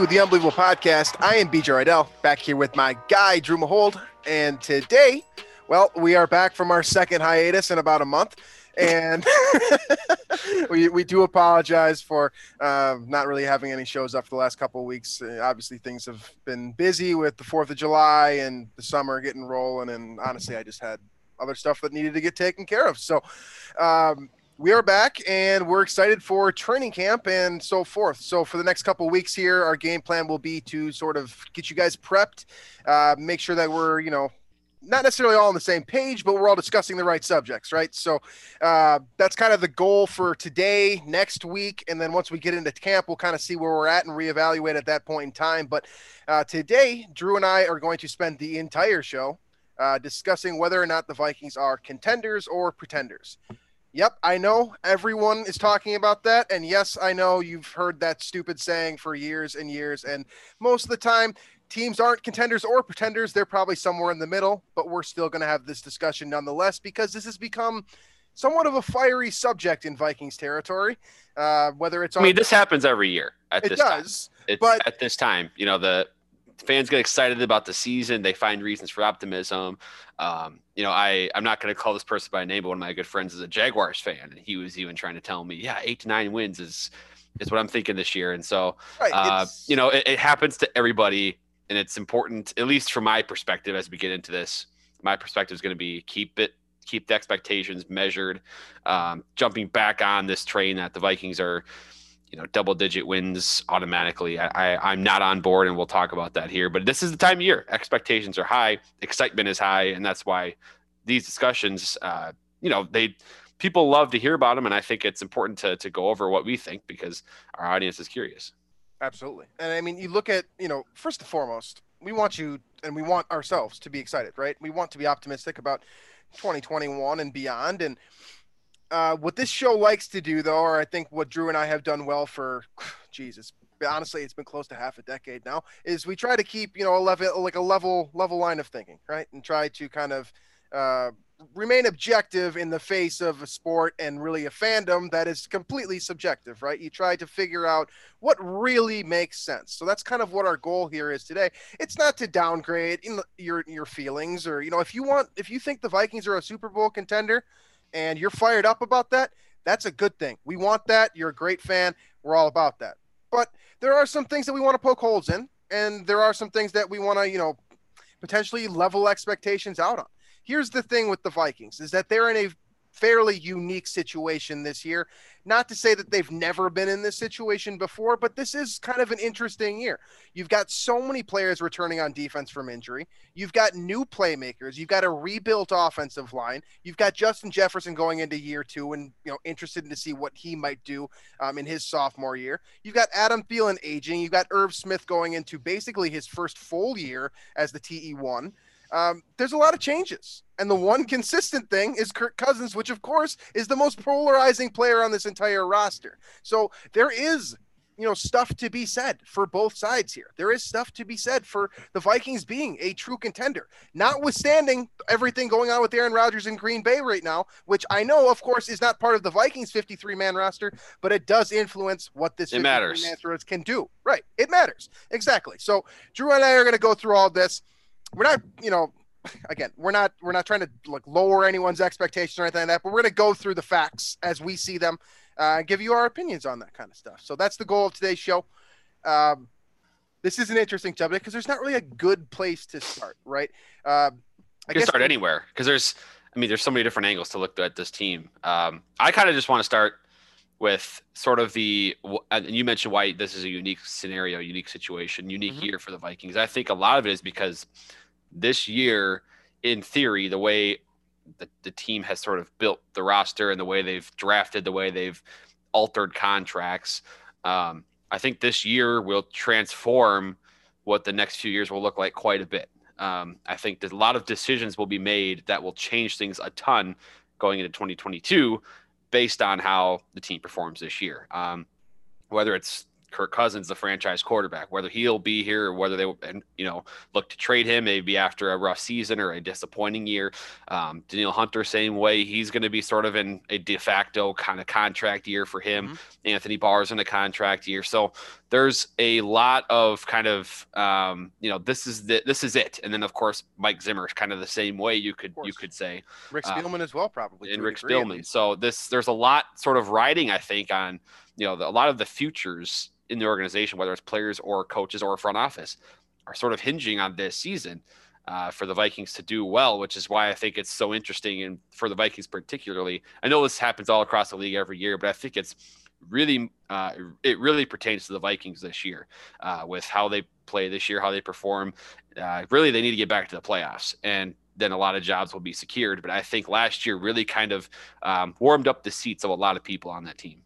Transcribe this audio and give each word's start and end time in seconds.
To 0.00 0.06
the 0.08 0.18
Unbelievable 0.18 0.50
Podcast. 0.50 1.14
I 1.20 1.36
am 1.36 1.48
BJ 1.48 1.84
Rydell, 1.84 2.08
back 2.20 2.40
here 2.40 2.56
with 2.56 2.74
my 2.74 2.96
guy, 3.08 3.38
Drew 3.38 3.56
Mahold. 3.56 4.00
And 4.26 4.60
today, 4.60 5.22
well, 5.68 5.92
we 5.94 6.16
are 6.16 6.26
back 6.26 6.56
from 6.56 6.72
our 6.72 6.82
second 6.82 7.20
hiatus 7.20 7.70
in 7.70 7.78
about 7.78 8.02
a 8.02 8.04
month. 8.04 8.34
And 8.76 9.24
we, 10.70 10.88
we 10.88 11.04
do 11.04 11.22
apologize 11.22 12.02
for 12.02 12.32
uh, 12.60 12.96
not 13.06 13.28
really 13.28 13.44
having 13.44 13.70
any 13.70 13.84
shows 13.84 14.16
up 14.16 14.24
for 14.24 14.30
the 14.30 14.36
last 14.36 14.56
couple 14.56 14.80
of 14.80 14.86
weeks. 14.88 15.22
Uh, 15.22 15.38
obviously, 15.40 15.78
things 15.78 16.04
have 16.06 16.28
been 16.44 16.72
busy 16.72 17.14
with 17.14 17.36
the 17.36 17.44
4th 17.44 17.70
of 17.70 17.76
July 17.76 18.30
and 18.40 18.66
the 18.74 18.82
summer 18.82 19.20
getting 19.20 19.44
rolling. 19.44 19.90
And 19.90 20.18
honestly, 20.18 20.56
I 20.56 20.64
just 20.64 20.82
had 20.82 20.98
other 21.38 21.54
stuff 21.54 21.80
that 21.82 21.92
needed 21.92 22.14
to 22.14 22.20
get 22.20 22.34
taken 22.34 22.66
care 22.66 22.88
of. 22.88 22.98
So, 22.98 23.22
um, 23.78 24.28
we 24.56 24.72
are 24.72 24.82
back 24.82 25.18
and 25.28 25.66
we're 25.66 25.82
excited 25.82 26.22
for 26.22 26.52
training 26.52 26.92
camp 26.92 27.26
and 27.26 27.60
so 27.60 27.82
forth. 27.82 28.18
So 28.18 28.44
for 28.44 28.56
the 28.56 28.64
next 28.64 28.84
couple 28.84 29.08
weeks 29.10 29.34
here, 29.34 29.64
our 29.64 29.76
game 29.76 30.00
plan 30.00 30.28
will 30.28 30.38
be 30.38 30.60
to 30.62 30.92
sort 30.92 31.16
of 31.16 31.36
get 31.52 31.70
you 31.70 31.76
guys 31.76 31.96
prepped, 31.96 32.44
uh, 32.86 33.16
make 33.18 33.40
sure 33.40 33.56
that 33.56 33.70
we're 33.70 34.00
you 34.00 34.10
know 34.10 34.30
not 34.80 35.02
necessarily 35.02 35.34
all 35.34 35.48
on 35.48 35.54
the 35.54 35.60
same 35.60 35.82
page, 35.82 36.24
but 36.24 36.34
we're 36.34 36.48
all 36.48 36.54
discussing 36.54 36.96
the 36.96 37.04
right 37.04 37.24
subjects, 37.24 37.72
right? 37.72 37.94
So 37.94 38.20
uh, 38.60 39.00
that's 39.16 39.34
kind 39.34 39.52
of 39.52 39.62
the 39.62 39.68
goal 39.68 40.06
for 40.06 40.34
today, 40.34 41.02
next 41.06 41.44
week, 41.44 41.82
and 41.88 41.98
then 41.98 42.12
once 42.12 42.30
we 42.30 42.38
get 42.38 42.52
into 42.52 42.70
camp, 42.70 43.08
we'll 43.08 43.16
kind 43.16 43.34
of 43.34 43.40
see 43.40 43.56
where 43.56 43.72
we're 43.72 43.86
at 43.86 44.04
and 44.04 44.14
reevaluate 44.14 44.76
at 44.76 44.84
that 44.84 45.06
point 45.06 45.24
in 45.24 45.32
time. 45.32 45.66
But 45.66 45.86
uh, 46.28 46.44
today, 46.44 47.08
Drew 47.14 47.36
and 47.36 47.46
I 47.46 47.64
are 47.64 47.80
going 47.80 47.96
to 47.96 48.08
spend 48.08 48.38
the 48.38 48.58
entire 48.58 49.02
show 49.02 49.38
uh, 49.78 49.98
discussing 49.98 50.58
whether 50.58 50.80
or 50.80 50.86
not 50.86 51.08
the 51.08 51.14
Vikings 51.14 51.56
are 51.56 51.78
contenders 51.78 52.46
or 52.46 52.70
pretenders. 52.70 53.38
Yep, 53.94 54.18
I 54.24 54.38
know 54.38 54.74
everyone 54.82 55.44
is 55.46 55.56
talking 55.56 55.94
about 55.94 56.24
that. 56.24 56.50
And 56.50 56.66
yes, 56.66 56.98
I 57.00 57.12
know 57.12 57.38
you've 57.38 57.68
heard 57.68 58.00
that 58.00 58.24
stupid 58.24 58.58
saying 58.60 58.96
for 58.96 59.14
years 59.14 59.54
and 59.54 59.70
years. 59.70 60.02
And 60.02 60.24
most 60.58 60.82
of 60.82 60.90
the 60.90 60.96
time, 60.96 61.32
teams 61.70 62.00
aren't 62.00 62.24
contenders 62.24 62.64
or 62.64 62.82
pretenders. 62.82 63.32
They're 63.32 63.46
probably 63.46 63.76
somewhere 63.76 64.10
in 64.10 64.18
the 64.18 64.26
middle, 64.26 64.64
but 64.74 64.90
we're 64.90 65.04
still 65.04 65.28
going 65.28 65.42
to 65.42 65.46
have 65.46 65.64
this 65.64 65.80
discussion 65.80 66.28
nonetheless 66.28 66.80
because 66.80 67.12
this 67.12 67.24
has 67.24 67.38
become 67.38 67.86
somewhat 68.34 68.66
of 68.66 68.74
a 68.74 68.82
fiery 68.82 69.30
subject 69.30 69.84
in 69.84 69.96
Vikings 69.96 70.36
territory. 70.36 70.98
Uh, 71.36 71.70
whether 71.78 72.02
it's 72.02 72.16
on- 72.16 72.24
I 72.24 72.26
mean, 72.26 72.34
this 72.36 72.50
happens 72.50 72.84
every 72.84 73.10
year 73.10 73.34
at 73.52 73.64
it 73.64 73.68
this 73.68 73.78
time. 73.78 74.02
does. 74.02 74.28
It's 74.48 74.58
but- 74.58 74.84
at 74.88 74.98
this 74.98 75.14
time, 75.14 75.52
you 75.54 75.66
know, 75.66 75.78
the 75.78 76.08
fans 76.58 76.88
get 76.88 77.00
excited 77.00 77.40
about 77.42 77.64
the 77.64 77.74
season. 77.74 78.22
They 78.22 78.32
find 78.32 78.62
reasons 78.62 78.90
for 78.90 79.02
optimism. 79.02 79.78
Um, 80.18 80.60
you 80.76 80.82
know, 80.82 80.90
I 80.90 81.30
I'm 81.34 81.44
not 81.44 81.60
going 81.60 81.74
to 81.74 81.80
call 81.80 81.94
this 81.94 82.04
person 82.04 82.28
by 82.32 82.44
name, 82.44 82.62
but 82.62 82.70
one 82.70 82.78
of 82.78 82.80
my 82.80 82.92
good 82.92 83.06
friends 83.06 83.34
is 83.34 83.40
a 83.40 83.48
Jaguars 83.48 84.00
fan, 84.00 84.30
and 84.30 84.38
he 84.38 84.56
was 84.56 84.78
even 84.78 84.96
trying 84.96 85.14
to 85.14 85.20
tell 85.20 85.44
me, 85.44 85.56
yeah, 85.56 85.80
eight 85.82 86.00
to 86.00 86.08
nine 86.08 86.32
wins 86.32 86.60
is 86.60 86.90
is 87.40 87.50
what 87.50 87.58
I'm 87.58 87.68
thinking 87.68 87.96
this 87.96 88.14
year. 88.14 88.32
And 88.32 88.44
so, 88.44 88.76
Right, 89.00 89.12
uh, 89.12 89.46
you 89.66 89.76
know, 89.76 89.88
it, 89.88 90.04
it 90.06 90.18
happens 90.18 90.56
to 90.58 90.78
everybody, 90.78 91.38
and 91.68 91.78
it's 91.78 91.96
important, 91.96 92.54
at 92.56 92.66
least 92.66 92.92
from 92.92 93.04
my 93.04 93.22
perspective, 93.22 93.74
as 93.74 93.90
we 93.90 93.98
get 93.98 94.12
into 94.12 94.30
this. 94.30 94.66
My 95.02 95.16
perspective 95.16 95.54
is 95.54 95.60
going 95.60 95.74
to 95.74 95.78
be 95.78 96.02
keep 96.02 96.38
it 96.38 96.54
keep 96.86 97.06
the 97.08 97.14
expectations 97.14 97.86
measured. 97.88 98.40
Um, 98.86 99.24
jumping 99.36 99.68
back 99.68 100.02
on 100.02 100.26
this 100.26 100.44
train 100.44 100.76
that 100.76 100.94
the 100.94 101.00
Vikings 101.00 101.40
are 101.40 101.64
you 102.30 102.38
know 102.38 102.46
double 102.46 102.74
digit 102.74 103.06
wins 103.06 103.62
automatically 103.68 104.38
I, 104.38 104.74
I 104.74 104.92
i'm 104.92 105.02
not 105.02 105.22
on 105.22 105.40
board 105.40 105.66
and 105.68 105.76
we'll 105.76 105.86
talk 105.86 106.12
about 106.12 106.34
that 106.34 106.50
here 106.50 106.68
but 106.68 106.86
this 106.86 107.02
is 107.02 107.10
the 107.10 107.16
time 107.16 107.38
of 107.38 107.42
year 107.42 107.66
expectations 107.68 108.38
are 108.38 108.44
high 108.44 108.78
excitement 109.02 109.48
is 109.48 109.58
high 109.58 109.84
and 109.84 110.04
that's 110.04 110.26
why 110.26 110.54
these 111.04 111.24
discussions 111.24 111.96
uh 112.02 112.32
you 112.60 112.70
know 112.70 112.88
they 112.90 113.16
people 113.58 113.88
love 113.88 114.10
to 114.10 114.18
hear 114.18 114.34
about 114.34 114.56
them 114.56 114.66
and 114.66 114.74
i 114.74 114.80
think 114.80 115.04
it's 115.04 115.22
important 115.22 115.58
to 115.58 115.76
to 115.76 115.90
go 115.90 116.08
over 116.08 116.28
what 116.28 116.44
we 116.44 116.56
think 116.56 116.82
because 116.86 117.22
our 117.54 117.66
audience 117.66 118.00
is 118.00 118.08
curious 118.08 118.52
Absolutely. 119.04 119.44
And 119.58 119.72
I 119.72 119.82
mean, 119.82 119.98
you 119.98 120.08
look 120.08 120.30
at, 120.30 120.46
you 120.58 120.66
know, 120.66 120.84
first 120.94 121.20
and 121.20 121.28
foremost, 121.28 121.82
we 122.00 122.12
want 122.12 122.38
you 122.38 122.58
and 122.82 122.94
we 122.96 123.02
want 123.02 123.30
ourselves 123.30 123.78
to 123.80 123.90
be 123.90 123.98
excited, 123.98 124.32
right? 124.36 124.56
We 124.60 124.70
want 124.70 124.90
to 124.92 124.98
be 124.98 125.06
optimistic 125.06 125.58
about 125.58 125.82
2021 126.36 127.20
and 127.20 127.32
beyond. 127.32 127.82
And 127.82 127.98
uh, 128.90 129.16
what 129.16 129.36
this 129.36 129.48
show 129.48 129.72
likes 129.72 130.08
to 130.08 130.20
do, 130.20 130.42
though, 130.42 130.58
or 130.58 130.80
I 130.80 130.84
think 130.84 131.08
what 131.10 131.28
Drew 131.28 131.48
and 131.48 131.56
I 131.56 131.66
have 131.66 131.82
done 131.82 132.06
well 132.06 132.26
for, 132.26 132.64
Jesus, 133.10 133.52
honestly, 133.86 134.22
it's 134.22 134.34
been 134.34 134.44
close 134.44 134.66
to 134.68 134.74
half 134.74 134.98
a 134.98 135.02
decade 135.02 135.44
now, 135.44 135.62
is 135.84 136.06
we 136.06 136.16
try 136.16 136.36
to 136.36 136.44
keep, 136.44 136.76
you 136.76 136.84
know, 136.84 136.96
a 136.96 136.98
level, 136.98 137.42
like 137.42 137.56
a 137.56 137.60
level, 137.60 138.10
level 138.14 138.38
line 138.38 138.60
of 138.60 138.66
thinking, 138.66 138.98
right? 139.08 139.26
And 139.32 139.42
try 139.42 139.68
to 139.68 139.88
kind 139.88 140.12
of 140.12 140.32
uh, 140.72 141.10
remain 141.54 141.86
objective 141.86 142.56
in 142.56 142.70
the 142.70 142.78
face 142.78 143.20
of 143.20 143.42
a 143.42 143.46
sport 143.46 143.94
and 143.98 144.22
really 144.22 144.46
a 144.46 144.50
fandom 144.50 145.10
that 145.10 145.28
is 145.28 145.46
completely 145.46 145.98
subjective, 145.98 146.62
right? 146.62 146.80
You 146.80 146.90
try 146.90 147.16
to 147.16 147.26
figure 147.26 147.66
out 147.66 147.90
what 148.20 148.36
really 148.40 149.02
makes 149.02 149.40
sense. 149.40 149.72
So 149.72 149.84
that's 149.84 150.02
kind 150.02 150.22
of 150.22 150.32
what 150.32 150.46
our 150.46 150.56
goal 150.56 150.88
here 150.88 151.10
is 151.10 151.24
today. 151.24 151.50
It's 151.78 151.98
not 151.98 152.16
to 152.18 152.26
downgrade 152.26 153.00
in 153.02 153.20
your 153.38 153.64
your 153.66 153.86
feelings 153.86 154.46
or 154.46 154.62
you 154.62 154.70
know 154.70 154.80
if 154.80 154.94
you 154.94 155.02
want 155.02 155.28
if 155.36 155.50
you 155.50 155.58
think 155.58 155.80
the 155.80 155.88
Vikings 155.88 156.26
are 156.26 156.36
a 156.36 156.42
Super 156.42 156.68
Bowl 156.68 156.90
contender 156.90 157.44
and 157.94 158.18
you're 158.18 158.30
fired 158.30 158.66
up 158.66 158.82
about 158.82 159.10
that, 159.10 159.30
that's 159.64 159.86
a 159.86 159.90
good 159.90 160.18
thing. 160.18 160.36
We 160.44 160.56
want 160.56 160.86
that. 160.88 161.12
You're 161.14 161.30
a 161.30 161.34
great 161.34 161.62
fan. 161.62 161.94
We're 162.22 162.34
all 162.34 162.48
about 162.48 162.78
that. 162.80 162.96
But 163.30 163.48
there 163.80 163.94
are 163.94 164.04
some 164.04 164.26
things 164.26 164.44
that 164.46 164.52
we 164.52 164.60
want 164.60 164.74
to 164.74 164.78
poke 164.78 165.00
holes 165.00 165.28
in 165.28 165.48
and 165.70 166.06
there 166.06 166.20
are 166.20 166.34
some 166.34 166.50
things 166.50 166.72
that 166.72 166.88
we 166.90 166.98
want 166.98 167.18
to, 167.18 167.28
you 167.28 167.38
know, 167.38 167.56
potentially 168.20 168.68
level 168.68 169.08
expectations 169.08 169.78
out 169.78 169.98
on. 169.98 170.06
Here's 170.42 170.70
the 170.70 170.82
thing 170.82 171.08
with 171.08 171.22
the 171.22 171.30
Vikings 171.30 171.80
is 171.80 171.90
that 171.92 172.08
they're 172.08 172.30
in 172.30 172.36
a 172.36 172.50
fairly 172.94 173.38
unique 173.38 173.86
situation 173.86 174.62
this 174.62 174.84
year. 174.84 175.08
Not 175.44 175.68
to 175.68 175.74
say 175.74 175.94
that 175.94 176.10
they've 176.10 176.30
never 176.30 176.70
been 176.70 176.88
in 176.88 177.02
this 177.02 177.16
situation 177.16 177.76
before, 177.76 178.16
but 178.16 178.34
this 178.34 178.54
is 178.54 178.78
kind 178.78 179.00
of 179.00 179.10
an 179.10 179.18
interesting 179.18 179.78
year. 179.78 180.00
You've 180.32 180.48
got 180.48 180.70
so 180.70 181.02
many 181.02 181.22
players 181.22 181.60
returning 181.60 182.00
on 182.00 182.12
defense 182.12 182.50
from 182.50 182.70
injury. 182.70 183.06
You've 183.34 183.52
got 183.52 183.74
new 183.74 184.06
playmakers. 184.06 184.78
You've 184.78 184.88
got 184.88 185.04
a 185.04 185.10
rebuilt 185.10 185.70
offensive 185.70 186.32
line. 186.32 186.62
You've 186.82 186.96
got 186.96 187.12
Justin 187.12 187.50
Jefferson 187.50 187.94
going 187.94 188.20
into 188.20 188.38
year 188.38 188.64
two, 188.64 188.94
and 188.94 189.12
you 189.24 189.32
know 189.32 189.38
interested 189.44 189.88
to 189.88 189.96
see 189.96 190.14
what 190.14 190.32
he 190.34 190.56
might 190.56 190.82
do 190.84 191.08
um, 191.40 191.58
in 191.58 191.66
his 191.66 191.84
sophomore 191.84 192.36
year. 192.36 192.60
You've 192.82 192.94
got 192.94 193.08
Adam 193.12 193.42
Thielen 193.42 193.76
aging. 193.82 194.20
You've 194.20 194.32
got 194.32 194.46
Irv 194.50 194.74
Smith 194.74 195.06
going 195.06 195.34
into 195.34 195.58
basically 195.58 196.08
his 196.08 196.26
first 196.26 196.56
full 196.56 196.96
year 196.96 197.32
as 197.56 197.70
the 197.70 197.80
TE 197.80 198.14
one. 198.14 198.52
Um, 198.94 199.22
there's 199.38 199.52
a 199.52 199.56
lot 199.58 199.74
of 199.74 199.80
changes. 199.80 200.42
And 200.58 200.70
the 200.70 200.74
one 200.76 201.04
consistent 201.04 201.68
thing 201.68 201.96
is 201.98 202.12
Kirk 202.12 202.36
Cousins, 202.36 202.76
which 202.76 202.88
of 202.90 203.02
course 203.02 203.36
is 203.54 203.66
the 203.66 203.74
most 203.76 204.02
polarizing 204.02 204.70
player 204.70 205.02
on 205.02 205.10
this 205.10 205.26
entire 205.26 205.66
roster. 205.66 206.16
So 206.44 206.70
there 206.92 207.10
is, 207.10 207.56
you 207.98 208.04
know, 208.06 208.14
stuff 208.14 208.54
to 208.56 208.70
be 208.70 208.86
said 208.86 209.18
for 209.26 209.46
both 209.46 209.76
sides 209.76 210.12
here. 210.12 210.30
There 210.36 210.52
is 210.52 210.62
stuff 210.62 210.92
to 210.92 211.04
be 211.04 211.16
said 211.16 211.44
for 211.44 211.70
the 211.92 211.98
Vikings 211.98 212.44
being 212.44 212.76
a 212.80 212.92
true 212.92 213.18
contender, 213.18 213.66
notwithstanding 213.94 214.88
everything 215.08 215.48
going 215.48 215.70
on 215.70 215.82
with 215.82 215.92
Aaron 215.92 216.12
Rodgers 216.12 216.46
in 216.46 216.54
Green 216.54 216.82
Bay 216.82 217.00
right 217.00 217.24
now, 217.24 217.46
which 217.64 217.84
I 217.90 218.04
know, 218.04 218.30
of 218.30 218.40
course, 218.40 218.68
is 218.68 218.80
not 218.80 219.00
part 219.00 219.16
of 219.16 219.24
the 219.24 219.30
Vikings 219.30 219.72
53 219.72 220.14
man 220.14 220.36
roster, 220.36 220.72
but 221.00 221.10
it 221.10 221.26
does 221.26 221.50
influence 221.50 222.10
what 222.14 222.36
this 222.36 222.52
It 222.52 222.62
53 222.62 222.62
matters. 222.62 223.02
man 223.02 223.38
can 223.44 223.62
do. 223.62 223.90
Right. 224.04 224.22
It 224.38 224.50
matters. 224.50 224.88
Exactly. 225.10 225.56
So 225.58 225.84
Drew 226.14 226.32
and 226.32 226.44
I 226.44 226.52
are 226.52 226.62
going 226.62 226.74
to 226.74 226.78
go 226.80 226.94
through 226.94 227.16
all 227.16 227.30
this 227.30 227.62
we're 228.14 228.24
not, 228.24 228.42
you 228.62 228.70
know, 228.70 228.92
again, 229.48 229.70
we're 229.76 229.90
not 229.90 230.12
we're 230.22 230.32
not 230.32 230.46
trying 230.46 230.60
to 230.60 230.70
like 230.86 231.06
lower 231.06 231.44
anyone's 231.44 231.80
expectations 231.80 232.38
or 232.38 232.42
anything 232.42 232.62
like 232.62 232.68
that, 232.68 232.82
but 232.82 232.92
we're 232.92 233.02
going 233.02 233.10
to 233.10 233.14
go 233.14 233.34
through 233.34 233.54
the 233.54 233.62
facts 233.62 234.18
as 234.22 234.40
we 234.40 234.56
see 234.56 234.78
them, 234.78 234.98
uh, 235.38 235.56
and 235.58 235.66
give 235.66 235.80
you 235.80 235.92
our 235.92 236.06
opinions 236.06 236.44
on 236.46 236.58
that 236.58 236.74
kind 236.74 236.90
of 236.90 236.96
stuff. 236.96 237.20
So 237.22 237.36
that's 237.36 237.56
the 237.56 237.64
goal 237.64 237.86
of 237.86 237.94
today's 237.94 238.18
show. 238.18 238.44
Um, 239.04 239.48
this 240.22 240.38
is 240.38 240.50
an 240.50 240.56
interesting 240.56 240.94
subject 240.96 241.22
because 241.22 241.32
there's 241.32 241.48
not 241.48 241.60
really 241.60 241.74
a 241.74 241.80
good 241.80 242.30
place 242.30 242.66
to 242.66 242.80
start, 242.80 243.16
right? 243.24 243.50
Uh, 243.84 244.10
I 244.68 244.72
you 244.72 244.74
can 244.74 244.82
start 244.82 245.00
we- 245.00 245.04
anywhere 245.04 245.44
because 245.48 245.66
there's 245.66 245.94
i 246.34 246.38
mean 246.38 246.48
there's 246.48 246.62
so 246.62 246.70
many 246.70 246.82
different 246.82 247.06
angles 247.06 247.28
to 247.30 247.38
look 247.38 247.58
at 247.58 247.76
this 247.76 247.90
team 247.90 248.28
um, 248.42 248.82
i 248.98 249.10
kind 249.10 249.28
of 249.28 249.34
just 249.34 249.48
want 249.48 249.60
to 249.60 249.64
start 249.64 249.94
with 250.58 251.02
sort 251.14 251.38
of 251.40 251.52
the 251.52 251.96
and 252.30 252.46
you 252.50 252.64
mentioned 252.64 252.92
why 252.92 253.12
this 253.12 253.34
is 253.34 253.44
a 253.44 253.48
unique 253.48 253.80
scenario 253.80 254.38
unique 254.38 254.68
situation 254.68 255.28
unique 255.28 255.54
Mhm. 255.54 255.62
year 255.62 255.78
for 255.78 255.90
the 255.90 255.98
vikings 255.98 256.36
i 256.36 256.46
think 256.46 256.70
a 256.70 256.74
lot 256.74 256.98
of 256.98 257.06
it 257.06 257.12
is 257.12 257.20
because 257.20 257.66
this 258.30 258.68
year 258.68 259.22
in 259.62 259.82
theory 259.82 260.28
the 260.28 260.38
way 260.38 260.78
the, 261.38 261.48
the 261.62 261.70
team 261.70 262.02
has 262.02 262.20
sort 262.20 262.38
of 262.38 262.56
built 262.58 262.80
the 262.94 263.02
roster 263.02 263.50
and 263.50 263.58
the 263.58 263.64
way 263.64 263.82
they've 263.82 264.10
drafted, 264.16 264.64
the 264.64 264.72
way 264.72 264.90
they've 264.90 265.22
altered 265.72 266.14
contracts. 266.14 267.02
Um, 267.44 267.84
I 268.10 268.18
think 268.18 268.40
this 268.40 268.64
year 268.64 269.00
will 269.00 269.22
transform 269.22 270.36
what 270.84 271.04
the 271.04 271.12
next 271.12 271.36
few 271.36 271.50
years 271.50 271.70
will 271.70 271.82
look 271.82 271.98
like 271.98 272.12
quite 272.12 272.42
a 272.42 272.46
bit. 272.46 272.68
Um, 272.98 273.36
I 273.46 273.56
think 273.56 273.80
that 273.80 273.92
a 273.92 273.96
lot 273.96 274.16
of 274.16 274.24
decisions 274.26 274.76
will 274.78 274.86
be 274.86 274.98
made 274.98 275.44
that 275.46 275.62
will 275.62 275.72
change 275.72 276.16
things 276.16 276.38
a 276.38 276.50
ton 276.50 276.94
going 277.38 277.58
into 277.58 277.70
2022 277.70 278.62
based 279.14 279.40
on 279.40 279.60
how 279.60 280.00
the 280.14 280.20
team 280.20 280.40
performs 280.40 280.80
this 280.80 281.00
year. 281.00 281.28
Um, 281.30 281.66
whether 282.30 282.52
it's 282.56 282.84
Kirk 283.14 283.30
Cousins, 283.30 283.68
the 283.68 283.74
franchise 283.74 284.22
quarterback, 284.22 284.72
whether 284.72 284.88
he'll 284.88 285.18
be 285.18 285.44
here 285.44 285.66
or 285.66 285.74
whether 285.74 285.96
they, 285.96 286.04
you 286.58 286.64
know, 286.64 286.84
look 287.14 287.30
to 287.30 287.36
trade 287.36 287.64
him 287.64 287.84
maybe 287.84 288.16
after 288.16 288.52
a 288.52 288.56
rough 288.56 288.78
season 288.78 289.20
or 289.20 289.32
a 289.32 289.40
disappointing 289.40 290.06
year. 290.06 290.32
Um, 290.68 291.04
Danielle 291.08 291.32
Hunter, 291.32 291.62
same 291.62 291.96
way. 291.96 292.24
He's 292.24 292.50
going 292.50 292.64
to 292.64 292.70
be 292.70 292.82
sort 292.82 293.04
of 293.04 293.14
in 293.14 293.40
a 293.50 293.58
de 293.58 293.78
facto 293.78 294.34
kind 294.34 294.58
of 294.60 294.66
contract 294.66 295.28
year 295.28 295.46
for 295.46 295.60
him. 295.60 295.86
Mm-hmm. 295.86 295.94
Anthony 296.24 296.56
Barr's 296.56 296.90
in 296.90 296.98
a 296.98 297.04
contract 297.04 297.66
year. 297.68 297.84
So 297.84 298.12
there's 298.50 298.88
a 298.98 299.20
lot 299.20 299.64
of 299.70 300.04
kind 300.06 300.26
of, 300.26 300.66
um, 300.74 301.30
you 301.40 301.50
know, 301.50 301.58
this 301.58 301.86
is 301.86 302.04
the, 302.04 302.22
this 302.26 302.42
is 302.42 302.56
it. 302.56 302.80
And 302.82 302.92
then 302.92 303.02
of 303.02 303.12
course 303.14 303.44
Mike 303.58 303.80
Zimmer 303.80 304.06
is 304.06 304.12
kind 304.12 304.32
of 304.32 304.40
the 304.40 304.46
same 304.46 304.76
way 304.76 304.96
you 304.96 305.14
could 305.14 305.34
you 305.44 305.52
could 305.52 305.72
say. 305.72 306.02
Rick 306.32 306.46
uh, 306.48 306.54
Spielman 306.54 306.80
as 306.80 306.94
well, 306.94 307.08
probably. 307.08 307.52
And 307.52 307.62
Rick 307.62 307.78
Spielman. 307.78 308.26
So 308.26 308.56
this 308.56 308.88
there's 308.88 309.06
a 309.06 309.12
lot 309.12 309.44
sort 309.56 309.76
of 309.76 309.90
riding, 309.90 310.30
I 310.30 310.38
think, 310.38 310.72
on 310.72 311.00
you 311.36 311.46
know 311.46 311.56
the, 311.56 311.68
a 311.68 311.70
lot 311.70 311.88
of 311.88 311.98
the 311.98 312.06
futures 312.06 312.90
in 313.08 313.18
the 313.18 313.26
organization, 313.26 313.78
whether 313.78 313.92
it's 313.92 314.00
players 314.00 314.40
or 314.40 314.64
coaches 314.64 315.02
or 315.02 315.16
front 315.16 315.36
office, 315.36 315.76
are 316.26 316.34
sort 316.34 316.52
of 316.52 316.60
hinging 316.60 317.00
on 317.00 317.16
this 317.16 317.36
season 317.36 317.82
uh, 318.26 318.50
for 318.50 318.66
the 318.66 318.74
Vikings 318.74 319.12
to 319.14 319.22
do 319.22 319.44
well, 319.44 319.78
which 319.78 319.96
is 319.96 320.08
why 320.08 320.30
I 320.30 320.34
think 320.34 320.56
it's 320.56 320.72
so 320.72 320.94
interesting. 320.94 321.42
And 321.42 321.58
for 321.70 321.88
the 321.88 321.94
Vikings 321.94 322.26
particularly, 322.26 323.02
I 323.22 323.28
know 323.28 323.42
this 323.42 323.58
happens 323.58 323.90
all 323.90 324.02
across 324.02 324.30
the 324.30 324.36
league 324.36 324.54
every 324.54 324.78
year, 324.78 324.96
but 324.96 325.08
I 325.08 325.12
think 325.12 325.36
it's 325.36 325.54
really 326.08 326.50
uh, 326.70 326.92
it 327.22 327.38
really 327.38 327.66
pertains 327.66 328.06
to 328.06 328.12
the 328.14 328.18
Vikings 328.18 328.60
this 328.60 328.84
year 328.84 329.06
uh, 329.40 329.64
with 329.66 329.84
how 329.84 330.08
they 330.08 330.22
play 330.46 330.68
this 330.68 330.88
year, 330.88 331.00
how 331.00 331.10
they 331.10 331.20
perform. 331.20 331.74
Uh, 332.16 332.44
really, 332.50 332.70
they 332.70 332.82
need 332.82 332.90
to 332.90 332.96
get 332.96 333.08
back 333.08 333.28
to 333.28 333.36
the 333.36 333.42
playoffs, 333.42 333.94
and 334.02 334.34
then 334.56 334.72
a 334.72 334.78
lot 334.78 334.94
of 334.94 335.02
jobs 335.02 335.32
will 335.32 335.40
be 335.40 335.52
secured. 335.52 336.00
But 336.00 336.10
I 336.10 336.22
think 336.22 336.48
last 336.48 336.86
year 336.86 336.96
really 336.96 337.24
kind 337.24 337.52
of 337.52 337.68
um, 338.02 338.34
warmed 338.38 338.68
up 338.68 338.82
the 338.82 338.90
seats 338.90 339.24
of 339.24 339.30
a 339.30 339.34
lot 339.34 339.56
of 339.56 339.64
people 339.64 339.90
on 339.90 340.04
that 340.04 340.16
team. 340.16 340.40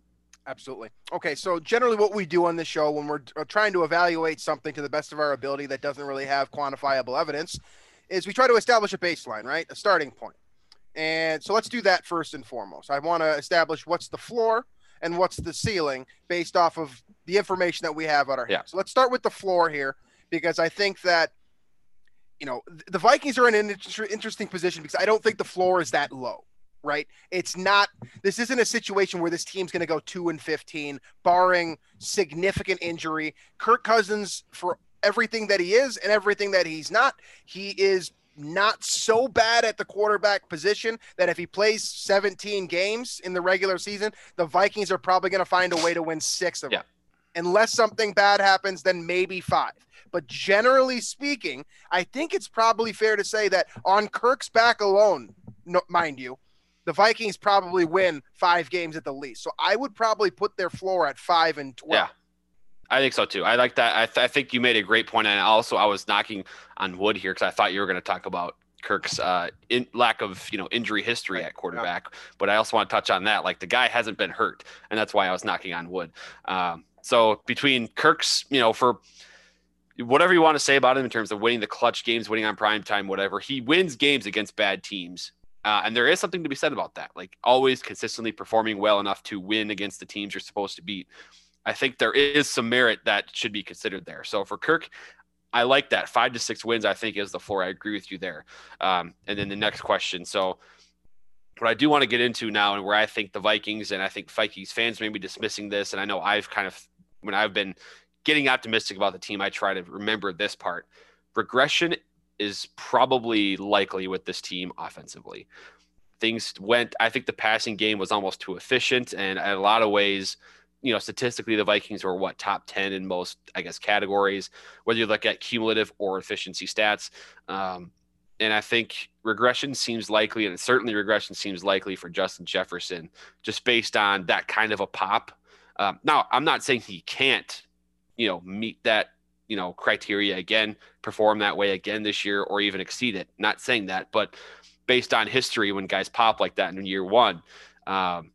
Absolutely. 0.49 0.89
Okay, 1.13 1.35
so 1.35 1.61
generally, 1.61 1.97
what 1.97 2.15
we 2.15 2.25
do 2.25 2.47
on 2.47 2.57
this 2.57 2.67
show 2.67 2.91
when 2.91 3.07
we're 3.07 3.21
uh, 3.37 3.45
trying 3.47 3.71
to 3.75 3.85
evaluate 3.85 4.41
something 4.41 4.73
to 4.73 4.81
the 4.81 4.89
best 4.89 5.13
of 5.13 5.21
our 5.21 5.33
ability 5.33 5.67
that 5.67 5.83
doesn't 5.83 6.03
really 6.03 6.25
have 6.25 6.51
quantifiable 6.51 7.21
evidence 7.21 7.61
is 8.09 8.27
we 8.27 8.33
try 8.33 8.49
to 8.49 8.55
establish 8.55 8.95
a 8.95 8.99
baseline, 8.99 9.45
right? 9.45 9.67
A 9.69 9.77
starting 9.77 10.11
point. 10.11 10.37
And 10.95 11.43
so 11.45 11.53
let's 11.53 11.69
do 11.69 11.83
that 11.83 12.07
first 12.07 12.33
and 12.33 12.47
foremost. 12.47 12.91
I 12.91 12.99
want 12.99 13.23
to 13.23 13.35
establish 13.35 13.87
what's 13.87 14.09
the 14.09 14.17
floor 14.17 14.65
and 15.03 15.19
what's 15.19 15.37
the 15.37 15.53
ceiling 15.53 16.07
based 16.29 16.57
off 16.57 16.79
of 16.79 17.03
the 17.27 17.37
information 17.37 17.85
that 17.85 17.95
we 17.95 18.05
have 18.05 18.31
at 18.31 18.39
our 18.39 18.47
yeah. 18.49 18.63
So 18.65 18.79
let's 18.79 18.91
start 18.91 19.13
with 19.13 19.23
the 19.23 19.31
floor 19.31 19.69
here 19.69 19.97
because 20.31 20.59
I 20.59 20.71
think 20.71 21.03
that 21.03 21.33
you 22.41 22.47
know 22.47 22.63
the 22.91 22.99
Vikings 22.99 23.37
are 23.37 23.49
in 23.49 23.55
an 23.55 23.77
interesting 24.11 24.49
position 24.49 24.83
because 24.83 24.99
I 24.99 25.05
don't 25.05 25.23
think 25.23 25.37
the 25.37 25.45
floor 25.45 25.83
is 25.83 25.91
that 25.91 26.11
low 26.11 26.45
right? 26.83 27.07
It's 27.31 27.57
not 27.57 27.89
this 28.23 28.39
isn't 28.39 28.59
a 28.59 28.65
situation 28.65 29.21
where 29.21 29.31
this 29.31 29.45
team's 29.45 29.73
going 29.73 29.81
to 29.81 29.87
go 29.87 30.01
2 30.01 30.29
and 30.29 30.41
15 30.41 31.01
barring 31.23 31.79
significant 31.99 32.81
injury. 32.83 33.35
Kirk 33.59 33.85
Cousins 33.85 34.45
for 34.53 34.79
everything 35.03 35.47
that 35.49 35.61
he 35.61 35.75
is 35.75 35.97
and 35.99 36.11
everything 36.11 36.51
that 36.53 36.67
he's 36.67 36.91
not, 36.91 37.15
he 37.45 37.71
is 37.71 38.13
not 38.37 38.85
so 38.85 39.27
bad 39.29 39.65
at 39.65 39.77
the 39.77 39.85
quarterback 39.85 40.49
position 40.49 40.99
that 41.17 41.29
if 41.29 41.37
he 41.37 41.47
plays 41.47 41.83
17 41.85 42.67
games 42.67 43.21
in 43.25 43.33
the 43.33 43.41
regular 43.41 43.79
season, 43.79 44.13
the 44.37 44.47
Vikings 44.47 44.93
are 44.93 44.99
probably 44.99 45.31
going 45.31 45.41
to 45.41 45.45
find 45.45 45.73
a 45.73 45.77
way 45.77 45.93
to 45.93 46.03
win 46.03 46.21
6 46.21 46.63
of 46.63 46.73
yeah. 46.73 46.79
them. 46.79 46.87
Unless 47.35 47.73
something 47.73 48.13
bad 48.13 48.41
happens, 48.41 48.83
then 48.83 49.05
maybe 49.05 49.41
5. 49.41 49.73
But 50.11 50.27
generally 50.27 51.01
speaking, 51.01 51.65
I 51.91 52.05
think 52.05 52.33
it's 52.33 52.49
probably 52.49 52.93
fair 52.93 53.17
to 53.17 53.25
say 53.25 53.49
that 53.49 53.67
on 53.85 54.09
Kirk's 54.09 54.49
back 54.49 54.81
alone, 54.81 55.35
no, 55.67 55.83
mind 55.89 56.19
you, 56.19 56.39
the 56.89 56.93
Vikings 56.95 57.37
probably 57.37 57.85
win 57.85 58.23
five 58.33 58.71
games 58.71 58.97
at 58.97 59.05
the 59.05 59.13
least. 59.13 59.43
So 59.43 59.51
I 59.59 59.77
would 59.77 59.95
probably 59.95 60.31
put 60.31 60.57
their 60.57 60.71
floor 60.71 61.07
at 61.07 61.19
five 61.19 61.59
and 61.59 61.77
twelve. 61.77 61.93
Yeah. 61.93 62.09
I 62.91 63.01
think 63.01 63.13
so 63.13 63.27
too. 63.27 63.45
I 63.45 63.57
like 63.57 63.75
that. 63.75 63.95
I, 63.95 64.07
th- 64.07 64.25
I 64.25 64.27
think 64.27 64.55
you 64.55 64.63
made 64.63 64.77
a 64.77 64.83
great 64.83 65.07
point, 65.07 65.27
and 65.27 65.39
also 65.39 65.77
I 65.77 65.85
was 65.85 66.09
knocking 66.09 66.45
on 66.79 66.97
wood 66.97 67.19
here 67.19 67.35
because 67.35 67.47
I 67.47 67.51
thought 67.51 67.75
you 67.75 67.81
were 67.81 67.87
going 67.87 67.97
to 67.97 68.01
talk 68.01 68.25
about 68.25 68.57
Kirk's 68.83 69.19
uh, 69.19 69.49
in, 69.69 69.87
lack 69.93 70.23
of 70.23 70.49
you 70.51 70.57
know 70.57 70.67
injury 70.71 71.03
history 71.03 71.45
at 71.45 71.53
quarterback. 71.53 72.07
Yeah. 72.11 72.19
But 72.39 72.49
I 72.49 72.57
also 72.57 72.79
want 72.79 72.89
to 72.89 72.97
touch 72.97 73.11
on 73.11 73.25
that. 73.25 73.45
Like 73.45 73.59
the 73.59 73.67
guy 73.67 73.89
hasn't 73.89 74.17
been 74.17 74.31
hurt, 74.31 74.65
and 74.91 74.99
that's 74.99 75.13
why 75.13 75.29
I 75.29 75.33
was 75.33 75.45
knocking 75.45 75.75
on 75.75 75.91
wood. 75.91 76.11
Um, 76.47 76.85
so 77.03 77.43
between 77.47 77.89
Kirk's, 77.89 78.47
you 78.49 78.61
know, 78.61 78.73
for 78.73 79.01
whatever 79.99 80.33
you 80.33 80.41
want 80.41 80.55
to 80.55 80.61
say 80.61 80.77
about 80.77 80.97
him 80.97 81.05
in 81.05 81.11
terms 81.11 81.33
of 81.33 81.41
winning 81.41 81.61
the 81.61 81.67
clutch 81.67 82.03
games, 82.05 82.31
winning 82.31 82.47
on 82.47 82.57
prime 82.57 82.83
time, 82.83 83.09
whatever, 83.09 83.41
he 83.41 83.61
wins 83.61 83.97
games 83.97 84.25
against 84.25 84.57
bad 84.57 84.83
teams. 84.83 85.33
Uh, 85.69 85.83
and 85.85 85.95
there 85.95 86.09
is 86.09 86.19
something 86.19 86.43
to 86.43 86.49
be 86.49 86.55
said 86.55 86.73
about 86.73 86.95
that. 86.95 87.11
Like 87.15 87.37
always 87.45 87.83
consistently 87.83 88.33
performing 88.33 88.79
well 88.79 89.01
enough 89.01 89.23
to 89.25 89.39
win 89.39 89.71
against 89.71 90.01
the 90.01 90.07
teams 90.07 90.33
you're 90.33 90.41
supposed 90.41 90.77
to 90.77 90.83
beat. 90.83 91.09
I 91.67 91.75
think 91.75 91.99
there 91.99 92.15
is 92.15 92.49
some 92.49 92.71
merit 92.71 93.01
that 93.05 93.25
should 93.35 93.53
be 93.53 93.63
considered 93.63 94.07
there. 94.07 94.25
So 94.25 94.47
for 94.47 94.57
Kirk, 94.57 94.89
I 95.53 95.65
like 95.65 95.91
that 95.91 96.09
five 96.09 96.33
to 96.33 96.39
six 96.39 96.65
wins. 96.65 96.87
I 96.87 96.95
think 96.95 97.19
is 97.19 97.33
the 97.33 97.39
floor. 97.39 97.63
I 97.63 97.69
agree 97.69 97.93
with 97.93 98.11
you 98.11 98.17
there. 98.17 98.47
Um, 98.81 99.13
and 99.27 99.39
then 99.39 99.51
the 99.51 99.57
next 99.57 99.83
question. 99.83 100.25
So 100.25 100.57
what 101.59 101.69
I 101.69 101.75
do 101.75 101.91
want 101.91 102.01
to 102.01 102.09
get 102.09 102.23
into 102.23 102.51
now, 102.51 102.75
and 102.75 102.83
where 102.83 102.97
I 102.97 103.05
think 103.05 103.35
the 103.35 103.41
Vikings 103.41 103.93
and 103.93 104.03
I 104.03 104.09
think 104.09 104.31
Vikings 104.31 104.73
fans 104.73 105.01
may 105.01 105.11
be 105.11 105.19
dismissing 105.19 105.69
this, 105.69 105.93
and 105.93 106.01
I 106.01 106.07
know 106.07 106.21
I've 106.21 106.49
kind 106.49 106.67
of 106.67 106.81
when 107.21 107.35
I've 107.35 107.53
been 107.53 107.75
getting 108.25 108.49
optimistic 108.49 108.97
about 108.97 109.13
the 109.13 109.19
team, 109.19 109.43
I 109.43 109.51
try 109.51 109.75
to 109.75 109.83
remember 109.83 110.33
this 110.33 110.57
part. 110.57 110.87
Regression 111.37 111.95
is 112.39 112.69
probably 112.77 113.57
likely 113.57 114.07
with 114.09 114.25
this 114.25 114.41
team 114.41 114.73
offensively. 114.79 115.47
Things 116.21 116.55
went, 116.61 116.95
I 117.01 117.11
think 117.11 117.27
the 117.27 117.33
passing 117.33 117.77
game 117.77 117.99
was 117.99 118.13
almost 118.13 118.41
too 118.41 118.57
efficient. 118.57 119.15
And 119.15 119.39
in 119.39 119.45
a 119.45 119.61
lot 119.61 119.83
of 119.83 119.91
ways, 119.91 120.37
you 120.83 120.93
know, 120.93 120.99
statistically, 120.99 121.57
the 121.57 121.65
Vikings 121.65 122.05
were 122.05 122.17
what 122.17 122.39
top 122.39 122.65
10 122.67 122.93
in 122.93 123.07
most, 123.07 123.39
I 123.55 123.63
guess, 123.63 123.79
categories, 123.79 124.51
whether 124.85 124.99
you 124.99 125.07
look 125.07 125.27
at 125.27 125.41
cumulative 125.41 125.93
or 125.99 126.19
efficiency 126.19 126.67
stats. 126.67 127.11
Um, 127.49 127.91
and 128.41 128.53
I 128.53 128.61
think 128.61 129.11
regression 129.25 129.75
seems 129.75 130.09
likely, 130.09 130.47
and 130.47 130.59
certainly 130.59 130.95
regression 130.95 131.35
seems 131.35 131.65
likely 131.65 131.97
for 131.97 132.09
Justin 132.09 132.47
Jefferson, 132.47 133.11
just 133.43 133.65
based 133.65 133.97
on 133.97 134.27
that 134.27 134.47
kind 134.47 134.73
of 134.73 134.81
a 134.81 134.87
pop. 134.87 135.33
Um, 135.79 135.99
now, 136.05 136.27
I'm 136.31 136.45
not 136.45 136.63
saying 136.63 136.83
he 136.83 137.01
can't, 137.01 137.63
you 138.17 138.29
know, 138.29 138.41
meet 138.43 138.83
that 138.85 139.11
you 139.49 139.57
know 139.57 139.73
criteria 139.73 140.37
again, 140.37 140.77
perform 141.03 141.41
that 141.41 141.57
way 141.57 141.73
again 141.73 142.03
this 142.03 142.25
year, 142.25 142.43
or 142.43 142.61
even 142.61 142.81
exceed 142.81 143.17
it. 143.17 143.29
Not 143.39 143.61
saying 143.61 143.87
that, 143.87 144.13
but 144.13 144.37
based 144.87 145.13
on 145.13 145.27
history, 145.27 145.73
when 145.73 145.87
guys 145.87 146.09
pop 146.09 146.41
like 146.41 146.55
that 146.57 146.75
in 146.75 146.87
year 146.87 147.05
one, 147.05 147.43
um, 147.87 148.31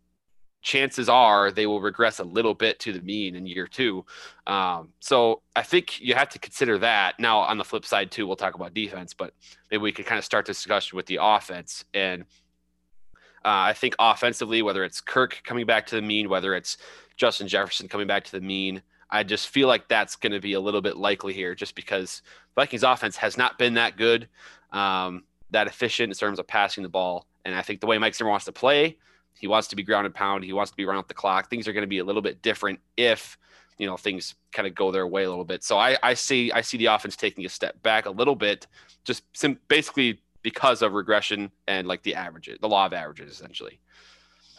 chances 0.64 1.10
are 1.10 1.52
they 1.52 1.68
will 1.68 1.82
regress 1.82 2.20
a 2.20 2.24
little 2.24 2.54
bit 2.54 2.80
to 2.80 2.94
the 2.94 3.02
mean 3.02 3.36
in 3.36 3.46
year 3.46 3.68
two. 3.68 4.06
Um, 4.48 4.90
so 5.00 5.42
I 5.56 5.62
think 5.62 6.00
you 6.02 6.16
have 6.16 6.30
to 6.30 6.40
consider 6.40 6.80
that. 6.80 7.20
Now, 7.20 7.40
on 7.40 7.58
the 7.58 7.64
flip 7.64 7.86
side, 7.86 8.12
too, 8.12 8.26
we'll 8.26 8.38
talk 8.38 8.56
about 8.56 8.74
defense, 8.74 9.14
but 9.14 9.34
maybe 9.70 9.84
we 9.84 9.92
could 9.92 10.06
kind 10.06 10.18
of 10.18 10.26
start 10.26 10.46
this 10.46 10.58
discussion 10.58 10.96
with 10.96 11.06
the 11.06 11.20
offense. 11.22 11.84
And 11.94 12.24
uh, 13.46 13.68
I 13.70 13.74
think 13.74 13.96
offensively, 14.00 14.62
whether 14.62 14.84
it's 14.86 15.02
Kirk 15.02 15.42
coming 15.44 15.66
back 15.66 15.86
to 15.88 15.96
the 15.96 16.02
mean, 16.02 16.30
whether 16.30 16.56
it's 16.56 16.78
Justin 17.18 17.48
Jefferson 17.48 17.90
coming 17.90 18.08
back 18.08 18.24
to 18.24 18.32
the 18.32 18.42
mean, 18.42 18.82
I 19.14 19.22
just 19.22 19.50
feel 19.50 19.68
like 19.68 19.88
that's 19.88 20.16
going 20.16 20.32
to 20.32 20.40
be 20.40 20.54
a 20.54 20.60
little 20.60 20.82
bit 20.82 20.98
likely 20.98 21.34
here, 21.34 21.54
just 21.54 21.76
because 21.76 22.24
Vikings 22.56 22.84
offense 22.84 23.16
has 23.18 23.38
not 23.38 23.60
been 23.60 23.76
that 23.76 23.96
good, 23.96 24.28
um, 24.72 25.24
that 25.52 25.68
efficient 25.68 26.12
in 26.12 26.18
terms 26.18 26.40
of 26.40 26.48
passing 26.48 26.82
the 26.82 26.90
ball. 26.90 27.28
And 27.46 27.54
I 27.54 27.62
think 27.62 27.80
the 27.80 27.86
way 27.86 28.00
Mike 28.00 28.16
Zimmer 28.16 28.32
wants 28.32 28.46
to 28.46 28.52
play, 28.52 28.98
he 29.38 29.46
wants 29.46 29.68
to 29.68 29.76
be 29.76 29.84
ground 29.84 30.08
and 30.08 30.16
pound. 30.16 30.44
He 30.44 30.52
wants 30.52 30.72
to 30.72 30.78
be 30.78 30.84
run 30.84 30.96
around 30.96 31.06
the 31.08 31.14
clock. 31.14 31.48
Things 31.48 31.68
are 31.68 31.74
going 31.74 31.84
to 31.84 31.88
be 31.88 32.00
a 32.00 32.04
little 32.04 32.24
bit 32.24 32.42
different 32.42 32.80
if 32.98 33.38
you 33.78 33.86
know 33.86 33.98
things 33.98 34.34
kind 34.52 34.68
of 34.68 34.74
go 34.74 34.92
their 34.92 35.06
way 35.06 35.26
a 35.26 35.30
little 35.30 35.46
bit. 35.46 35.64
So 35.64 35.78
I, 35.78 35.96
I 36.02 36.16
see 36.16 36.52
I 36.52 36.62
see 36.62 36.78
the 36.78 36.88
offense 36.88 37.16
taking 37.16 37.46
a 37.46 37.50
step 37.50 37.82
back 37.84 38.08
a 38.08 38.12
little 38.12 38.36
bit, 38.36 38.66
just 39.04 39.24
sim- 39.34 39.60
basically 39.68 40.22
because 40.42 40.82
of 40.82 40.94
regression 40.94 41.52
and 41.68 41.88
like 41.88 42.02
the 42.02 42.16
averages, 42.16 42.58
the 42.62 42.70
law 42.70 42.86
of 42.88 42.94
averages, 42.94 43.32
essentially. 43.32 43.80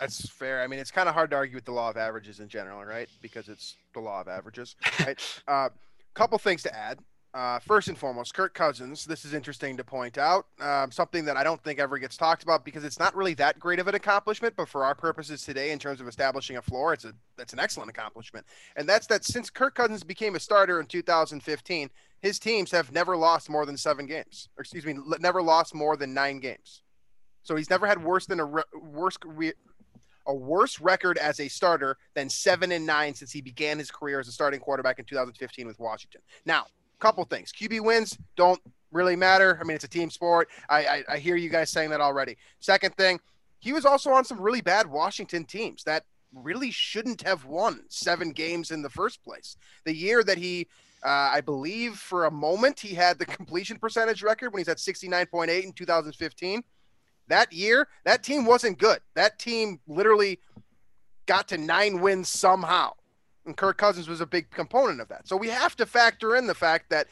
That's 0.04 0.28
fair. 0.28 0.62
I 0.62 0.66
mean, 0.66 0.80
it's 0.80 0.90
kind 0.90 1.08
of 1.08 1.14
hard 1.14 1.30
to 1.30 1.36
argue 1.36 1.54
with 1.54 1.64
the 1.64 1.72
law 1.72 1.88
of 1.88 1.96
averages 1.96 2.38
in 2.38 2.48
general, 2.48 2.84
right? 2.84 3.08
Because 3.22 3.48
it's 3.48 3.76
the 3.94 4.00
law 4.00 4.20
of 4.20 4.28
averages. 4.28 4.76
Right? 5.00 5.18
uh, 5.48 5.70
couple 6.12 6.36
things 6.38 6.62
to 6.64 6.76
add. 6.76 6.98
Uh, 7.32 7.58
first 7.58 7.88
and 7.88 7.96
foremost, 7.96 8.34
Kirk 8.34 8.52
Cousins. 8.52 9.06
This 9.06 9.24
is 9.24 9.32
interesting 9.32 9.78
to 9.78 9.82
point 9.82 10.18
out. 10.18 10.46
Um, 10.60 10.92
something 10.92 11.24
that 11.24 11.38
I 11.38 11.42
don't 11.42 11.60
think 11.64 11.80
ever 11.80 11.98
gets 11.98 12.18
talked 12.18 12.42
about 12.42 12.66
because 12.66 12.84
it's 12.84 12.98
not 12.98 13.16
really 13.16 13.32
that 13.34 13.58
great 13.58 13.80
of 13.80 13.88
an 13.88 13.94
accomplishment. 13.94 14.54
But 14.56 14.68
for 14.68 14.84
our 14.84 14.94
purposes 14.94 15.42
today, 15.42 15.72
in 15.72 15.78
terms 15.78 16.02
of 16.02 16.06
establishing 16.06 16.58
a 16.58 16.62
floor, 16.62 16.92
it's 16.92 17.06
a 17.06 17.14
that's 17.38 17.54
an 17.54 17.58
excellent 17.58 17.88
accomplishment. 17.88 18.44
And 18.76 18.86
that's 18.86 19.06
that 19.06 19.24
since 19.24 19.48
Kirk 19.48 19.74
Cousins 19.74 20.04
became 20.04 20.36
a 20.36 20.40
starter 20.40 20.78
in 20.80 20.86
2015, 20.86 21.90
his 22.20 22.38
teams 22.38 22.70
have 22.70 22.92
never 22.92 23.16
lost 23.16 23.48
more 23.48 23.64
than 23.64 23.78
seven 23.78 24.06
games. 24.06 24.50
Or 24.58 24.60
excuse 24.60 24.84
me, 24.84 24.94
never 25.18 25.42
lost 25.42 25.74
more 25.74 25.96
than 25.96 26.12
nine 26.12 26.40
games. 26.40 26.82
So 27.44 27.56
he's 27.56 27.70
never 27.70 27.86
had 27.86 28.02
worse 28.02 28.26
than 28.26 28.40
a 28.40 28.44
re- 28.44 28.62
worse 28.74 29.18
re- 29.24 29.52
a 30.26 30.34
worse 30.34 30.80
record 30.80 31.18
as 31.18 31.40
a 31.40 31.48
starter 31.48 31.96
than 32.14 32.28
seven 32.28 32.72
and 32.72 32.86
nine 32.86 33.14
since 33.14 33.32
he 33.32 33.40
began 33.40 33.78
his 33.78 33.90
career 33.90 34.20
as 34.20 34.28
a 34.28 34.32
starting 34.32 34.60
quarterback 34.60 34.98
in 34.98 35.04
2015 35.04 35.66
with 35.66 35.78
Washington. 35.78 36.20
Now, 36.44 36.66
couple 37.00 37.24
things: 37.24 37.52
QB 37.52 37.82
wins 37.82 38.18
don't 38.36 38.60
really 38.90 39.16
matter. 39.16 39.58
I 39.60 39.64
mean, 39.64 39.74
it's 39.74 39.84
a 39.84 39.88
team 39.88 40.08
sport. 40.10 40.48
I, 40.68 40.84
I, 40.84 41.04
I 41.10 41.18
hear 41.18 41.36
you 41.36 41.50
guys 41.50 41.70
saying 41.70 41.90
that 41.90 42.00
already. 42.00 42.36
Second 42.60 42.94
thing, 42.96 43.20
he 43.58 43.72
was 43.72 43.84
also 43.84 44.10
on 44.10 44.24
some 44.24 44.40
really 44.40 44.60
bad 44.60 44.86
Washington 44.86 45.44
teams 45.44 45.84
that 45.84 46.04
really 46.32 46.70
shouldn't 46.70 47.22
have 47.22 47.44
won 47.44 47.82
seven 47.88 48.30
games 48.30 48.70
in 48.70 48.82
the 48.82 48.90
first 48.90 49.22
place. 49.22 49.56
The 49.84 49.94
year 49.94 50.24
that 50.24 50.38
he 50.38 50.68
uh, 51.04 51.32
I 51.34 51.42
believe 51.42 51.96
for 51.96 52.24
a 52.24 52.30
moment 52.30 52.80
he 52.80 52.94
had 52.94 53.18
the 53.18 53.26
completion 53.26 53.78
percentage 53.78 54.22
record 54.22 54.52
when 54.52 54.60
he's 54.60 54.68
at 54.68 54.78
69.8 54.78 55.62
in 55.62 55.72
2015 55.72 56.62
that 57.28 57.52
year, 57.52 57.88
that 58.04 58.22
team 58.22 58.44
wasn't 58.44 58.78
good. 58.78 59.00
That 59.14 59.38
team 59.38 59.80
literally 59.86 60.40
got 61.26 61.48
to 61.48 61.58
nine 61.58 62.00
wins 62.00 62.28
somehow. 62.28 62.92
And 63.46 63.56
Kirk 63.56 63.78
Cousins 63.78 64.08
was 64.08 64.20
a 64.20 64.26
big 64.26 64.50
component 64.50 65.00
of 65.00 65.08
that. 65.08 65.28
So 65.28 65.36
we 65.36 65.48
have 65.48 65.76
to 65.76 65.86
factor 65.86 66.36
in 66.36 66.46
the 66.46 66.54
fact 66.54 66.90
that, 66.90 67.08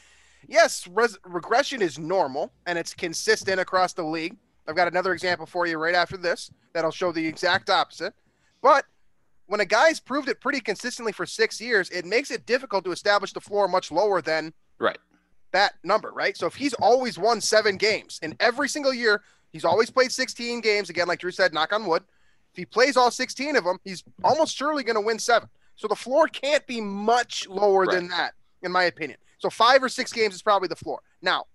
yes, 0.49 0.87
res- 0.87 1.19
regression 1.25 1.83
is 1.83 1.99
normal 1.99 2.53
and 2.67 2.79
it's 2.79 2.95
consistent 2.95 3.61
across 3.61 3.93
the 3.93 4.03
league. 4.03 4.37
I've 4.67 4.77
got 4.77 4.89
another 4.89 5.13
example 5.13 5.47
for 5.47 5.67
you 5.67 5.79
right 5.79 5.95
after 5.95 6.17
this 6.17 6.51
that'll 6.73 6.91
show 6.91 7.13
the 7.13 7.27
exact 7.27 7.69
opposite. 7.69 8.15
But 8.63 8.87
when 9.47 9.61
a 9.61 9.67
guy's 9.67 10.01
proved 10.01 10.29
it 10.29 10.41
pretty 10.41 10.61
consistently 10.61 11.13
for 11.13 11.27
six 11.27 11.61
years, 11.61 11.91
it 11.91 12.07
makes 12.07 12.31
it 12.31 12.47
difficult 12.47 12.85
to 12.85 12.93
establish 12.93 13.33
the 13.33 13.41
floor 13.41 13.69
much 13.69 13.91
lower 13.91 14.23
than 14.23 14.55
right 14.79 14.99
that 15.53 15.75
number, 15.85 16.11
right? 16.13 16.37
So 16.37 16.47
if 16.47 16.55
he's 16.55 16.75
always 16.75 17.19
won 17.19 17.41
seven 17.41 17.77
games 17.77 18.19
in 18.23 18.35
every 18.41 18.69
single 18.69 18.95
year 18.95 19.23
He's 19.53 19.65
always 19.65 19.91
played 19.91 20.11
16 20.11 20.61
games. 20.61 20.91
Again, 20.91 21.09
like 21.09 21.21
Drew 21.21 21.31
said, 21.31 21.53
knock 21.53 21.73
on 21.73 21.87
wood. 21.87 22.03
If 22.53 22.57
he 22.57 22.65
plays 22.65 22.97
all 22.97 23.11
16 23.11 23.57
of 23.57 23.65
them, 23.65 23.79
he's 23.85 24.03
almost 24.25 24.57
surely 24.57 24.83
going 24.85 24.97
to 24.97 25.01
win 25.01 25.19
seven. 25.19 25.49
So 25.77 25.89
the 25.89 25.97
floor 25.97 26.27
can't 26.29 26.67
be 26.67 26.81
much 26.81 27.47
lower 27.49 27.85
right. 27.85 27.95
than 27.95 28.09
that, 28.09 28.35
in 28.63 28.73
my 28.73 28.85
opinion. 28.85 29.19
So 29.39 29.51
five 29.51 29.83
or 29.83 29.89
six 29.89 30.13
games 30.13 30.35
is 30.35 30.43
probably 30.43 30.69
the 30.69 30.77
floor. 30.77 31.01
Now, 31.21 31.47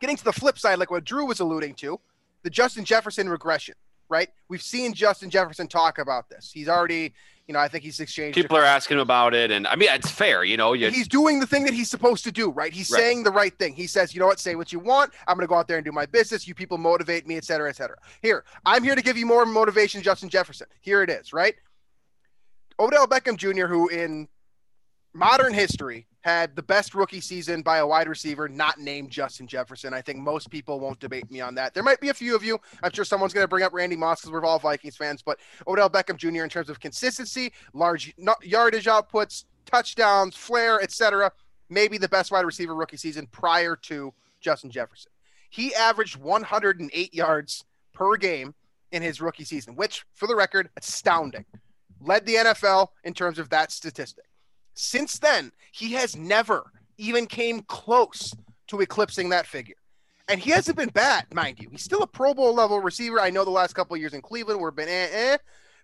getting 0.00 0.16
to 0.16 0.24
the 0.24 0.32
flip 0.32 0.58
side, 0.58 0.78
like 0.78 0.90
what 0.90 1.04
Drew 1.04 1.26
was 1.26 1.40
alluding 1.40 1.74
to, 1.76 1.98
the 2.42 2.50
Justin 2.50 2.84
Jefferson 2.84 3.28
regression, 3.28 3.74
right? 4.08 4.28
We've 4.48 4.62
seen 4.62 4.92
Justin 4.92 5.30
Jefferson 5.30 5.66
talk 5.66 5.98
about 5.98 6.28
this. 6.28 6.52
He's 6.52 6.68
already 6.68 7.14
you 7.46 7.52
know, 7.52 7.60
I 7.60 7.68
think 7.68 7.84
he's 7.84 8.00
exchanged. 8.00 8.36
People 8.36 8.56
are 8.56 8.64
asking 8.64 8.96
him 8.96 9.02
about 9.02 9.34
it, 9.34 9.50
and 9.50 9.66
I 9.66 9.76
mean, 9.76 9.90
it's 9.92 10.10
fair. 10.10 10.44
You 10.44 10.56
know, 10.56 10.72
you, 10.72 10.90
he's 10.90 11.08
doing 11.08 11.40
the 11.40 11.46
thing 11.46 11.64
that 11.64 11.74
he's 11.74 11.90
supposed 11.90 12.24
to 12.24 12.32
do, 12.32 12.50
right? 12.50 12.72
He's 12.72 12.90
right. 12.90 12.98
saying 12.98 13.22
the 13.22 13.30
right 13.30 13.56
thing. 13.58 13.74
He 13.74 13.86
says, 13.86 14.14
you 14.14 14.20
know 14.20 14.26
what, 14.26 14.40
say 14.40 14.54
what 14.54 14.72
you 14.72 14.78
want. 14.78 15.12
I'm 15.28 15.36
going 15.36 15.44
to 15.44 15.48
go 15.48 15.56
out 15.56 15.68
there 15.68 15.76
and 15.76 15.84
do 15.84 15.92
my 15.92 16.06
business. 16.06 16.48
You 16.48 16.54
people 16.54 16.78
motivate 16.78 17.26
me, 17.26 17.36
et 17.36 17.44
cetera, 17.44 17.68
et 17.68 17.76
cetera. 17.76 17.96
Here, 18.22 18.44
I'm 18.64 18.82
here 18.82 18.94
to 18.94 19.02
give 19.02 19.18
you 19.18 19.26
more 19.26 19.44
motivation, 19.44 20.00
Justin 20.00 20.30
Jefferson. 20.30 20.68
Here 20.80 21.02
it 21.02 21.10
is, 21.10 21.32
right? 21.34 21.54
Odell 22.78 23.06
Beckham 23.06 23.36
Jr., 23.36 23.66
who 23.66 23.88
in 23.88 24.26
modern 25.12 25.52
history 25.52 26.06
had 26.24 26.56
the 26.56 26.62
best 26.62 26.94
rookie 26.94 27.20
season 27.20 27.60
by 27.60 27.78
a 27.78 27.86
wide 27.86 28.08
receiver 28.08 28.48
not 28.48 28.78
named 28.78 29.10
Justin 29.10 29.46
Jefferson. 29.46 29.92
I 29.92 30.00
think 30.00 30.18
most 30.18 30.48
people 30.48 30.80
won't 30.80 30.98
debate 30.98 31.30
me 31.30 31.42
on 31.42 31.54
that. 31.56 31.74
There 31.74 31.82
might 31.82 32.00
be 32.00 32.08
a 32.08 32.14
few 32.14 32.34
of 32.34 32.42
you. 32.42 32.58
I'm 32.82 32.92
sure 32.92 33.04
someone's 33.04 33.34
going 33.34 33.44
to 33.44 33.48
bring 33.48 33.62
up 33.62 33.74
Randy 33.74 33.94
Moss 33.94 34.22
because 34.22 34.32
we're 34.32 34.42
all 34.42 34.58
Vikings 34.58 34.96
fans, 34.96 35.20
but 35.20 35.38
Odell 35.68 35.90
Beckham 35.90 36.16
Jr. 36.16 36.42
in 36.42 36.48
terms 36.48 36.70
of 36.70 36.80
consistency, 36.80 37.52
large 37.74 38.14
yardage 38.42 38.86
outputs, 38.86 39.44
touchdowns, 39.66 40.34
flair, 40.34 40.80
etc., 40.80 41.30
maybe 41.68 41.98
the 41.98 42.08
best 42.08 42.32
wide 42.32 42.46
receiver 42.46 42.74
rookie 42.74 42.96
season 42.96 43.26
prior 43.30 43.76
to 43.76 44.14
Justin 44.40 44.70
Jefferson. 44.70 45.12
He 45.50 45.74
averaged 45.74 46.16
108 46.16 47.14
yards 47.14 47.66
per 47.92 48.16
game 48.16 48.54
in 48.92 49.02
his 49.02 49.20
rookie 49.20 49.44
season, 49.44 49.76
which, 49.76 50.06
for 50.14 50.26
the 50.26 50.34
record, 50.34 50.70
astounding. 50.78 51.44
Led 52.00 52.24
the 52.24 52.36
NFL 52.36 52.88
in 53.04 53.12
terms 53.12 53.38
of 53.38 53.50
that 53.50 53.72
statistic. 53.72 54.24
Since 54.74 55.18
then, 55.18 55.52
he 55.72 55.92
has 55.92 56.16
never 56.16 56.70
even 56.98 57.26
came 57.26 57.62
close 57.62 58.34
to 58.68 58.80
eclipsing 58.80 59.28
that 59.30 59.46
figure. 59.46 59.76
And 60.28 60.40
he 60.40 60.50
hasn't 60.50 60.76
been 60.76 60.88
bad, 60.88 61.32
mind 61.34 61.58
you. 61.60 61.68
He's 61.70 61.84
still 61.84 62.02
a 62.02 62.06
Pro 62.06 62.32
Bowl 62.32 62.54
level 62.54 62.80
receiver. 62.80 63.20
I 63.20 63.30
know 63.30 63.44
the 63.44 63.50
last 63.50 63.74
couple 63.74 63.96
years 63.96 64.14
in 64.14 64.22
Cleveland 64.22 64.60
were 64.60 64.70
been 64.70 64.88
eh, 64.88 65.08
eh, 65.12 65.36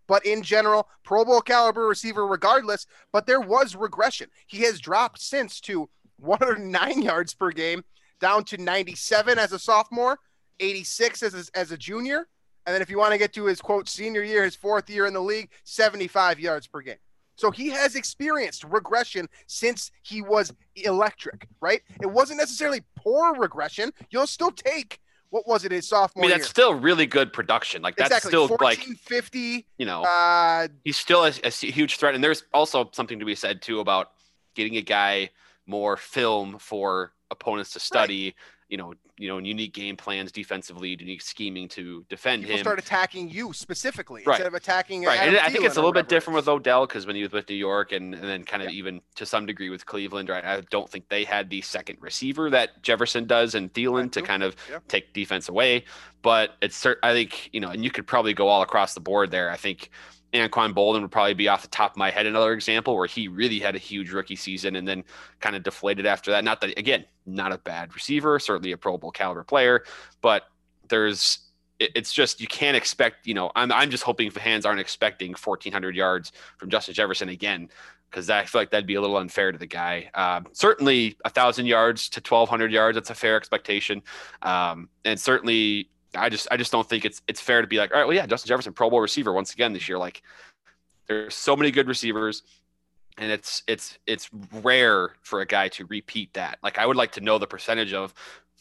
but 0.06 0.24
in 0.24 0.42
general, 0.42 0.88
Pro 1.04 1.24
Bowl 1.24 1.40
caliber 1.40 1.86
receiver 1.86 2.26
regardless. 2.26 2.86
But 3.12 3.26
there 3.26 3.40
was 3.40 3.76
regression. 3.76 4.28
He 4.46 4.62
has 4.62 4.80
dropped 4.80 5.20
since 5.20 5.60
to 5.62 5.90
109 6.16 7.02
yards 7.02 7.34
per 7.34 7.50
game, 7.50 7.84
down 8.18 8.44
to 8.44 8.56
97 8.56 9.38
as 9.38 9.52
a 9.52 9.58
sophomore, 9.58 10.18
86 10.58 11.22
as 11.22 11.34
a, 11.34 11.58
as 11.58 11.70
a 11.70 11.76
junior, 11.76 12.26
and 12.66 12.74
then 12.74 12.82
if 12.82 12.90
you 12.90 12.98
want 12.98 13.12
to 13.12 13.18
get 13.18 13.32
to 13.34 13.46
his 13.46 13.60
quote 13.60 13.88
senior 13.88 14.22
year, 14.22 14.44
his 14.44 14.54
fourth 14.54 14.88
year 14.90 15.06
in 15.06 15.14
the 15.14 15.22
league, 15.22 15.50
75 15.64 16.38
yards 16.38 16.66
per 16.66 16.80
game. 16.80 16.98
So 17.40 17.50
he 17.50 17.70
has 17.70 17.96
experienced 17.96 18.64
regression 18.64 19.26
since 19.46 19.90
he 20.02 20.20
was 20.20 20.52
electric, 20.76 21.48
right? 21.62 21.80
It 22.02 22.06
wasn't 22.06 22.38
necessarily 22.38 22.82
poor 22.96 23.34
regression. 23.34 23.92
You'll 24.10 24.26
still 24.26 24.50
take 24.50 25.00
what 25.30 25.46
was 25.46 25.64
it 25.64 25.72
his 25.72 25.88
sophomore? 25.88 26.24
I 26.24 26.26
mean, 26.26 26.30
that's 26.32 26.48
year? 26.48 26.50
still 26.50 26.74
really 26.74 27.06
good 27.06 27.32
production. 27.32 27.80
Like 27.80 27.96
that's 27.96 28.10
exactly. 28.10 28.30
still 28.30 28.48
14, 28.48 28.66
like 28.66 28.80
50. 28.98 29.66
You 29.78 29.86
know, 29.86 30.02
uh, 30.02 30.68
he's 30.84 30.98
still 30.98 31.24
a, 31.24 31.32
a, 31.42 31.48
huge 31.48 31.96
threat. 31.96 32.14
And 32.14 32.22
there's 32.22 32.44
also 32.52 32.90
something 32.92 33.20
to 33.20 33.24
be 33.24 33.34
said 33.34 33.62
too 33.62 33.80
about 33.80 34.10
getting 34.54 34.76
a 34.76 34.82
guy 34.82 35.30
more 35.66 35.96
film 35.96 36.58
for 36.58 37.12
opponents 37.30 37.72
to 37.72 37.80
study. 37.80 38.24
Right 38.24 38.34
you 38.70 38.76
know, 38.76 38.94
you 39.18 39.28
know, 39.28 39.36
and 39.36 39.46
unique 39.46 39.74
game 39.74 39.96
plans 39.96 40.30
defensively, 40.30 40.90
unique 40.90 41.20
scheming 41.20 41.68
to 41.68 42.06
defend 42.08 42.42
People 42.42 42.56
him. 42.56 42.64
Start 42.64 42.78
attacking 42.78 43.28
you 43.28 43.52
specifically 43.52 44.22
right. 44.24 44.34
instead 44.34 44.46
of 44.46 44.54
attacking. 44.54 45.04
Right, 45.04 45.18
and 45.18 45.36
I 45.36 45.50
think 45.50 45.64
it's 45.64 45.76
a 45.76 45.80
little 45.80 45.92
bit 45.92 46.08
different 46.08 46.36
with 46.36 46.48
Odell 46.48 46.86
because 46.86 47.04
when 47.04 47.16
he 47.16 47.22
was 47.22 47.32
with 47.32 47.48
New 47.48 47.56
York, 47.56 47.90
and, 47.90 48.14
and 48.14 48.22
then 48.22 48.44
kind 48.44 48.62
of 48.62 48.70
yeah. 48.70 48.78
even 48.78 49.00
to 49.16 49.26
some 49.26 49.44
degree 49.44 49.68
with 49.68 49.84
Cleveland, 49.84 50.28
right? 50.28 50.44
I 50.44 50.60
don't 50.70 50.88
think 50.88 51.08
they 51.08 51.24
had 51.24 51.50
the 51.50 51.60
second 51.62 51.98
receiver 52.00 52.48
that 52.50 52.80
Jefferson 52.82 53.26
does 53.26 53.56
and 53.56 53.72
Thielen 53.72 54.12
to 54.12 54.22
kind 54.22 54.44
of 54.44 54.54
yeah. 54.70 54.78
take 54.86 55.12
defense 55.12 55.48
away. 55.48 55.84
But 56.22 56.52
it's 56.62 56.86
I 57.02 57.12
think 57.12 57.50
you 57.52 57.60
know, 57.60 57.70
and 57.70 57.82
you 57.82 57.90
could 57.90 58.06
probably 58.06 58.34
go 58.34 58.46
all 58.46 58.62
across 58.62 58.94
the 58.94 59.00
board 59.00 59.32
there. 59.32 59.50
I 59.50 59.56
think 59.56 59.90
Anquan 60.32 60.74
Boldin 60.74 61.02
would 61.02 61.10
probably 61.10 61.34
be 61.34 61.48
off 61.48 61.62
the 61.62 61.68
top 61.68 61.92
of 61.92 61.96
my 61.96 62.10
head 62.10 62.26
another 62.26 62.52
example 62.52 62.96
where 62.96 63.06
he 63.06 63.28
really 63.28 63.58
had 63.58 63.74
a 63.74 63.78
huge 63.78 64.10
rookie 64.10 64.36
season 64.36 64.76
and 64.76 64.86
then 64.86 65.04
kind 65.40 65.56
of 65.56 65.62
deflated 65.62 66.06
after 66.06 66.30
that. 66.30 66.44
Not 66.44 66.60
that 66.60 66.78
again, 66.78 67.04
not 67.26 67.52
a 67.52 67.58
bad 67.58 67.94
receiver, 67.94 68.38
certainly 68.38 68.72
a 68.72 68.76
Pro 68.76 68.96
Bowl 68.96 69.10
caliber 69.10 69.44
player, 69.44 69.84
but 70.20 70.44
there's 70.88 71.50
it's 71.80 72.12
just 72.12 72.40
you 72.40 72.46
can't 72.46 72.76
expect. 72.76 73.26
You 73.26 73.34
know, 73.34 73.50
I'm 73.56 73.72
I'm 73.72 73.90
just 73.90 74.04
hoping 74.04 74.30
fans 74.30 74.66
aren't 74.66 74.80
expecting 74.80 75.30
1,400 75.30 75.96
yards 75.96 76.32
from 76.58 76.70
Justin 76.70 76.94
Jefferson 76.94 77.30
again 77.30 77.68
because 78.10 78.28
I 78.28 78.44
feel 78.44 78.60
like 78.60 78.70
that'd 78.70 78.86
be 78.86 78.96
a 78.96 79.00
little 79.00 79.16
unfair 79.16 79.52
to 79.52 79.58
the 79.58 79.66
guy. 79.66 80.10
Um, 80.14 80.46
certainly, 80.52 81.16
a 81.24 81.30
thousand 81.30 81.66
yards 81.66 82.08
to 82.10 82.20
1,200 82.20 82.72
yards 82.72 82.96
that's 82.96 83.10
a 83.10 83.14
fair 83.14 83.36
expectation, 83.36 84.02
um, 84.42 84.88
and 85.04 85.18
certainly 85.18 85.88
I 86.14 86.28
just 86.28 86.48
I 86.50 86.56
just 86.56 86.72
don't 86.72 86.88
think 86.88 87.04
it's 87.04 87.22
it's 87.28 87.40
fair 87.40 87.60
to 87.60 87.66
be 87.66 87.78
like, 87.78 87.92
all 87.92 87.98
right, 87.98 88.06
well, 88.06 88.16
yeah, 88.16 88.26
Justin 88.26 88.48
Jefferson, 88.48 88.72
Pro 88.72 88.90
Bowl 88.90 89.00
receiver 89.00 89.32
once 89.32 89.52
again 89.52 89.72
this 89.72 89.88
year. 89.88 89.98
Like, 89.98 90.22
there's 91.06 91.34
so 91.34 91.56
many 91.56 91.70
good 91.70 91.88
receivers, 91.88 92.42
and 93.18 93.30
it's 93.30 93.62
it's 93.66 93.98
it's 94.06 94.28
rare 94.62 95.14
for 95.22 95.40
a 95.40 95.46
guy 95.46 95.68
to 95.68 95.86
repeat 95.86 96.32
that. 96.34 96.58
Like, 96.62 96.78
I 96.78 96.86
would 96.86 96.96
like 96.96 97.12
to 97.12 97.20
know 97.20 97.38
the 97.38 97.46
percentage 97.46 97.92
of 97.92 98.14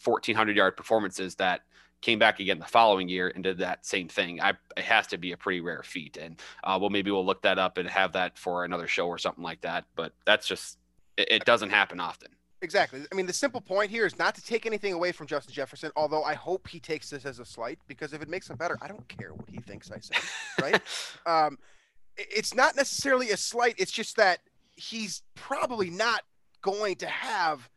1,400 0.03 0.56
yard 0.56 0.77
performances 0.77 1.36
that 1.36 1.62
came 2.01 2.20
back 2.20 2.39
again 2.39 2.60
the 2.60 2.65
following 2.65 3.10
year 3.10 3.32
and 3.34 3.44
did 3.44 3.58
that 3.58 3.86
same 3.86 4.08
thing. 4.08 4.39
I, 4.41 4.53
it 4.77 4.86
has 4.86 5.08
to 5.08 5.18
be 5.18 5.34
a 5.34 5.38
pretty 5.38 5.60
rare 5.60 5.84
feat, 5.84 6.18
and 6.18 6.39
uh, 6.63 6.77
well, 6.79 6.89
maybe 6.89 7.12
we'll 7.12 7.25
look 7.25 7.41
that 7.41 7.60
up 7.60 7.77
and 7.77 7.89
have 7.89 8.13
that 8.13 8.38
for 8.38 8.63
another 8.63 8.88
show 8.88 9.08
or 9.08 9.18
something 9.18 9.44
like 9.44 9.62
that. 9.62 9.86
But 9.96 10.13
that's 10.25 10.48
just 10.48 10.77
it, 11.18 11.32
it 11.32 11.46
doesn't 11.46 11.72
happen 11.72 12.00
often. 12.00 12.29
Exactly. 12.62 13.01
I 13.10 13.16
mean, 13.16 13.25
the 13.25 13.34
simple 13.34 13.62
point 13.62 13.89
here 13.89 14.06
is 14.06 14.18
not 14.20 14.36
to 14.36 14.44
take 14.44 14.66
anything 14.66 14.92
away 14.94 15.13
from 15.13 15.28
Justin 15.28 15.54
Jefferson, 15.54 15.92
although 15.96 16.24
I 16.24 16.34
hope 16.34 16.68
he 16.68 16.80
takes 16.80 17.10
this 17.10 17.25
as 17.25 17.39
a 17.39 17.46
slight 17.46 17.80
because 17.88 18.12
if 18.12 18.22
it 18.22 18.28
makes 18.28 18.50
him 18.50 18.58
better, 18.58 18.78
I 18.82 18.88
don't 18.88 19.08
care 19.08 19.34
what 19.34 19.50
he 19.50 19.62
thinks 19.62 19.89
I 19.92 20.00
say, 20.00 20.16
right? 20.62 20.82
um, 21.25 21.58
it's 22.18 22.54
not 22.54 22.75
necessarily 22.75 23.32
a 23.32 23.38
slight. 23.38 23.75
It's 23.78 23.92
just 23.92 24.18
that 24.18 24.39
he's 24.75 25.22
probably 25.36 25.89
not 25.89 26.24
going 26.62 26.96
to 26.98 27.08
have 27.08 27.70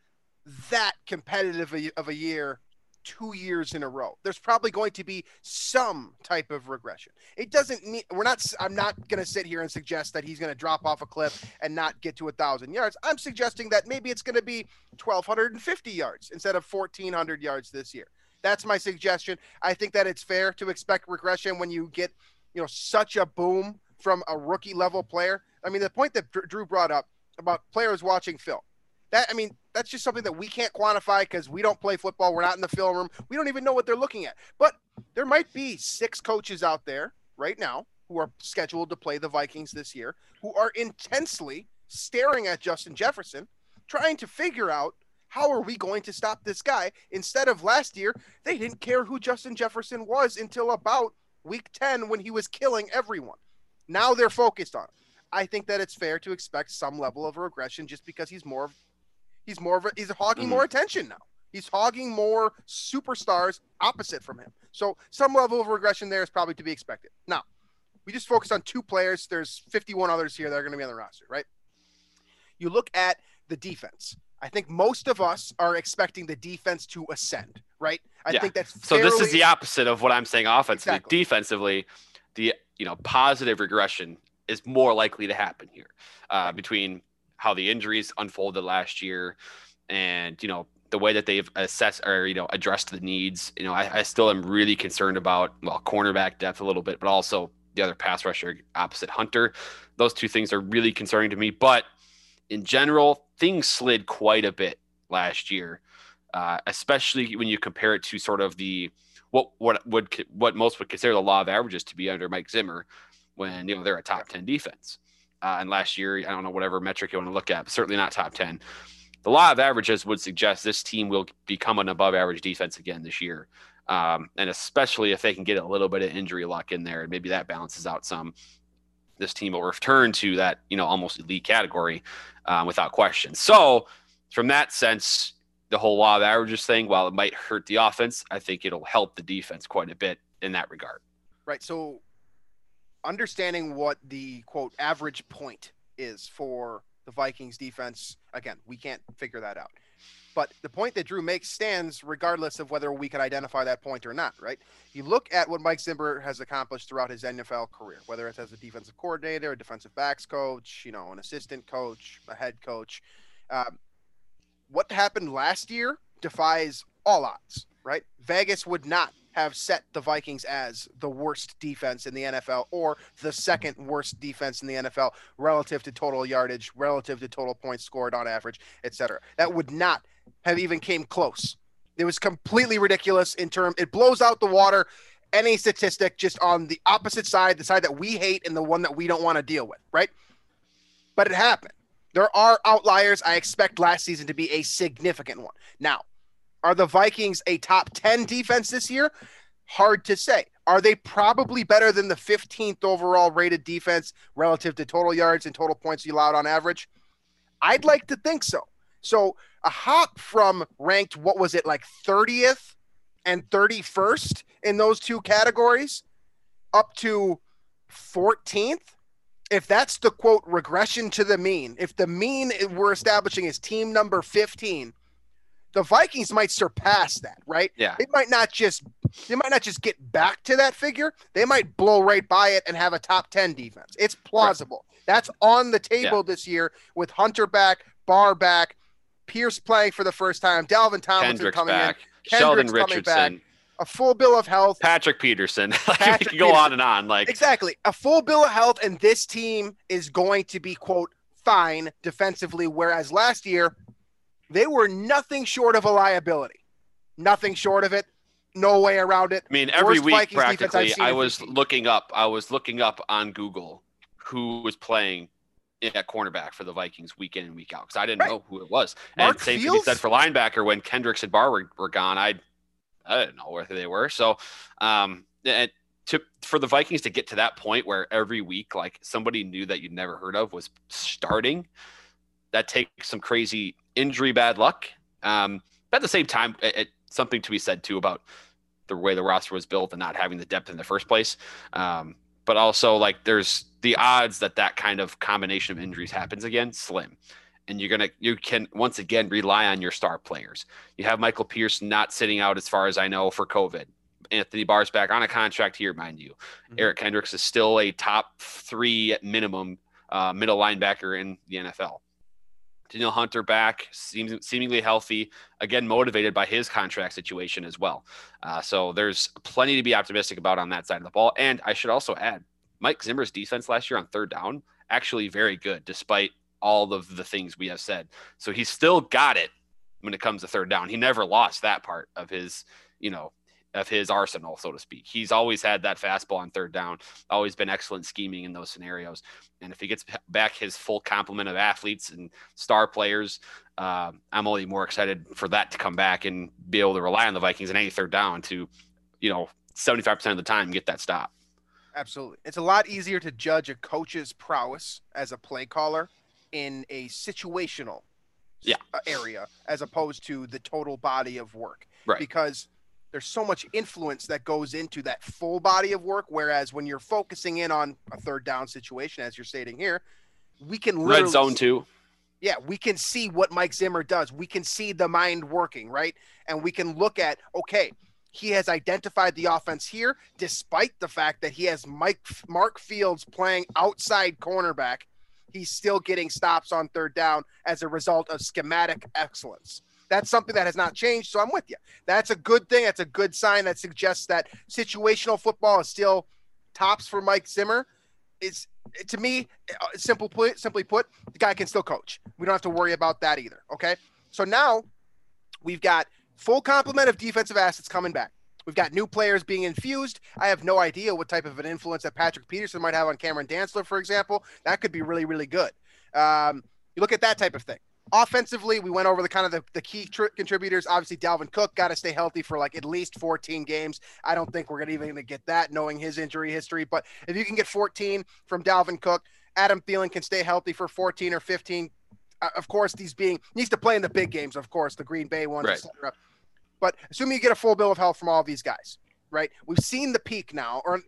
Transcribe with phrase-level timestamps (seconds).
[0.71, 2.59] that competitive of a year
[3.05, 4.17] two years in a row.
[4.23, 7.13] There's probably going to be some type of regression.
[7.37, 8.45] It doesn't mean we're not.
[8.61, 11.07] I'm not going to sit here and suggest that he's going to drop off a
[11.07, 12.97] cliff and not get to a thousand yards.
[13.03, 14.67] I'm suggesting that maybe it's going to be
[15.03, 18.09] 1,250 yards instead of 1,400 yards this year.
[18.43, 19.39] That's my suggestion.
[19.63, 22.13] I think that it's fair to expect regression when you get,
[22.55, 25.43] you know, such a boom from a rookie level player.
[25.65, 27.07] I mean, the point that Drew brought up
[27.39, 28.61] about players watching film.
[29.13, 32.35] That I mean, that's just something that we can't quantify because we don't play football.
[32.35, 33.09] We're not in the film room.
[33.29, 34.37] We don't even know what they're looking at.
[34.59, 34.75] But
[35.15, 39.29] there might be six coaches out there right now who are scheduled to play the
[39.29, 43.49] Vikings this year who are intensely staring at Justin Jefferson,
[43.87, 44.95] trying to figure out
[45.29, 46.93] how are we going to stop this guy?
[47.11, 48.15] Instead of last year,
[48.45, 51.15] they didn't care who Justin Jefferson was until about
[51.45, 53.39] week 10 when he was killing everyone.
[53.89, 54.91] Now they're focused on him.
[55.33, 58.69] I think that it's fair to expect some level of regression just because he's more
[59.47, 60.51] he's more of a, he's hogging Mhm.
[60.51, 61.19] more attention now.
[61.53, 64.53] He's hogging more superstars opposite from him.
[64.73, 67.11] So some level of regression there is probably to be expected.
[67.27, 67.43] Now,
[68.07, 69.27] we just focused on two players.
[69.27, 71.45] There's 51 others here that are going to be on the roster, right?
[72.59, 74.17] You look at the defense.
[74.41, 78.01] I think most of us are expecting the defense to ascend, right?
[78.25, 78.41] I Yeah.
[78.41, 80.97] think that's So this is the opposite of what I'm saying offensively.
[80.97, 81.19] Exactly.
[81.19, 81.87] Defensively,
[82.35, 84.17] the you know positive regression
[84.49, 85.91] is more likely to happen here
[86.31, 87.03] uh, between
[87.43, 89.37] how the injuries unfolded last year
[89.89, 93.53] and you know the way that they've assessed or you know addressed the needs.
[93.59, 97.01] You know, I, I still am really concerned about well cornerback depth a little bit,
[97.01, 99.55] but also the other pass rusher opposite Hunter.
[99.97, 101.51] Those two things are really concerning to me.
[101.51, 101.85] But
[102.49, 104.79] in general, things slid quite a bit
[105.11, 105.81] last year,
[106.35, 108.89] uh, especially when you compare it to sort of the
[109.31, 112.49] what what would what most would consider the law of averages to be under Mike
[112.49, 112.87] Zimmer,
[113.35, 114.99] when you know they're a top ten defense.
[115.43, 117.73] Uh, and last year, I don't know whatever metric you want to look at, but
[117.73, 118.61] certainly not top ten.
[119.23, 123.03] The law of averages would suggest this team will become an above average defense again
[123.03, 123.49] this year,
[123.89, 127.03] um, and especially if they can get a little bit of injury luck in there,
[127.03, 128.35] and maybe that balances out some.
[129.19, 132.03] This team will return to that you know almost elite category
[132.47, 133.35] um, without question.
[133.35, 133.87] So,
[134.31, 135.35] from that sense,
[135.73, 138.85] the whole law of averages thing, while it might hurt the offense, I think it'll
[138.85, 141.01] help the defense quite a bit in that regard.
[141.47, 141.63] Right.
[141.63, 142.01] So
[143.05, 149.41] understanding what the quote average point is for the Vikings defense, again, we can't figure
[149.41, 149.71] that out.
[150.35, 154.07] But the point that Drew makes stands regardless of whether we can identify that point
[154.07, 154.59] or not, right?
[154.95, 158.53] You look at what Mike Zimmer has accomplished throughout his NFL career, whether it's as
[158.53, 163.03] a defensive coordinator, a defensive backs coach, you know, an assistant coach, a head coach.
[163.51, 163.79] Um,
[164.71, 168.05] what happened last year defies all odds, right?
[168.25, 172.99] Vegas would not have set the Vikings as the worst defense in the NFL or
[173.21, 177.85] the second worst defense in the NFL relative to total yardage, relative to total points
[177.85, 179.21] scored on average, etc.
[179.37, 180.03] That would not
[180.43, 181.57] have even came close.
[181.97, 184.87] It was completely ridiculous in term it blows out the water
[185.33, 188.83] any statistic just on the opposite side, the side that we hate and the one
[188.83, 190.11] that we don't want to deal with, right?
[191.17, 191.73] But it happened.
[192.15, 193.23] There are outliers.
[193.23, 195.55] I expect last season to be a significant one.
[195.81, 196.03] Now,
[196.63, 199.13] are the Vikings a top 10 defense this year?
[199.67, 200.47] Hard to say.
[200.67, 205.55] Are they probably better than the 15th overall rated defense relative to total yards and
[205.55, 206.89] total points allowed on average?
[207.61, 208.61] I'd like to think so.
[209.01, 212.75] So a hop from ranked, what was it, like 30th
[213.25, 216.05] and 31st in those two categories
[216.73, 217.41] up to
[217.91, 218.79] 14th
[219.53, 223.93] if that's the quote regression to the mean, if the mean we're establishing is team
[223.93, 224.95] number 15,
[225.73, 227.73] the Vikings might surpass that, right?
[227.77, 227.97] Yeah.
[227.99, 228.83] They might not just
[229.29, 231.13] they might not just get back to that figure.
[231.35, 233.95] They might blow right by it and have a top 10 defense.
[233.99, 234.85] It's plausible.
[235.07, 238.77] That's on the table this year with Hunter back, Barr back,
[239.27, 242.97] Pierce playing for the first time, Dalvin Tomlinson Kendrick's coming back, in, Sheldon Kendrick's coming
[242.97, 243.41] Richardson, in,
[243.81, 244.79] a full bill of health.
[244.81, 245.71] Patrick Peterson.
[245.89, 246.65] like Patrick go Peterson.
[246.65, 247.09] on and on.
[247.09, 247.77] Like Exactly.
[247.85, 251.11] A full bill of health, and this team is going to be, quote,
[251.45, 252.67] fine defensively.
[252.67, 253.77] Whereas last year,
[254.53, 256.61] they were nothing short of a liability.
[257.17, 258.07] Nothing short of it.
[258.55, 259.45] No way around it.
[259.49, 262.11] I mean, every Worst week Vikings practically, I was looking up.
[262.15, 263.83] I was looking up on Google
[264.17, 265.29] who was playing
[265.83, 268.31] at cornerback for the Vikings week in and week out because I didn't Right.
[268.31, 268.95] know who it was.
[269.17, 269.79] Mark and same thing Fields?
[269.81, 272.19] he said for linebacker when Kendricks and Barr were, were gone.
[272.19, 272.35] I
[273.05, 274.09] I didn't know where they were.
[274.09, 274.37] So,
[274.81, 275.71] um, and
[276.07, 279.67] to for the Vikings to get to that point where every week like somebody new
[279.67, 281.67] that you'd never heard of was starting,
[282.53, 284.87] that takes some crazy injury bad luck.
[285.23, 288.23] Um, but at the same time, it, it, something to be said too about
[288.89, 291.37] the way the roster was built and not having the depth in the first place.
[291.73, 296.45] Um, but also like there's the odds that that kind of combination of injuries happens
[296.45, 297.17] again slim
[297.69, 301.45] and you're gonna you can once again rely on your star players you have michael
[301.45, 303.85] pierce not sitting out as far as i know for covid
[304.31, 306.35] anthony barr's back on a contract here mind you
[306.73, 306.75] Mhm.
[306.79, 309.79] eric kendricks is still a top three minimum
[310.11, 311.99] uh, middle linebacker in the nfl
[312.93, 318.05] Danielle Hunter back, seems seemingly healthy, again motivated by his contract situation as well.
[318.43, 321.33] Uh, so there's plenty to be optimistic about on that side of the ball.
[321.39, 322.45] And I should also add,
[322.81, 327.25] Mike Zimmer's defense last year on third down actually very good, despite all of the
[327.25, 328.09] things we have said.
[328.39, 329.51] So he's still got it
[330.03, 330.89] when it comes to third down.
[330.89, 332.65] He never lost that part of his,
[333.01, 333.33] you know,
[333.75, 335.05] of his arsenal, so to speak.
[335.07, 336.99] He's always had that fastball on third down,
[337.31, 339.23] always been excellent scheming in those scenarios.
[339.61, 343.41] And if he gets back his full complement of athletes and star players,
[343.79, 347.27] uh, I'm only more excited for that to come back and be able to rely
[347.27, 348.69] on the Vikings in any third down to,
[349.21, 351.33] you know, 75% of the time get that stop.
[351.95, 352.39] Absolutely.
[352.45, 356.09] It's a lot easier to judge a coach's prowess as a play caller
[356.53, 358.03] in a situational
[358.63, 358.77] yeah.
[359.07, 361.87] area as opposed to the total body of work.
[362.07, 362.19] Right.
[362.19, 362.69] Because
[363.13, 366.25] there's so much influence that goes into that full body of work.
[366.29, 370.03] Whereas when you're focusing in on a third down situation, as you're stating here,
[370.67, 371.85] we can red zone too.
[372.41, 374.33] Yeah, we can see what Mike Zimmer does.
[374.33, 376.17] We can see the mind working, right?
[376.49, 377.93] And we can look at, okay,
[378.33, 383.25] he has identified the offense here, despite the fact that he has Mike Mark Fields
[383.25, 385.03] playing outside cornerback.
[385.53, 389.83] He's still getting stops on third down as a result of schematic excellence.
[390.13, 391.31] That's something that has not changed.
[391.31, 391.77] So I'm with you.
[392.05, 392.85] That's a good thing.
[392.85, 396.27] That's a good sign that suggests that situational football is still
[396.75, 397.87] tops for Mike Zimmer.
[398.39, 398.67] It's
[399.09, 399.49] to me,
[399.81, 402.21] uh, simple put, simply put, the guy can still coach.
[402.37, 403.63] We don't have to worry about that either.
[403.73, 403.97] Okay.
[404.33, 404.83] So now
[405.63, 408.33] we've got full complement of defensive assets coming back.
[408.67, 410.21] We've got new players being infused.
[410.37, 413.17] I have no idea what type of an influence that Patrick Peterson might have on
[413.17, 414.45] Cameron Dantzler, for example.
[414.67, 415.71] That could be really, really good.
[416.13, 416.63] Um,
[416.95, 417.79] you look at that type of thing.
[418.13, 420.87] Offensively, we went over the kind of the, the key tr- contributors.
[420.87, 424.01] Obviously, Dalvin Cook got to stay healthy for like at least 14 games.
[424.23, 426.85] I don't think we're gonna even gonna get that, knowing his injury history.
[426.85, 429.23] But if you can get 14 from Dalvin Cook,
[429.57, 431.91] Adam Thielen can stay healthy for 14 or 15.
[432.43, 434.57] Uh, of course, these being needs to play in the big games.
[434.57, 435.75] Of course, the Green Bay ones, Right.
[435.79, 436.13] etc.
[436.81, 438.99] But assuming you get a full bill of health from all these guys,
[439.31, 439.51] right?
[439.67, 441.01] We've seen the peak now, or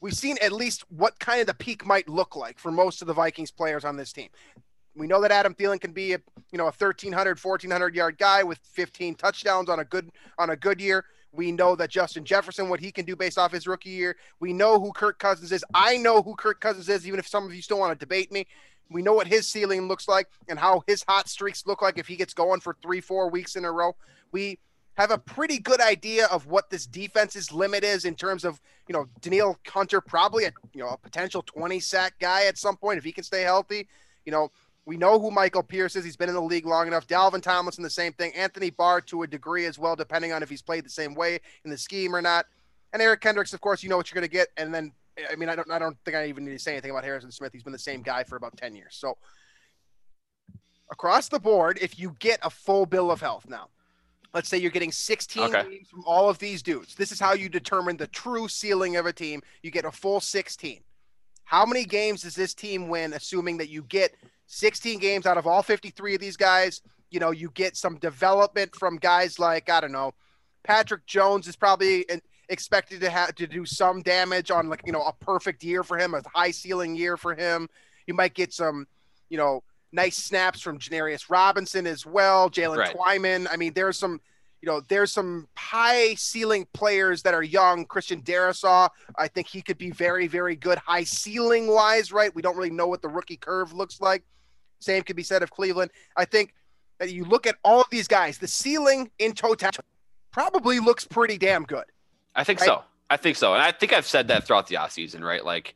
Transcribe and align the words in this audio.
we've 0.00 0.14
seen 0.14 0.36
at 0.40 0.52
least 0.52 0.84
what 0.90 1.18
kind 1.18 1.40
of 1.40 1.46
the 1.46 1.54
peak 1.54 1.84
might 1.84 2.08
look 2.08 2.36
like 2.36 2.58
for 2.58 2.70
most 2.70 3.02
of 3.02 3.08
the 3.08 3.14
Vikings 3.14 3.50
players 3.50 3.84
on 3.84 3.96
this 3.96 4.12
team. 4.12 4.28
We 4.98 5.06
know 5.06 5.20
that 5.22 5.30
Adam 5.30 5.54
Thielen 5.54 5.80
can 5.80 5.92
be 5.92 6.14
a 6.14 6.20
you 6.50 6.58
know 6.58 6.64
a 6.64 6.74
1300 6.76 7.38
1400 7.38 7.94
yard 7.94 8.18
guy 8.18 8.42
with 8.42 8.58
15 8.58 9.14
touchdowns 9.14 9.68
on 9.68 9.78
a 9.78 9.84
good 9.84 10.10
on 10.38 10.50
a 10.50 10.56
good 10.56 10.80
year. 10.80 11.04
We 11.32 11.52
know 11.52 11.76
that 11.76 11.90
Justin 11.90 12.24
Jefferson 12.24 12.68
what 12.68 12.80
he 12.80 12.90
can 12.90 13.04
do 13.04 13.14
based 13.14 13.38
off 13.38 13.52
his 13.52 13.66
rookie 13.66 13.90
year. 13.90 14.16
We 14.40 14.52
know 14.52 14.80
who 14.80 14.92
Kirk 14.92 15.18
Cousins 15.18 15.52
is. 15.52 15.64
I 15.74 15.96
know 15.98 16.22
who 16.22 16.34
Kirk 16.34 16.60
Cousins 16.60 16.88
is 16.88 17.06
even 17.06 17.20
if 17.20 17.28
some 17.28 17.44
of 17.46 17.54
you 17.54 17.62
still 17.62 17.78
want 17.78 17.98
to 17.98 18.04
debate 18.04 18.32
me. 18.32 18.46
We 18.90 19.02
know 19.02 19.12
what 19.12 19.26
his 19.26 19.46
ceiling 19.46 19.86
looks 19.86 20.08
like 20.08 20.28
and 20.48 20.58
how 20.58 20.82
his 20.86 21.04
hot 21.06 21.28
streaks 21.28 21.64
look 21.66 21.82
like 21.82 21.98
if 21.98 22.08
he 22.08 22.16
gets 22.16 22.32
going 22.32 22.60
for 22.60 22.74
3-4 22.82 23.30
weeks 23.30 23.54
in 23.54 23.66
a 23.66 23.70
row. 23.70 23.94
We 24.32 24.58
have 24.94 25.10
a 25.10 25.18
pretty 25.18 25.58
good 25.58 25.80
idea 25.80 26.26
of 26.26 26.46
what 26.46 26.70
this 26.70 26.86
defense's 26.86 27.52
limit 27.52 27.84
is 27.84 28.04
in 28.04 28.14
terms 28.14 28.44
of, 28.44 28.60
you 28.88 28.94
know, 28.94 29.06
Danielle 29.20 29.58
Hunter 29.68 30.00
probably 30.00 30.44
a 30.44 30.52
you 30.72 30.80
know 30.80 30.88
a 30.88 30.96
potential 30.96 31.42
20 31.42 31.78
sack 31.80 32.14
guy 32.18 32.46
at 32.46 32.58
some 32.58 32.76
point 32.76 32.98
if 32.98 33.04
he 33.04 33.12
can 33.12 33.24
stay 33.24 33.42
healthy. 33.42 33.86
You 34.24 34.32
know, 34.32 34.50
we 34.88 34.96
know 34.96 35.20
who 35.20 35.30
Michael 35.30 35.62
Pierce 35.62 35.96
is. 35.96 36.04
He's 36.06 36.16
been 36.16 36.30
in 36.30 36.34
the 36.34 36.40
league 36.40 36.64
long 36.64 36.86
enough. 36.86 37.06
Dalvin 37.06 37.42
Tomlinson, 37.42 37.84
the 37.84 37.90
same 37.90 38.14
thing. 38.14 38.32
Anthony 38.34 38.70
Barr 38.70 39.02
to 39.02 39.22
a 39.22 39.26
degree 39.26 39.66
as 39.66 39.78
well, 39.78 39.94
depending 39.94 40.32
on 40.32 40.42
if 40.42 40.48
he's 40.48 40.62
played 40.62 40.82
the 40.82 40.90
same 40.90 41.14
way 41.14 41.38
in 41.66 41.70
the 41.70 41.76
scheme 41.76 42.16
or 42.16 42.22
not. 42.22 42.46
And 42.94 43.02
Eric 43.02 43.20
Kendricks, 43.20 43.52
of 43.52 43.60
course, 43.60 43.82
you 43.82 43.90
know 43.90 43.98
what 43.98 44.10
you're 44.10 44.18
going 44.18 44.26
to 44.26 44.32
get. 44.34 44.48
And 44.56 44.72
then, 44.72 44.92
I 45.30 45.36
mean, 45.36 45.50
I 45.50 45.56
don't, 45.56 45.70
I 45.70 45.78
don't 45.78 45.98
think 46.06 46.16
I 46.16 46.26
even 46.26 46.46
need 46.46 46.52
to 46.52 46.58
say 46.58 46.72
anything 46.72 46.90
about 46.90 47.04
Harrison 47.04 47.30
Smith. 47.30 47.52
He's 47.52 47.62
been 47.62 47.74
the 47.74 47.78
same 47.78 48.00
guy 48.00 48.24
for 48.24 48.36
about 48.36 48.56
10 48.56 48.74
years. 48.74 48.96
So 48.98 49.18
across 50.90 51.28
the 51.28 51.38
board, 51.38 51.78
if 51.82 51.98
you 51.98 52.16
get 52.18 52.38
a 52.42 52.48
full 52.48 52.86
bill 52.86 53.10
of 53.10 53.20
health 53.20 53.44
now, 53.46 53.68
let's 54.32 54.48
say 54.48 54.56
you're 54.56 54.70
getting 54.70 54.90
16 54.90 55.42
Okay. 55.54 55.68
games 55.68 55.90
from 55.90 56.02
all 56.06 56.30
of 56.30 56.38
these 56.38 56.62
dudes. 56.62 56.94
This 56.94 57.12
is 57.12 57.20
how 57.20 57.34
you 57.34 57.50
determine 57.50 57.98
the 57.98 58.06
true 58.06 58.48
ceiling 58.48 58.96
of 58.96 59.04
a 59.04 59.12
team. 59.12 59.42
You 59.62 59.70
get 59.70 59.84
a 59.84 59.92
full 59.92 60.20
16. 60.20 60.80
How 61.44 61.66
many 61.66 61.84
games 61.84 62.22
does 62.22 62.34
this 62.34 62.54
team 62.54 62.88
win, 62.88 63.12
assuming 63.12 63.58
that 63.58 63.68
you 63.68 63.82
get 63.82 64.14
16 64.48 64.98
games 64.98 65.26
out 65.26 65.38
of 65.38 65.46
all 65.46 65.62
53 65.62 66.14
of 66.14 66.20
these 66.20 66.36
guys? 66.36 66.82
You 67.10 67.20
know, 67.20 67.30
you 67.30 67.50
get 67.54 67.76
some 67.76 67.96
development 67.98 68.74
from 68.74 68.96
guys 68.96 69.38
like, 69.38 69.70
I 69.70 69.80
don't 69.80 69.92
know, 69.92 70.12
Patrick 70.64 71.06
Jones 71.06 71.46
is 71.46 71.56
probably 71.56 72.04
expected 72.48 73.00
to 73.00 73.10
have 73.10 73.34
to 73.36 73.46
do 73.46 73.64
some 73.64 74.02
damage 74.02 74.50
on 74.50 74.68
like, 74.68 74.82
you 74.84 74.92
know, 74.92 75.02
a 75.02 75.12
perfect 75.12 75.62
year 75.62 75.82
for 75.84 75.96
him, 75.96 76.14
a 76.14 76.22
high 76.34 76.50
ceiling 76.50 76.96
year 76.96 77.16
for 77.16 77.34
him. 77.34 77.68
You 78.06 78.14
might 78.14 78.34
get 78.34 78.52
some, 78.52 78.86
you 79.28 79.38
know, 79.38 79.62
nice 79.92 80.16
snaps 80.16 80.60
from 80.60 80.78
Janarius 80.78 81.30
Robinson 81.30 81.86
as 81.86 82.04
well, 82.04 82.50
Jalen 82.50 82.78
Right. 82.78 82.94
Twyman. 82.96 83.46
I 83.50 83.56
mean, 83.56 83.72
there's 83.74 83.98
some, 83.98 84.20
you 84.60 84.66
know, 84.66 84.80
there's 84.88 85.12
some 85.12 85.46
high 85.56 86.14
ceiling 86.14 86.66
players 86.72 87.22
that 87.22 87.32
are 87.32 87.42
young. 87.42 87.84
Christian 87.84 88.22
Darrisaw, 88.22 88.88
I 89.16 89.28
think 89.28 89.46
he 89.46 89.62
could 89.62 89.78
be 89.78 89.90
very, 89.90 90.26
very 90.26 90.56
good 90.56 90.78
high 90.78 91.04
ceiling 91.04 91.68
wise, 91.68 92.12
right? 92.12 92.34
We 92.34 92.42
don't 92.42 92.56
really 92.56 92.70
know 92.70 92.88
what 92.88 93.02
the 93.02 93.08
rookie 93.08 93.36
curve 93.36 93.72
looks 93.72 94.00
like. 94.00 94.24
Same 94.80 95.02
could 95.02 95.16
be 95.16 95.22
said 95.22 95.42
of 95.42 95.50
Cleveland. 95.50 95.90
I 96.16 96.24
think 96.24 96.54
that 96.98 97.12
you 97.12 97.24
look 97.24 97.46
at 97.46 97.56
all 97.64 97.80
of 97.80 97.86
these 97.90 98.08
guys, 98.08 98.38
the 98.38 98.48
ceiling 98.48 99.10
in 99.18 99.32
total 99.32 99.70
probably 100.32 100.78
looks 100.78 101.04
pretty 101.04 101.38
damn 101.38 101.64
good. 101.64 101.84
I 102.34 102.44
think 102.44 102.60
Right? 102.60 102.66
so. 102.66 102.82
I 103.10 103.16
think 103.16 103.36
so. 103.36 103.54
And 103.54 103.62
I 103.62 103.72
think 103.72 103.92
I've 103.92 104.06
said 104.06 104.28
that 104.28 104.46
throughout 104.46 104.66
the 104.66 104.76
offseason, 104.76 105.22
right? 105.22 105.44
Like 105.44 105.74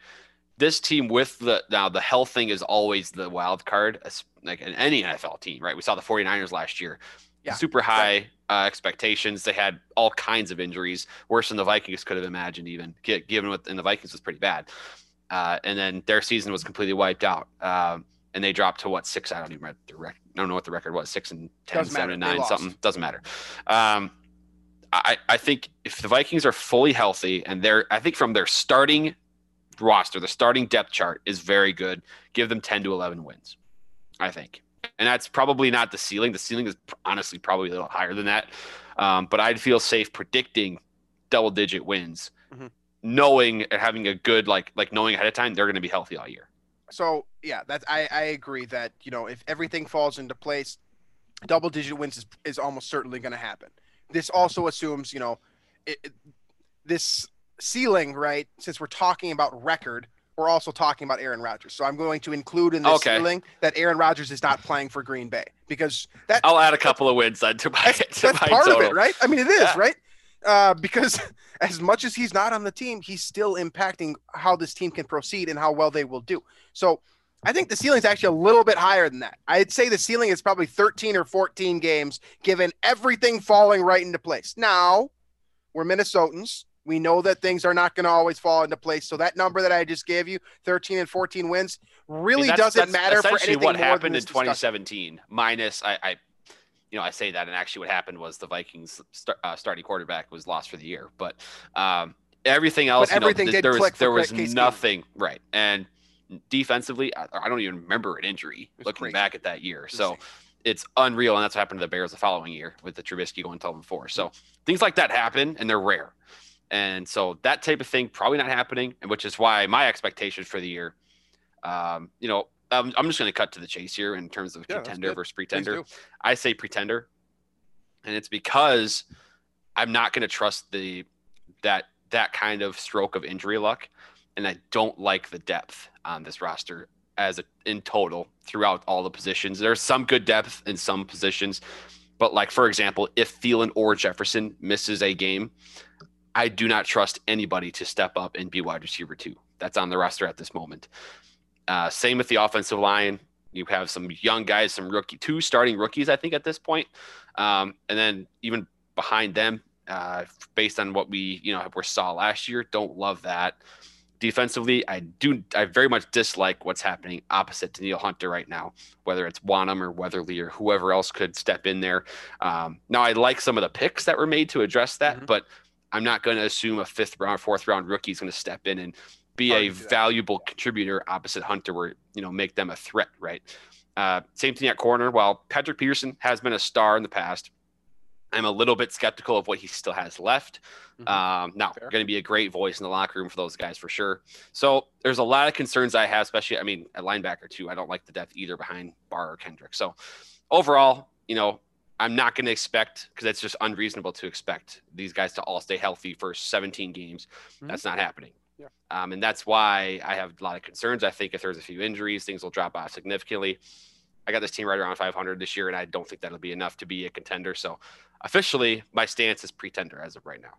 this 0.58 0.80
team 0.80 1.08
with 1.08 1.38
the 1.38 1.64
now 1.70 1.88
the 1.88 2.00
health 2.00 2.28
thing 2.28 2.50
is 2.50 2.62
always 2.62 3.10
the 3.10 3.28
wild 3.30 3.64
card, 3.64 3.98
like 4.42 4.60
in 4.60 4.74
any 4.74 5.02
NFL 5.02 5.40
team, 5.40 5.62
right? 5.62 5.74
We 5.74 5.82
saw 5.82 5.94
the 5.94 6.02
49ers 6.02 6.52
last 6.52 6.80
year. 6.80 6.98
Yeah. 7.42 7.54
Super 7.54 7.80
high 7.80 8.26
uh, 8.50 8.64
expectations. 8.66 9.42
They 9.42 9.52
had 9.52 9.80
all 9.96 10.10
kinds 10.10 10.50
of 10.52 10.60
injuries, 10.60 11.06
worse 11.28 11.48
than 11.48 11.56
the 11.56 11.64
Vikings 11.64 12.04
could 12.04 12.16
have 12.16 12.26
imagined, 12.26 12.68
even 12.68 12.94
given 13.02 13.48
what 13.48 13.66
and 13.66 13.78
the 13.78 13.82
Vikings 13.82 14.12
was 14.12 14.20
pretty 14.20 14.38
bad. 14.38 14.68
Uh, 15.30 15.58
and 15.64 15.78
then 15.78 16.02
their 16.06 16.20
season 16.20 16.52
was 16.52 16.62
completely 16.62 16.92
wiped 16.92 17.24
out. 17.24 17.48
Um, 17.60 18.04
and 18.34 18.42
they 18.42 18.52
dropped 18.52 18.80
to 18.82 18.88
what 18.88 19.06
six? 19.06 19.30
I 19.32 19.38
don't 19.40 19.46
even 19.52 19.58
remember 19.60 19.78
the 19.88 19.96
rec- 19.96 20.16
I 20.34 20.38
don't 20.40 20.48
know 20.48 20.54
what 20.54 20.64
the 20.64 20.70
record 20.70 20.94
was. 20.94 21.10
Six 21.10 21.30
and 21.30 21.50
10, 21.66 21.78
Doesn't 21.80 21.92
seven 21.94 22.18
matter. 22.20 22.32
and 22.32 22.38
nine, 22.40 22.46
something. 22.48 22.74
Doesn't 22.80 23.00
matter. 23.00 23.22
Um, 23.66 24.10
I, 24.92 25.16
I 25.28 25.36
think 25.38 25.68
if 25.84 26.02
the 26.02 26.08
Vikings 26.08 26.44
are 26.44 26.52
fully 26.52 26.92
healthy 26.92 27.44
and 27.46 27.62
they're, 27.62 27.86
I 27.90 27.98
think 27.98 28.14
from 28.16 28.32
their 28.34 28.44
starting 28.46 29.14
roster, 29.80 30.20
the 30.20 30.28
starting 30.28 30.66
depth 30.66 30.90
chart 30.92 31.22
is 31.24 31.40
very 31.40 31.72
good. 31.72 32.02
Give 32.34 32.48
them 32.48 32.60
10 32.60 32.84
to 32.84 32.92
11 32.92 33.24
wins, 33.24 33.56
I 34.20 34.30
think. 34.30 34.62
And 34.98 35.06
that's 35.06 35.28
probably 35.28 35.70
not 35.70 35.92
the 35.92 35.98
ceiling. 35.98 36.32
The 36.32 36.38
ceiling 36.38 36.66
is 36.66 36.76
honestly 37.06 37.38
probably 37.38 37.68
a 37.68 37.72
little 37.72 37.88
higher 37.88 38.12
than 38.14 38.26
that. 38.26 38.48
Um, 38.98 39.26
but 39.30 39.40
I'd 39.40 39.58
feel 39.60 39.80
safe 39.80 40.12
predicting 40.12 40.78
double 41.30 41.50
digit 41.50 41.84
wins, 41.86 42.30
Mhm. 42.54 42.70
knowing 43.02 43.62
and 43.62 43.80
having 43.80 44.06
a 44.08 44.14
good, 44.14 44.46
like, 44.46 44.72
like 44.76 44.92
knowing 44.92 45.14
ahead 45.14 45.26
of 45.26 45.32
time 45.32 45.54
they're 45.54 45.64
going 45.66 45.76
to 45.76 45.80
be 45.80 45.88
healthy 45.88 46.18
all 46.18 46.28
year. 46.28 46.48
So 46.92 47.24
yeah, 47.42 47.62
that's 47.66 47.84
I, 47.88 48.06
I 48.10 48.22
agree 48.24 48.66
that 48.66 48.92
you 49.02 49.10
know 49.10 49.26
if 49.26 49.42
everything 49.48 49.86
falls 49.86 50.18
into 50.18 50.34
place, 50.34 50.76
double 51.46 51.70
digit 51.70 51.96
wins 51.98 52.18
is, 52.18 52.26
is 52.44 52.58
almost 52.58 52.88
certainly 52.90 53.18
going 53.18 53.32
to 53.32 53.38
happen. 53.38 53.70
This 54.10 54.28
also 54.28 54.66
assumes 54.66 55.12
you 55.12 55.18
know 55.20 55.38
it, 55.86 55.98
it- 56.04 56.12
this 56.84 57.26
ceiling, 57.60 58.12
right? 58.12 58.46
Since 58.58 58.80
we're 58.80 58.88
talking 58.88 59.30
about 59.32 59.64
record, 59.64 60.08
we're 60.36 60.48
also 60.48 60.72
talking 60.72 61.06
about 61.06 61.20
Aaron 61.20 61.40
Rodgers. 61.40 61.72
So 61.74 61.84
I'm 61.84 61.96
going 61.96 62.18
to 62.20 62.32
include 62.32 62.74
in 62.74 62.82
this 62.82 62.92
Okay. 62.96 63.16
ceiling 63.16 63.42
that 63.60 63.72
Aaron 63.76 63.96
Rodgers 63.96 64.30
is 64.32 64.42
not 64.42 64.60
playing 64.62 64.88
for 64.88 65.02
Green 65.02 65.28
Bay 65.28 65.44
because 65.68 66.08
that 66.26 66.40
I'll 66.44 66.58
add 66.58 66.74
a 66.74 66.78
couple 66.78 67.08
of 67.08 67.14
wins 67.14 67.38
then 67.40 67.56
to 67.58 67.70
my, 67.70 67.80
that's, 67.84 67.98
to 67.98 68.22
that's 68.26 68.40
my 68.40 68.48
part 68.48 68.64
total. 68.66 68.80
of 68.80 68.86
it, 68.88 68.94
right? 68.94 69.14
I 69.22 69.28
mean, 69.28 69.38
it 69.38 69.46
is, 69.46 69.60
Yeah. 69.60 69.74
right? 69.78 69.94
Uh, 70.44 70.74
because 70.74 71.20
as 71.60 71.80
much 71.80 72.04
as 72.04 72.14
he's 72.14 72.34
not 72.34 72.52
on 72.52 72.64
the 72.64 72.72
team, 72.72 73.00
he's 73.00 73.22
still 73.22 73.54
impacting 73.54 74.14
how 74.34 74.56
this 74.56 74.74
team 74.74 74.90
can 74.90 75.04
proceed 75.04 75.48
and 75.48 75.58
how 75.58 75.72
well 75.72 75.90
they 75.90 76.04
will 76.04 76.20
do. 76.20 76.42
So 76.72 77.00
I 77.44 77.52
think 77.52 77.68
the 77.68 77.76
ceiling 77.76 77.98
is 77.98 78.04
actually 78.04 78.28
a 78.28 78.40
little 78.40 78.64
bit 78.64 78.76
higher 78.76 79.08
than 79.08 79.20
that. 79.20 79.38
I'd 79.48 79.72
say 79.72 79.88
the 79.88 79.98
ceiling 79.98 80.30
is 80.30 80.40
probably 80.40 80.66
13 80.66 81.16
or 81.16 81.24
14 81.24 81.80
games, 81.80 82.20
given 82.42 82.70
everything 82.82 83.40
falling 83.40 83.82
right 83.82 84.02
into 84.02 84.18
place. 84.18 84.54
Now, 84.56 85.10
we're 85.74 85.84
Minnesotans. 85.84 86.64
We 86.84 86.98
know 86.98 87.22
that 87.22 87.40
things 87.40 87.64
are 87.64 87.74
not 87.74 87.94
going 87.94 88.04
to 88.04 88.10
always 88.10 88.38
fall 88.38 88.64
into 88.64 88.76
place. 88.76 89.06
So 89.06 89.16
that 89.16 89.36
number 89.36 89.62
that 89.62 89.72
I 89.72 89.84
just 89.84 90.06
gave 90.06 90.26
you, 90.28 90.38
13 90.64 90.98
and 90.98 91.08
14 91.08 91.48
wins, 91.48 91.78
really 92.08 92.48
I 92.48 92.52
mean, 92.52 92.56
doesn't 92.56 92.90
matter 92.90 93.22
for 93.22 93.38
anything 93.42 93.60
what 93.60 93.76
happened 93.76 94.06
in 94.06 94.12
this 94.14 94.24
discussion. 94.24 94.46
2017 94.46 95.20
minus 95.28 95.82
I, 95.84 95.98
I 96.02 96.16
you 96.92 96.98
know 96.98 97.02
i 97.02 97.10
say 97.10 97.32
that 97.32 97.48
and 97.48 97.56
actually 97.56 97.80
what 97.80 97.88
happened 97.88 98.16
was 98.16 98.38
the 98.38 98.46
vikings 98.46 99.00
start, 99.10 99.38
uh, 99.42 99.56
starting 99.56 99.82
quarterback 99.82 100.30
was 100.30 100.46
lost 100.46 100.70
for 100.70 100.76
the 100.76 100.84
year 100.86 101.08
but 101.18 101.34
um 101.74 102.14
everything 102.44 102.88
else 102.88 103.10
you 103.10 103.18
know, 103.18 103.26
everything 103.26 103.48
th- 103.48 103.62
there 103.62 103.72
was 103.78 103.90
there 103.92 104.12
was 104.12 104.30
nothing 104.32 105.02
right 105.16 105.40
and 105.52 105.86
defensively 106.50 107.14
I, 107.16 107.26
I 107.32 107.48
don't 107.48 107.60
even 107.60 107.82
remember 107.82 108.16
an 108.16 108.24
injury 108.24 108.70
looking 108.84 109.04
crazy. 109.04 109.12
back 109.12 109.34
at 109.34 109.42
that 109.42 109.62
year 109.62 109.88
so 109.88 110.16
it's 110.64 110.84
unreal 110.96 111.34
and 111.36 111.42
that's 111.42 111.56
what 111.56 111.60
happened 111.60 111.80
to 111.80 111.86
the 111.86 111.90
bears 111.90 112.12
the 112.12 112.16
following 112.16 112.52
year 112.52 112.76
with 112.84 112.94
the 112.94 113.02
Trubisky 113.02 113.42
going 113.42 113.58
12 113.58 113.76
and 113.76 113.84
4 113.84 114.08
so 114.08 114.30
things 114.64 114.80
like 114.80 114.94
that 114.94 115.10
happen 115.10 115.56
and 115.58 115.68
they're 115.68 115.80
rare 115.80 116.14
and 116.70 117.06
so 117.06 117.38
that 117.42 117.62
type 117.62 117.80
of 117.80 117.86
thing 117.86 118.08
probably 118.08 118.38
not 118.38 118.48
happening 118.48 118.94
and 119.02 119.10
which 119.10 119.24
is 119.24 119.38
why 119.38 119.66
my 119.66 119.88
expectations 119.88 120.46
for 120.46 120.60
the 120.60 120.68
year 120.68 120.94
um, 121.64 122.10
you 122.18 122.28
know 122.28 122.48
I'm, 122.72 122.92
I'm 122.96 123.06
just 123.06 123.18
going 123.18 123.28
to 123.28 123.32
cut 123.32 123.52
to 123.52 123.60
the 123.60 123.66
chase 123.66 123.94
here 123.94 124.14
in 124.14 124.28
terms 124.28 124.56
of 124.56 124.64
Yeah, 124.68 124.76
contender 124.76 125.14
versus 125.14 125.32
pretender. 125.32 125.84
I 126.22 126.34
say 126.34 126.54
pretender, 126.54 127.08
and 128.04 128.16
it's 128.16 128.28
because 128.28 129.04
I'm 129.76 129.92
not 129.92 130.12
going 130.12 130.22
to 130.22 130.28
trust 130.28 130.72
the 130.72 131.04
that 131.62 131.84
that 132.10 132.32
kind 132.32 132.62
of 132.62 132.78
stroke 132.78 133.14
of 133.14 133.24
injury 133.24 133.58
luck, 133.58 133.88
and 134.36 134.46
I 134.46 134.56
don't 134.70 134.98
like 134.98 135.30
the 135.30 135.38
depth 135.38 135.88
on 136.04 136.22
this 136.22 136.40
roster 136.40 136.88
as 137.18 137.38
a, 137.38 137.44
in 137.66 137.82
total 137.82 138.26
throughout 138.44 138.82
all 138.86 139.02
the 139.02 139.10
positions. 139.10 139.58
There's 139.58 139.80
some 139.80 140.04
good 140.04 140.24
depth 140.24 140.62
in 140.66 140.76
some 140.76 141.04
positions, 141.04 141.60
but 142.18 142.32
like 142.34 142.50
for 142.50 142.66
example, 142.66 143.08
if 143.16 143.40
Thielen 143.40 143.70
or 143.74 143.94
Jefferson 143.94 144.56
misses 144.60 145.02
a 145.02 145.14
game, 145.14 145.50
I 146.34 146.48
do 146.48 146.66
not 146.68 146.86
trust 146.86 147.20
anybody 147.28 147.70
to 147.72 147.84
step 147.84 148.12
up 148.16 148.36
and 148.36 148.50
be 148.50 148.60
wide 148.60 148.82
receiver 148.82 149.14
two. 149.14 149.36
That's 149.58 149.76
on 149.76 149.90
the 149.90 149.98
roster 149.98 150.26
at 150.26 150.38
this 150.38 150.54
moment. 150.54 150.88
Uh, 151.68 151.88
same 151.90 152.18
with 152.18 152.28
the 152.28 152.36
offensive 152.36 152.78
line. 152.78 153.20
You 153.52 153.64
have 153.66 153.90
some 153.90 154.08
young 154.20 154.44
guys, 154.44 154.72
some 154.72 154.88
rookie, 154.88 155.18
two 155.18 155.40
starting 155.40 155.76
rookies, 155.76 156.08
I 156.08 156.16
think, 156.16 156.34
at 156.34 156.44
this 156.44 156.58
point. 156.58 156.88
Um, 157.36 157.74
and 157.88 157.98
then 157.98 158.26
even 158.42 158.66
behind 158.94 159.34
them, 159.34 159.62
uh, 159.88 160.24
based 160.54 160.80
on 160.80 160.92
what 160.92 161.10
we, 161.10 161.40
you 161.42 161.52
know, 161.52 161.66
we 161.74 161.82
saw 161.82 162.12
last 162.12 162.48
year, 162.48 162.64
don't 162.70 162.96
love 162.96 163.22
that. 163.22 163.56
Defensively, 164.20 164.86
I 164.88 165.00
do, 165.00 165.42
I 165.54 165.64
very 165.64 165.88
much 165.88 166.08
dislike 166.12 166.64
what's 166.64 166.80
happening 166.80 167.22
opposite 167.30 167.74
to 167.74 167.82
Neil 167.82 167.98
Hunter 167.98 168.30
right 168.30 168.48
now, 168.48 168.72
whether 169.04 169.26
it's 169.26 169.40
Wonnum 169.40 169.80
or 169.80 169.90
Weatherly 169.90 170.38
or 170.38 170.50
whoever 170.50 170.92
else 170.92 171.10
could 171.10 171.34
step 171.36 171.66
in 171.66 171.80
there. 171.80 172.04
Um, 172.40 172.78
now, 172.88 173.02
I 173.02 173.12
like 173.12 173.40
some 173.40 173.58
of 173.58 173.62
the 173.62 173.68
picks 173.68 174.04
that 174.04 174.16
were 174.16 174.26
made 174.26 174.48
to 174.50 174.62
address 174.62 174.96
that, 174.98 175.20
Mhm. 175.20 175.26
but 175.26 175.46
I'm 175.90 176.04
not 176.04 176.22
going 176.22 176.36
to 176.36 176.44
assume 176.44 176.78
a 176.78 176.84
fifth 176.84 177.18
round, 177.18 177.40
fourth 177.40 177.66
round 177.66 177.88
rookie 177.88 178.12
is 178.12 178.20
going 178.20 178.30
to 178.30 178.36
step 178.36 178.66
in 178.66 178.78
and 178.78 178.94
be 179.36 179.52
a 179.52 179.68
to 179.68 179.68
do 179.68 179.74
that. 179.74 179.90
valuable 179.90 180.38
contributor 180.40 181.02
opposite 181.08 181.42
Hunter, 181.42 181.72
where 181.74 181.94
you 182.14 182.22
know 182.22 182.30
make 182.32 182.54
them 182.54 182.70
a 182.70 182.76
threat, 182.76 183.08
right? 183.18 183.42
Uh, 183.96 184.20
same 184.34 184.54
thing 184.54 184.68
at 184.68 184.76
corner. 184.76 185.10
While 185.10 185.44
Patrick 185.48 185.78
Peterson 185.78 186.16
has 186.20 186.40
been 186.40 186.52
a 186.54 186.58
star 186.58 186.96
in 186.96 187.02
the 187.02 187.08
past, 187.08 187.50
I'm 188.32 188.46
a 188.46 188.50
little 188.50 188.74
bit 188.76 188.92
skeptical 188.92 189.36
of 189.36 189.46
what 189.46 189.58
he 189.58 189.66
still 189.66 189.92
has 189.92 190.18
left. 190.18 190.60
Mhm. 191.00 191.08
Um, 191.08 191.52
now, 191.54 191.72
going 191.90 192.02
to 192.02 192.06
be 192.06 192.16
a 192.16 192.22
great 192.22 192.50
voice 192.50 192.80
in 192.80 192.84
the 192.84 192.88
locker 192.90 193.18
room 193.20 193.28
for 193.28 193.36
those 193.36 193.56
guys 193.56 193.76
for 193.76 193.88
sure. 193.90 194.22
So 194.52 194.88
there's 195.02 195.18
a 195.18 195.22
lot 195.22 195.48
of 195.48 195.54
concerns 195.54 195.94
I 195.94 196.06
have, 196.06 196.22
especially, 196.22 196.58
I 196.58 196.62
mean, 196.62 196.86
at 196.94 197.02
linebacker 197.04 197.50
too. 197.50 197.68
I 197.68 197.74
don't 197.74 197.88
like 197.90 198.06
the 198.06 198.12
depth 198.12 198.32
either 198.34 198.56
behind 198.56 198.92
Barr 199.10 199.32
or 199.32 199.36
Kendrick. 199.36 199.74
So 199.74 199.94
overall, 200.50 201.08
you 201.28 201.34
know, 201.34 201.60
I'm 202.00 202.16
not 202.16 202.34
going 202.34 202.46
to 202.46 202.52
expect 202.52 203.08
because 203.14 203.26
it's 203.26 203.40
just 203.40 203.56
unreasonable 203.60 204.12
to 204.14 204.26
expect 204.26 204.80
these 204.94 205.12
guys 205.12 205.34
to 205.34 205.42
all 205.42 205.60
stay 205.60 205.76
healthy 205.76 206.14
for 206.14 206.32
17 206.34 206.92
games. 206.92 207.26
Mhm. 207.60 207.68
That's 207.68 207.84
not 207.84 207.98
happening. 207.98 208.32
Yeah. 208.62 209.02
Um, 209.02 209.12
and 209.12 209.22
that's 209.22 209.46
why 209.46 210.00
I 210.04 210.14
have 210.14 210.34
a 210.40 210.44
lot 210.44 210.56
of 210.56 210.62
concerns. 210.62 211.02
I 211.02 211.10
think 211.10 211.34
if 211.34 211.42
there's 211.42 211.58
a 211.58 211.62
few 211.62 211.82
injuries, 211.82 212.24
things 212.24 212.42
will 212.42 212.50
drop 212.50 212.76
off 212.76 212.92
significantly. 212.92 213.58
I 214.26 214.32
got 214.32 214.40
this 214.40 214.52
team 214.52 214.68
right 214.68 214.78
around 214.78 214.96
500 214.96 215.40
this 215.40 215.56
year, 215.56 215.68
and 215.68 215.76
I 215.76 215.84
don't 215.84 216.08
think 216.08 216.20
that'll 216.20 216.38
be 216.38 216.52
enough 216.52 216.76
to 216.78 216.86
be 216.86 217.06
a 217.06 217.10
contender. 217.10 217.54
So 217.54 217.78
officially, 218.20 218.84
my 218.92 219.04
stance 219.04 219.42
is 219.42 219.50
pretender 219.50 220.00
as 220.00 220.14
of 220.14 220.24
right 220.24 220.40
now. 220.40 220.54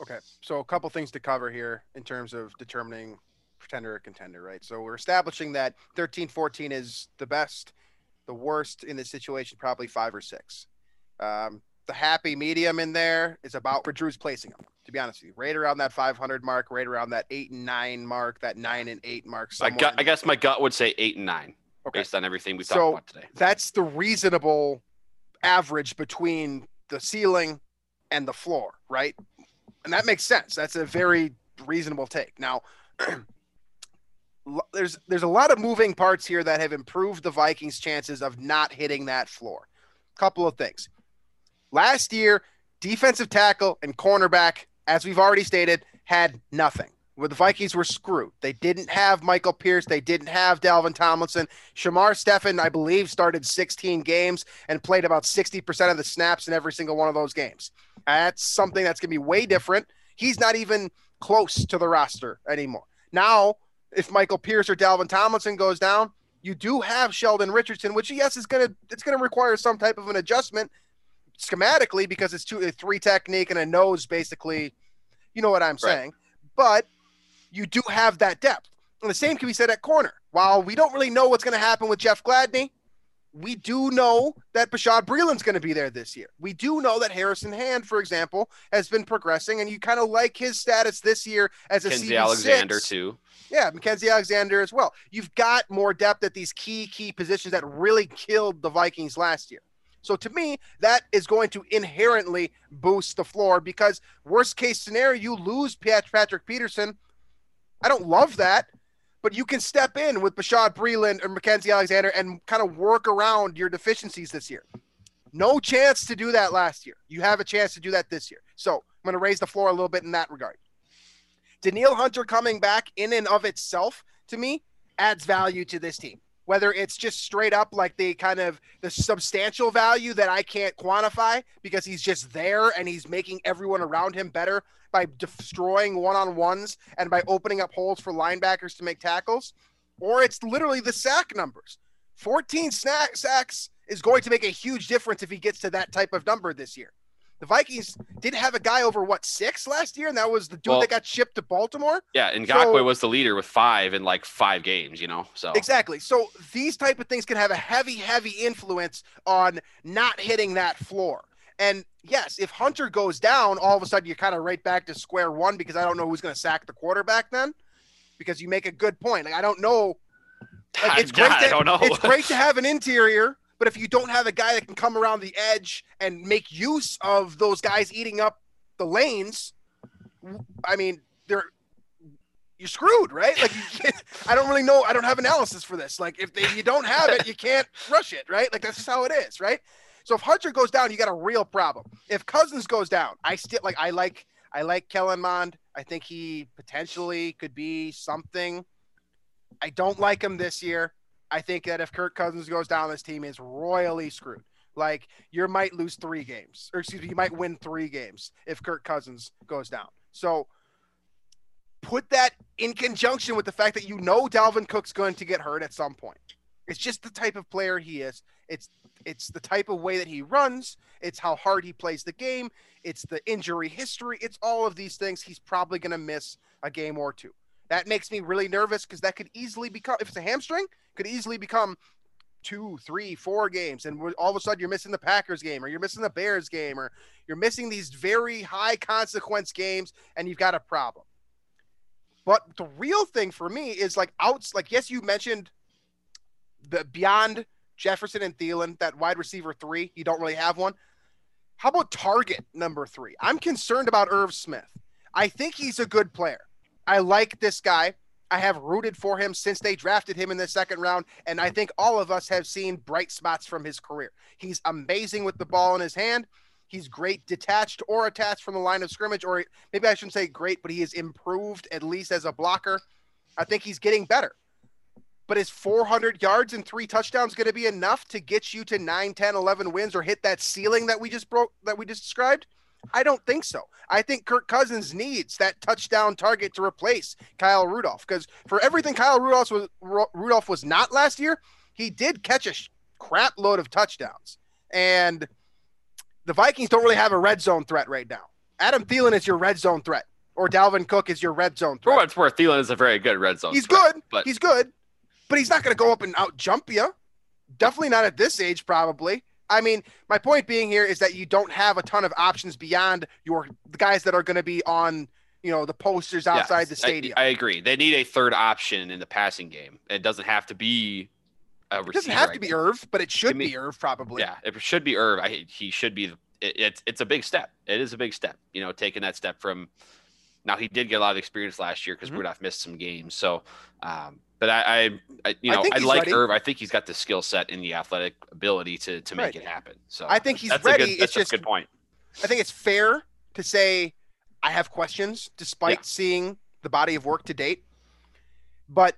Okay, 0.00 0.18
so 0.40 0.58
a 0.60 0.64
couple 0.64 0.88
things 0.90 1.10
to 1.12 1.20
cover 1.20 1.50
here 1.50 1.84
in 1.94 2.02
terms 2.02 2.32
of 2.32 2.52
determining 2.58 3.18
pretender 3.58 3.94
or 3.94 3.98
contender, 3.98 4.42
right? 4.42 4.64
So 4.64 4.80
we're 4.80 4.96
establishing 4.96 5.52
that 5.52 5.74
13 5.94 6.28
14 6.28 6.72
is 6.72 7.08
the 7.18 7.26
best, 7.26 7.72
the 8.26 8.34
worst 8.34 8.82
in 8.84 8.96
this 8.96 9.10
situation, 9.10 9.58
probably 9.60 9.86
five 9.86 10.14
or 10.14 10.20
six. 10.20 10.66
Um, 11.20 11.62
the 11.86 11.92
happy 11.92 12.36
medium 12.36 12.78
in 12.78 12.92
there 12.92 13.38
is 13.42 13.54
about 13.54 13.84
where 13.86 13.92
Drew's 13.92 14.16
placing 14.16 14.50
them, 14.52 14.60
to 14.84 14.92
be 14.92 14.98
honest 14.98 15.20
with 15.22 15.28
you. 15.28 15.34
Right 15.36 15.56
around 15.56 15.78
that 15.78 15.92
500 15.92 16.44
mark, 16.44 16.68
right 16.70 16.86
around 16.86 17.10
that 17.10 17.26
eight 17.30 17.50
and 17.50 17.64
nine 17.64 18.06
mark, 18.06 18.40
that 18.40 18.56
nine 18.56 18.88
and 18.88 19.00
eight 19.04 19.26
mark. 19.26 19.50
I, 19.60 19.70
somewhere 19.70 19.92
I 19.98 20.02
guess 20.02 20.24
my 20.24 20.36
gut 20.36 20.60
would 20.60 20.72
say 20.74 20.94
eight 20.98 21.16
and 21.16 21.26
nine 21.26 21.54
Okay. 21.86 22.00
based 22.00 22.14
on 22.14 22.24
everything 22.24 22.56
we 22.56 22.64
So- 22.64 22.74
talked 22.92 23.10
about 23.12 23.22
today. 23.22 23.28
that's 23.34 23.72
the 23.72 23.82
reasonable 23.82 24.82
average 25.42 25.96
between 25.96 26.68
the 26.88 27.00
ceiling 27.00 27.60
and 28.12 28.28
the 28.28 28.32
floor, 28.32 28.74
right? 28.88 29.16
And 29.84 29.92
that 29.92 30.06
makes 30.06 30.22
sense. 30.22 30.54
That's 30.54 30.76
a 30.76 30.84
very 30.84 31.32
reasonable 31.66 32.06
take. 32.06 32.38
Now, 32.38 32.62
there's 34.72 34.98
there's 35.08 35.22
a 35.22 35.28
lot 35.28 35.50
of 35.50 35.58
moving 35.58 35.94
parts 35.94 36.26
here 36.26 36.44
that 36.44 36.60
have 36.60 36.72
improved 36.72 37.22
the 37.22 37.30
Vikings' 37.30 37.78
chances 37.80 38.22
of 38.22 38.38
not 38.40 38.72
hitting 38.72 39.06
that 39.06 39.28
floor. 39.28 39.66
Couple 40.16 40.46
of 40.46 40.56
things. 40.56 40.88
Last 41.72 42.12
year, 42.12 42.42
defensive 42.80 43.30
tackle 43.30 43.78
and 43.82 43.96
cornerback, 43.96 44.66
as 44.86 45.04
we've 45.04 45.18
already 45.18 45.42
stated, 45.42 45.84
had 46.04 46.40
nothing. 46.52 46.90
Where 47.14 47.28
the 47.28 47.34
Vikings 47.34 47.74
were 47.74 47.84
screwed. 47.84 48.32
They 48.40 48.54
didn't 48.54 48.88
have 48.88 49.22
Michael 49.22 49.52
Pierce. 49.52 49.84
They 49.84 50.00
didn't 50.00 50.28
have 50.28 50.60
Dalvin 50.60 50.94
Tomlinson. 50.94 51.46
Shamar 51.76 52.16
Stephen, 52.16 52.58
I 52.58 52.70
believe, 52.70 53.10
started 53.10 53.44
16 53.44 54.00
games 54.00 54.46
and 54.68 54.82
played 54.82 55.04
about 55.04 55.24
60% 55.24 55.90
of 55.90 55.98
the 55.98 56.04
snaps 56.04 56.48
in 56.48 56.54
every 56.54 56.72
single 56.72 56.96
one 56.96 57.08
of 57.08 57.14
those 57.14 57.34
games. 57.34 57.70
That's 58.06 58.42
something 58.42 58.82
that's 58.82 58.98
going 58.98 59.10
to 59.10 59.14
be 59.14 59.18
way 59.18 59.44
different. 59.44 59.86
He's 60.16 60.40
not 60.40 60.56
even 60.56 60.90
close 61.20 61.66
to 61.66 61.76
the 61.76 61.88
roster 61.88 62.40
anymore. 62.48 62.84
Now, 63.12 63.56
if 63.94 64.10
Michael 64.10 64.38
Pierce 64.38 64.70
or 64.70 64.74
Dalvin 64.74 65.08
Tomlinson 65.08 65.56
goes 65.56 65.78
down, 65.78 66.12
you 66.40 66.54
do 66.54 66.80
have 66.80 67.14
Sheldon 67.14 67.52
Richardson, 67.52 67.94
which 67.94 68.10
yes 68.10 68.36
is 68.36 68.46
to 68.46 68.74
it's 68.90 69.02
going 69.02 69.16
to 69.16 69.22
require 69.22 69.56
some 69.56 69.78
type 69.78 69.98
of 69.98 70.08
an 70.08 70.16
adjustment 70.16 70.70
schematically 71.48 72.08
because 72.08 72.34
it's 72.34 72.44
two 72.44 72.60
a 72.60 72.70
three 72.70 72.98
technique 72.98 73.50
and 73.50 73.58
a 73.58 73.66
nose 73.66 74.06
basically. 74.06 74.72
You 75.34 75.42
know 75.42 75.50
what 75.50 75.62
I'm 75.62 75.78
saying? 75.78 76.12
But 76.56 76.86
you 77.50 77.66
do 77.66 77.82
have 77.88 78.18
that 78.18 78.40
depth. 78.40 78.68
And 79.02 79.10
the 79.10 79.14
same 79.14 79.36
can 79.36 79.48
be 79.48 79.52
said 79.52 79.70
at 79.70 79.82
corner. 79.82 80.14
While 80.30 80.62
we 80.62 80.74
don't 80.74 80.92
really 80.92 81.10
know 81.10 81.28
what's 81.28 81.44
going 81.44 81.58
to 81.58 81.64
happen 81.64 81.88
with 81.88 81.98
Jeff 81.98 82.22
Gladney, 82.22 82.70
we 83.32 83.54
do 83.54 83.90
know 83.90 84.34
that 84.52 84.70
Bashaud 84.70 85.02
Breeland's 85.02 85.42
going 85.42 85.54
to 85.54 85.60
be 85.60 85.72
there 85.72 85.90
this 85.90 86.16
year. 86.16 86.28
We 86.38 86.52
do 86.52 86.80
know 86.80 86.98
that 86.98 87.10
Harrison 87.10 87.52
Hand, 87.52 87.86
for 87.86 87.98
example, 87.98 88.50
has 88.72 88.88
been 88.88 89.04
progressing, 89.04 89.60
and 89.60 89.70
you 89.70 89.80
kind 89.80 89.98
of 89.98 90.10
like 90.10 90.36
his 90.36 90.60
status 90.60 91.00
this 91.00 91.26
year 91.26 91.50
as 91.70 91.84
a 91.84 91.90
Kenzie 91.90 92.10
CB6. 92.10 92.18
Alexander 92.18 92.80
too. 92.80 93.18
Yeah, 93.50 93.70
Mackenzie 93.72 94.08
Alexander 94.08 94.60
as 94.60 94.72
well. 94.72 94.94
You've 95.10 95.34
got 95.34 95.68
more 95.70 95.92
depth 95.92 96.24
at 96.24 96.34
these 96.34 96.52
key, 96.52 96.86
key 96.86 97.12
positions 97.12 97.52
that 97.52 97.64
really 97.66 98.06
killed 98.06 98.62
the 98.62 98.70
Vikings 98.70 99.16
last 99.16 99.50
year. 99.50 99.60
So 100.02 100.16
to 100.16 100.30
me, 100.30 100.58
that 100.80 101.02
is 101.12 101.26
going 101.26 101.48
to 101.50 101.64
inherently 101.70 102.52
boost 102.70 103.16
the 103.16 103.24
floor 103.24 103.60
because 103.60 104.00
worst 104.24 104.56
case 104.56 104.80
scenario, 104.80 105.20
you 105.20 105.36
lose 105.36 105.76
Patrick 105.76 106.44
Peterson. 106.44 106.98
I 107.82 107.88
don't 107.88 108.06
love 108.06 108.36
that, 108.36 108.66
but 109.22 109.34
you 109.34 109.44
can 109.44 109.60
step 109.60 109.96
in 109.96 110.20
with 110.20 110.34
Bashaud 110.34 110.74
Breeland 110.74 111.24
or 111.24 111.28
Mackenzie 111.28 111.70
Alexander 111.70 112.08
and 112.08 112.44
kind 112.46 112.62
of 112.62 112.76
work 112.76 113.06
around 113.06 113.56
your 113.56 113.68
deficiencies 113.68 114.30
this 114.32 114.50
year. 114.50 114.64
No 115.32 115.58
chance 115.60 116.04
to 116.06 116.16
do 116.16 116.32
that 116.32 116.52
last 116.52 116.84
year. 116.84 116.96
You 117.08 117.22
have 117.22 117.40
a 117.40 117.44
chance 117.44 117.72
to 117.74 117.80
do 117.80 117.92
that 117.92 118.10
this 118.10 118.30
year. 118.30 118.40
So 118.56 118.74
I'm 118.74 118.82
going 119.04 119.14
to 119.14 119.18
raise 119.18 119.38
the 119.38 119.46
floor 119.46 119.68
a 119.68 119.72
little 119.72 119.88
bit 119.88 120.02
in 120.02 120.12
that 120.12 120.30
regard. 120.30 120.56
Danielle 121.62 121.94
Hunter 121.94 122.24
coming 122.24 122.60
back 122.60 122.90
in 122.96 123.12
and 123.12 123.26
of 123.28 123.44
itself 123.44 124.04
to 124.28 124.36
me 124.36 124.64
adds 124.98 125.24
value 125.24 125.64
to 125.66 125.78
this 125.78 125.96
team. 125.96 126.20
Whether 126.44 126.72
it's 126.72 126.96
just 126.96 127.22
straight 127.22 127.52
up 127.52 127.68
like 127.72 127.96
the 127.96 128.14
kind 128.14 128.40
of 128.40 128.60
the 128.80 128.90
substantial 128.90 129.70
value 129.70 130.12
that 130.14 130.28
I 130.28 130.42
can't 130.42 130.76
quantify 130.76 131.42
because 131.62 131.84
he's 131.84 132.02
just 132.02 132.32
there 132.32 132.70
and 132.76 132.88
he's 132.88 133.08
making 133.08 133.40
everyone 133.44 133.80
around 133.80 134.14
him 134.14 134.28
better 134.28 134.62
by 134.92 135.06
destroying 135.18 135.96
one 135.96 136.16
on 136.16 136.36
ones 136.36 136.76
and 136.98 137.10
by 137.10 137.22
opening 137.26 137.60
up 137.60 137.72
holes 137.72 138.00
for 138.00 138.12
linebackers 138.12 138.76
to 138.76 138.84
make 138.84 139.00
tackles, 139.00 139.54
or 140.00 140.22
it's 140.22 140.42
literally 140.42 140.80
the 140.80 140.92
sack 140.92 141.34
numbers. 141.34 141.78
14 142.16 142.70
snack 142.70 143.16
sacks 143.16 143.70
is 143.88 144.02
going 144.02 144.22
to 144.22 144.30
make 144.30 144.44
a 144.44 144.48
huge 144.48 144.86
difference 144.86 145.22
if 145.22 145.30
he 145.30 145.38
gets 145.38 145.60
to 145.60 145.70
that 145.70 145.92
type 145.92 146.12
of 146.12 146.26
number 146.26 146.52
this 146.52 146.76
year. 146.76 146.92
The 147.42 147.46
Vikings 147.46 147.98
did 148.20 148.34
have 148.34 148.54
a 148.54 148.60
guy 148.60 148.82
over 148.82 149.02
what 149.02 149.26
six 149.26 149.66
last 149.66 149.98
year, 149.98 150.06
and 150.06 150.16
that 150.16 150.30
was 150.30 150.46
the 150.46 150.58
dude 150.58 150.70
Well- 150.70 150.80
that 150.80 150.90
got 150.90 151.04
shipped 151.04 151.34
to 151.34 151.42
Baltimore. 151.42 152.00
Yeah, 152.14 152.28
and 152.28 152.46
Ngakoue 152.46 152.76
So- 152.76 152.84
was 152.84 153.00
the 153.00 153.08
leader 153.08 153.34
with 153.34 153.46
five 153.46 153.94
in 153.94 154.04
like 154.04 154.24
five 154.24 154.62
games. 154.62 155.00
You 155.00 155.08
know, 155.08 155.26
so 155.34 155.50
Exactly. 155.50 155.98
So 155.98 156.30
these 156.52 156.76
type 156.76 157.00
of 157.00 157.08
things 157.08 157.24
can 157.26 157.36
have 157.36 157.50
a 157.50 157.56
heavy, 157.56 157.96
heavy 157.96 158.30
influence 158.30 159.02
on 159.26 159.58
not 159.82 160.20
hitting 160.20 160.54
that 160.54 160.76
floor. 160.76 161.24
And 161.58 161.84
yes, 162.04 162.38
if 162.38 162.52
Hunter 162.52 162.88
goes 162.88 163.18
down, 163.18 163.58
all 163.58 163.76
of 163.76 163.82
a 163.82 163.86
sudden 163.86 164.06
you're 164.06 164.14
kind 164.14 164.36
of 164.36 164.44
right 164.44 164.62
back 164.62 164.86
to 164.86 164.94
square 164.94 165.32
one 165.32 165.56
because 165.56 165.74
I 165.74 165.82
don't 165.82 165.96
know 165.96 166.08
who's 166.08 166.20
going 166.20 166.34
to 166.34 166.40
sack 166.40 166.66
the 166.66 166.72
quarterback 166.72 167.32
then. 167.32 167.54
Because 168.18 168.40
you 168.40 168.48
make 168.48 168.66
a 168.66 168.72
good 168.72 169.00
point. 169.00 169.24
Like 169.24 169.34
I 169.34 169.42
don't 169.42 169.60
know. 169.60 169.98
Like, 170.80 170.98
it's 171.00 171.10
great. 171.10 171.26
To, 171.26 171.34
I 171.34 171.48
don't 171.48 171.66
know. 171.66 171.78
It's 171.82 171.98
great 171.98 172.24
to 172.26 172.36
have 172.36 172.56
an 172.56 172.64
interior, 172.66 173.36
but 173.62 173.68
if 173.68 173.76
you 173.76 173.86
don't 173.86 174.10
have 174.10 174.26
a 174.26 174.32
guy 174.32 174.54
that 174.54 174.66
can 174.66 174.74
come 174.74 174.98
around 174.98 175.20
the 175.20 175.32
edge 175.36 175.84
and 176.00 176.20
make 176.22 176.50
use 176.50 176.98
of 177.00 177.38
those 177.38 177.60
guys 177.60 177.92
eating 177.92 178.20
up 178.20 178.40
the 178.76 178.84
lanes, 178.84 179.52
I 180.64 180.74
mean, 180.74 181.00
they're 181.28 181.44
you're 182.58 182.66
screwed, 182.66 183.12
right? 183.12 183.40
Like 183.40 183.52
I 184.26 184.34
don't 184.34 184.48
really 184.48 184.64
know. 184.64 184.82
I 184.82 184.92
don't 184.92 185.04
have 185.04 185.20
analysis 185.20 185.62
for 185.62 185.76
this. 185.76 186.00
Like 186.00 186.20
if 186.20 186.34
they, 186.34 186.44
you 186.56 186.64
don't 186.64 186.84
have 186.84 187.10
it, 187.10 187.24
you 187.24 187.36
can't 187.36 187.68
rush 187.88 188.12
it, 188.12 188.24
right? 188.28 188.52
Like 188.52 188.62
that's 188.62 188.78
just 188.78 188.88
how 188.88 189.04
it 189.04 189.12
is, 189.12 189.38
right? 189.38 189.60
So 190.02 190.16
if 190.16 190.22
Hunter 190.22 190.50
goes 190.50 190.72
down, 190.72 190.90
you 190.90 190.96
got 190.96 191.06
a 191.06 191.14
real 191.14 191.44
problem. 191.44 191.86
If 192.10 192.26
Cousins 192.26 192.66
goes 192.66 192.88
down, 192.88 193.14
I 193.22 193.36
still 193.36 193.60
like 193.62 193.76
I 193.78 193.90
like 193.90 194.26
I 194.52 194.62
like 194.62 194.88
Kellen 194.88 195.20
Mond. 195.20 195.56
I 195.76 195.84
think 195.84 196.02
he 196.02 196.48
potentially 196.56 197.34
could 197.34 197.54
be 197.54 197.92
something. 197.92 198.64
I 199.62 199.70
don't 199.70 200.00
like 200.00 200.24
him 200.24 200.36
this 200.36 200.64
year. 200.64 200.94
I 201.32 201.40
think 201.40 201.64
that 201.64 201.80
if 201.80 201.90
Kirk 201.90 202.14
Cousins 202.14 202.48
goes 202.48 202.68
down, 202.68 202.90
this 202.90 203.02
team 203.02 203.24
is 203.24 203.40
royally 203.40 204.10
screwed. 204.10 204.44
Like 204.76 205.08
you 205.30 205.48
might 205.48 205.72
lose 205.72 205.96
three 205.96 206.24
games, 206.24 206.70
or 206.72 206.80
excuse 206.80 207.02
me, 207.02 207.08
you 207.08 207.16
might 207.16 207.32
win 207.32 207.56
three 207.56 207.88
games 207.88 208.32
if 208.46 208.62
Kirk 208.62 208.84
Cousins 208.84 209.32
goes 209.46 209.68
down. 209.68 209.88
So 210.12 210.46
put 211.80 212.08
that 212.10 212.30
in 212.58 212.72
conjunction 212.74 213.34
with 213.34 213.44
the 213.44 213.52
fact 213.52 213.74
that 213.74 213.88
you 213.88 213.98
know 213.98 214.28
Dalvin 214.28 214.68
Cook's 214.68 214.92
going 214.92 215.14
to 215.14 215.24
get 215.24 215.40
hurt 215.40 215.62
at 215.62 215.74
some 215.74 215.94
point. 215.94 216.18
It's 216.68 216.78
just 216.78 217.02
the 217.02 217.10
type 217.10 217.36
of 217.36 217.48
player 217.50 217.78
he 217.78 218.02
is. 218.02 218.22
It's 218.48 218.68
it's 219.04 219.28
the 219.28 219.40
type 219.40 219.68
of 219.68 219.80
way 219.80 219.98
that 219.98 220.06
he 220.06 220.22
runs. 220.22 220.76
It's 221.00 221.18
how 221.18 221.36
hard 221.36 221.64
he 221.64 221.72
plays 221.72 222.04
the 222.04 222.12
game. 222.12 222.50
It's 222.84 223.02
the 223.02 223.20
injury 223.26 223.68
history. 223.68 224.18
It's 224.20 224.38
all 224.42 224.66
of 224.66 224.74
these 224.74 224.96
things. 224.96 225.22
He's 225.22 225.38
probably 225.38 225.78
going 225.78 225.90
to 225.90 225.98
miss 225.98 226.36
a 226.62 226.70
game 226.70 226.98
or 226.98 227.12
two. 227.12 227.32
That 227.72 227.86
makes 227.86 228.10
me 228.10 228.20
really 228.20 228.48
nervous 228.48 228.84
because 228.84 229.00
that 229.00 229.16
could 229.16 229.30
easily 229.32 229.70
become, 229.70 229.96
if 229.98 230.08
it's 230.08 230.16
a 230.18 230.20
hamstring, 230.20 230.66
could 230.94 231.06
easily 231.06 231.38
become 231.38 231.78
two, 232.42 232.78
three, 232.84 233.14
four 233.14 233.48
games, 233.48 233.86
and 233.86 233.98
all 234.18 234.28
of 234.28 234.36
a 234.36 234.40
sudden 234.40 234.60
you're 234.60 234.68
missing 234.68 234.92
the 234.92 234.98
Packers 234.98 235.42
game, 235.42 235.64
or 235.64 235.68
you're 235.68 235.80
missing 235.80 236.02
the 236.02 236.10
Bears 236.10 236.50
game, 236.50 236.78
or 236.78 236.92
you're 237.26 237.38
missing 237.38 237.70
these 237.70 237.88
very 237.88 238.42
high 238.42 238.76
consequence 238.76 239.52
games, 239.52 239.94
and 240.18 240.28
you've 240.28 240.36
got 240.36 240.54
a 240.54 240.60
problem. 240.60 241.06
But 242.26 242.42
the 242.58 242.66
real 242.76 243.06
thing 243.06 243.30
for 243.30 243.48
me 243.48 243.70
is 243.70 243.96
like 243.96 244.12
outs, 244.20 244.52
like 244.52 244.70
yes, 244.70 244.90
you 244.90 245.00
mentioned 245.00 245.50
the 246.68 246.84
beyond 246.84 247.46
Jefferson 247.78 248.20
and 248.20 248.36
Thielen, 248.36 248.78
that 248.80 248.98
wide 248.98 249.16
receiver 249.16 249.54
three, 249.54 249.92
you 249.94 250.04
don't 250.04 250.20
really 250.20 250.34
have 250.34 250.58
one. 250.58 250.74
How 251.56 251.70
about 251.70 251.90
target 251.90 252.44
number 252.52 252.84
three? 252.84 253.16
I'm 253.18 253.38
concerned 253.38 253.88
about 253.88 254.08
Irv 254.10 254.34
Smith. 254.34 254.68
I 255.14 255.28
think 255.28 255.54
he's 255.54 255.78
a 255.78 255.86
good 255.86 256.12
player. 256.12 256.40
I 256.86 256.98
like 256.98 257.38
this 257.40 257.60
guy. 257.60 257.94
I 258.30 258.38
have 258.38 258.56
rooted 258.56 258.96
for 258.96 259.18
him 259.18 259.34
since 259.34 259.58
they 259.58 259.76
drafted 259.76 260.16
him 260.16 260.30
in 260.30 260.38
the 260.38 260.48
second 260.48 260.80
round, 260.80 261.04
and 261.26 261.38
I 261.38 261.50
think 261.50 261.70
all 261.76 262.00
of 262.00 262.10
us 262.10 262.28
have 262.30 262.46
seen 262.46 262.76
bright 262.76 263.12
spots 263.12 263.46
from 263.46 263.62
his 263.62 263.78
career. 263.78 264.10
He's 264.38 264.60
amazing 264.64 265.24
with 265.24 265.36
the 265.36 265.44
ball 265.44 265.74
in 265.74 265.82
his 265.82 265.94
hand. 265.94 266.26
He's 266.66 266.88
great 266.88 267.26
detached 267.26 267.82
or 267.88 268.06
attached 268.06 268.42
from 268.42 268.54
the 268.54 268.60
line 268.60 268.82
of 268.82 268.90
scrimmage, 268.90 269.22
or 269.22 269.44
maybe 269.70 269.86
I 269.86 269.92
shouldn't 269.92 270.14
say 270.14 270.26
great, 270.26 270.62
but 270.62 270.70
he 270.70 270.80
has 270.80 270.94
improved 270.94 271.68
at 271.70 271.82
least 271.82 272.10
as 272.10 272.24
a 272.24 272.32
blocker. 272.32 272.80
I 273.36 273.44
think 273.44 273.62
he's 273.62 273.78
getting 273.78 274.06
better. 274.06 274.32
But 275.26 275.36
is 275.36 275.50
400 275.50 276.22
yards 276.22 276.54
and 276.54 276.64
three 276.64 276.86
touchdowns 276.86 277.34
going 277.34 277.46
to 277.46 277.52
be 277.52 277.66
enough 277.66 278.06
to 278.08 278.20
get 278.20 278.54
you 278.54 278.64
to 278.64 278.78
9, 278.78 279.12
10, 279.12 279.36
11 279.36 279.72
wins 279.72 279.94
or 279.94 280.00
hit 280.00 280.22
that 280.22 280.40
ceiling 280.40 280.86
that 280.86 281.00
we 281.00 281.10
just 281.10 281.28
broke 281.28 281.52
that 281.64 281.76
we 281.76 281.84
just 281.84 282.02
described? 282.02 282.46
I 282.92 283.02
don't 283.02 283.24
think 283.26 283.44
so. 283.44 283.62
I 283.88 284.02
think 284.02 284.24
Kirk 284.24 284.48
Cousins 284.48 284.94
needs 284.94 285.36
that 285.36 285.60
touchdown 285.60 286.16
target 286.16 286.54
to 286.54 286.64
replace 286.64 287.16
Kyle 287.38 287.66
Rudolph 287.66 288.06
because 288.06 288.26
for 288.46 288.60
everything 288.60 288.94
Kyle 288.94 289.20
Rudolph 289.20 289.50
was 289.50 289.68
Rudolph 290.14 290.48
was 290.48 290.64
not 290.64 290.92
last 290.92 291.20
year, 291.20 291.40
he 291.74 291.90
did 291.90 292.22
catch 292.22 292.46
a 292.46 292.54
crap 292.98 293.34
load 293.36 293.58
of 293.58 293.70
touchdowns. 293.70 294.38
And 294.72 295.26
the 296.24 296.32
Vikings 296.32 296.68
don't 296.68 296.82
really 296.82 296.96
have 296.96 297.12
a 297.12 297.18
red 297.18 297.40
zone 297.42 297.64
threat 297.64 297.88
right 297.88 298.08
now. 298.08 298.22
Adam 298.58 298.84
Thielen 298.84 299.12
is 299.12 299.26
your 299.26 299.36
red 299.36 299.58
zone 299.58 299.82
threat, 299.82 300.04
or 300.36 300.48
Dalvin 300.48 300.86
Cook 300.86 301.10
is 301.10 301.22
your 301.22 301.32
red 301.32 301.58
zone 301.58 301.78
threat. 301.78 301.96
what 301.96 302.04
it's 302.04 302.16
worth, 302.16 302.36
Thielen 302.36 302.60
is 302.60 302.70
a 302.70 302.76
very 302.76 302.98
good 302.98 303.18
red 303.18 303.40
zone. 303.40 303.52
He's 303.52 303.66
threat, 303.66 303.94
good. 303.94 304.02
but 304.10 304.24
He's 304.24 304.38
good, 304.38 304.72
but 305.28 305.38
he's 305.38 305.50
not 305.50 305.62
going 305.62 305.74
to 305.74 305.78
go 305.78 305.92
up 305.92 306.02
and 306.02 306.14
out 306.16 306.36
jump 306.36 306.70
you. 306.70 306.94
Definitely 307.58 307.90
not 307.90 308.04
at 308.04 308.16
this 308.16 308.40
age, 308.40 308.64
probably. 308.64 309.24
I 309.50 309.60
mean, 309.60 309.82
my 310.08 310.18
point 310.18 310.46
being 310.46 310.70
here 310.70 310.84
is 310.84 310.98
that 311.00 311.14
you 311.14 311.26
don't 311.26 311.50
have 311.52 311.76
a 311.78 311.82
ton 311.82 312.04
of 312.04 312.12
options 312.16 312.56
beyond 312.56 313.06
your 313.24 313.48
the 313.70 313.78
guys 313.78 314.02
that 314.04 314.14
are 314.14 314.22
going 314.22 314.36
to 314.36 314.42
be 314.42 314.62
on, 314.64 315.08
you 315.42 315.50
know, 315.50 315.66
the 315.66 315.74
posters 315.74 316.24
yes, 316.26 316.34
outside 316.36 316.68
the 316.68 316.76
stadium. 316.76 317.14
I, 317.16 317.24
agree. 317.24 317.60
They 317.60 317.76
need 317.76 317.94
a 317.94 318.04
third 318.04 318.32
option 318.32 318.90
in 318.90 318.98
the 319.00 319.06
passing 319.06 319.48
game. 319.48 319.78
It 319.90 320.02
doesn't 320.02 320.24
have 320.24 320.46
to 320.46 320.54
be 320.54 321.10
a 321.70 321.78
receiver. 321.78 321.90
it 321.90 321.94
doesn't 321.94 322.12
have 322.12 322.32
to 322.32 322.40
be. 322.40 322.52
Irv, 322.54 322.86
but 322.90 323.00
it 323.00 323.10
should 323.10 323.28
Give 323.28 323.36
me- 323.36 323.46
be 323.48 323.56
Irv 323.56 323.78
probably. 323.78 324.22
Yeah, 324.22 324.36
it 324.44 324.60
should 324.62 324.84
be 324.84 324.96
Irv. 324.96 325.18
I, 325.20 325.44
he 325.48 325.70
should 325.70 325.94
be. 325.94 326.12
It, 326.40 326.52
it's 326.58 326.82
it's 326.86 327.00
a 327.00 327.06
big 327.06 327.24
step. 327.24 327.50
It 327.66 327.80
is 327.80 327.92
a 327.92 327.98
big 327.98 328.14
step. 328.14 328.36
You 328.52 328.60
know, 328.62 328.72
taking 328.72 329.02
that 329.02 329.16
step 329.16 329.40
from. 329.40 329.68
Now 330.44 330.56
he 330.56 330.66
did 330.66 330.88
get 330.88 330.96
a 330.96 330.98
lot 330.98 331.12
of 331.12 331.18
experience 331.18 331.58
last 331.60 331.86
year 331.86 331.94
because 331.94 332.10
Mhm. 332.10 332.16
Rudolph 332.16 332.40
missed 332.40 332.60
some 332.62 332.76
games. 332.76 333.14
So, 333.14 333.42
um, 333.82 334.18
but 334.42 334.50
I, 334.50 334.60
I, 334.62 334.90
I 335.24 335.36
you 335.40 335.52
know, 335.52 335.62
think 335.62 335.76
I, 335.76 335.78
like 335.78 336.00
ready. 336.00 336.12
Irv. 336.12 336.28
I 336.30 336.40
think 336.40 336.58
he's 336.58 336.68
got 336.72 336.84
the 336.84 336.94
skill 336.94 337.22
set 337.22 337.48
and 337.52 337.62
the 337.62 337.74
athletic 337.74 338.16
ability 338.32 338.76
to 338.78 339.00
to 339.02 339.14
make 339.14 339.26
Right. 339.26 339.36
it 339.36 339.46
happen. 339.46 339.74
So 339.86 340.04
I 340.08 340.18
think 340.18 340.38
he's 340.38 340.50
that's 340.50 340.64
ready. 340.64 340.82
A 340.82 340.86
good, 340.86 340.92
It's 340.94 341.00
that's 341.00 341.12
just- 341.14 341.32
a 341.32 341.36
good 341.36 341.44
point. 341.44 341.68
I 342.24 342.26
think 342.26 342.40
it's 342.40 342.50
fair 342.50 343.04
to 343.34 343.42
say 343.44 343.94
I 344.42 344.50
have 344.50 344.68
questions 344.72 345.30
despite 345.36 345.78
Yeah. 345.78 345.82
seeing 345.84 346.38
the 346.62 346.68
body 346.68 346.96
of 346.96 347.04
work 347.06 347.22
to 347.26 347.34
date. 347.34 347.62
But 348.68 348.96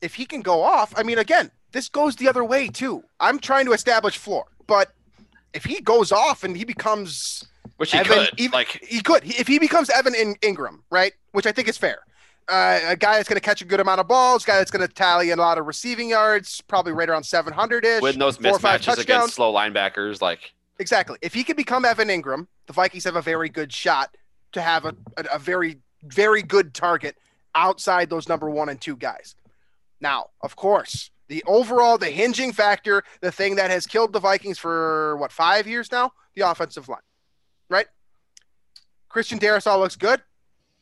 if 0.00 0.14
he 0.14 0.24
can 0.24 0.40
go 0.40 0.62
off, 0.62 0.94
I 0.96 1.02
mean, 1.02 1.18
again, 1.18 1.50
this 1.72 1.88
goes 1.88 2.14
the 2.14 2.28
other 2.28 2.44
way 2.44 2.68
too. 2.68 3.02
I'm 3.18 3.40
trying 3.40 3.66
to 3.66 3.72
establish 3.72 4.16
floor, 4.18 4.44
but 4.68 4.92
if 5.52 5.64
he 5.64 5.80
goes 5.80 6.12
off 6.12 6.44
and 6.44 6.56
he 6.56 6.64
becomes 6.64 7.42
Which 7.78 7.90
he 7.90 7.98
Evan, 7.98 8.26
could 8.26 8.38
even- 8.40 8.52
like. 8.52 8.68
he 8.86 9.00
could 9.02 9.24
if 9.24 9.48
he 9.48 9.58
becomes 9.58 9.90
Evan 9.90 10.14
In- 10.14 10.36
Engram, 10.36 10.82
right? 10.90 11.12
Which 11.32 11.46
I 11.46 11.50
think 11.50 11.66
is 11.66 11.76
fair. 11.76 11.98
Uh, 12.48 12.78
a 12.86 12.96
guy 12.96 13.16
that's 13.16 13.28
going 13.28 13.36
to 13.36 13.44
catch 13.44 13.60
a 13.60 13.64
good 13.64 13.80
amount 13.80 14.00
of 14.00 14.06
balls, 14.06 14.44
guy 14.44 14.56
that's 14.58 14.70
going 14.70 14.86
to 14.86 14.92
tally 14.92 15.30
a 15.30 15.36
lot 15.36 15.58
of 15.58 15.66
receiving 15.66 16.08
yards, 16.10 16.60
probably 16.62 16.92
right 16.92 17.08
around 17.08 17.24
700 17.24 17.84
ish. 17.84 18.00
With 18.00 18.18
those 18.18 18.36
four 18.36 18.52
or 18.52 18.58
five 18.60 18.80
mismatches 18.80 18.98
against 18.98 19.34
slow 19.34 19.52
linebackers, 19.52 20.22
like 20.22 20.52
Exactly. 20.78 21.18
If 21.22 21.34
he 21.34 21.42
can 21.42 21.56
become 21.56 21.84
Evan 21.84 22.08
Engram, 22.08 22.46
the 22.66 22.72
Vikings 22.72 23.04
have 23.04 23.16
a 23.16 23.22
very 23.22 23.48
good 23.48 23.72
shot 23.72 24.16
to 24.52 24.60
have 24.60 24.84
a, 24.84 24.94
a, 25.16 25.24
a 25.34 25.38
very, 25.38 25.78
very 26.04 26.42
good 26.42 26.74
target 26.74 27.16
outside 27.54 28.10
those 28.10 28.28
number 28.28 28.50
one 28.50 28.68
and 28.68 28.80
two 28.80 28.96
guys. 28.96 29.34
Now, 30.00 30.26
of 30.42 30.56
course, 30.56 31.10
the 31.28 31.42
overall, 31.46 31.98
the 31.98 32.10
hinging 32.10 32.52
factor, 32.52 33.02
the 33.20 33.32
thing 33.32 33.56
that 33.56 33.70
has 33.70 33.86
killed 33.86 34.12
the 34.12 34.20
Vikings 34.20 34.58
for 34.58 35.16
what, 35.16 35.32
five 35.32 35.66
years 35.66 35.90
now? 35.90 36.12
The 36.34 36.42
offensive 36.42 36.88
line, 36.88 37.00
right? 37.70 37.86
Christian 39.08 39.38
Darrisaw 39.38 39.80
looks 39.80 39.96
good. 39.96 40.20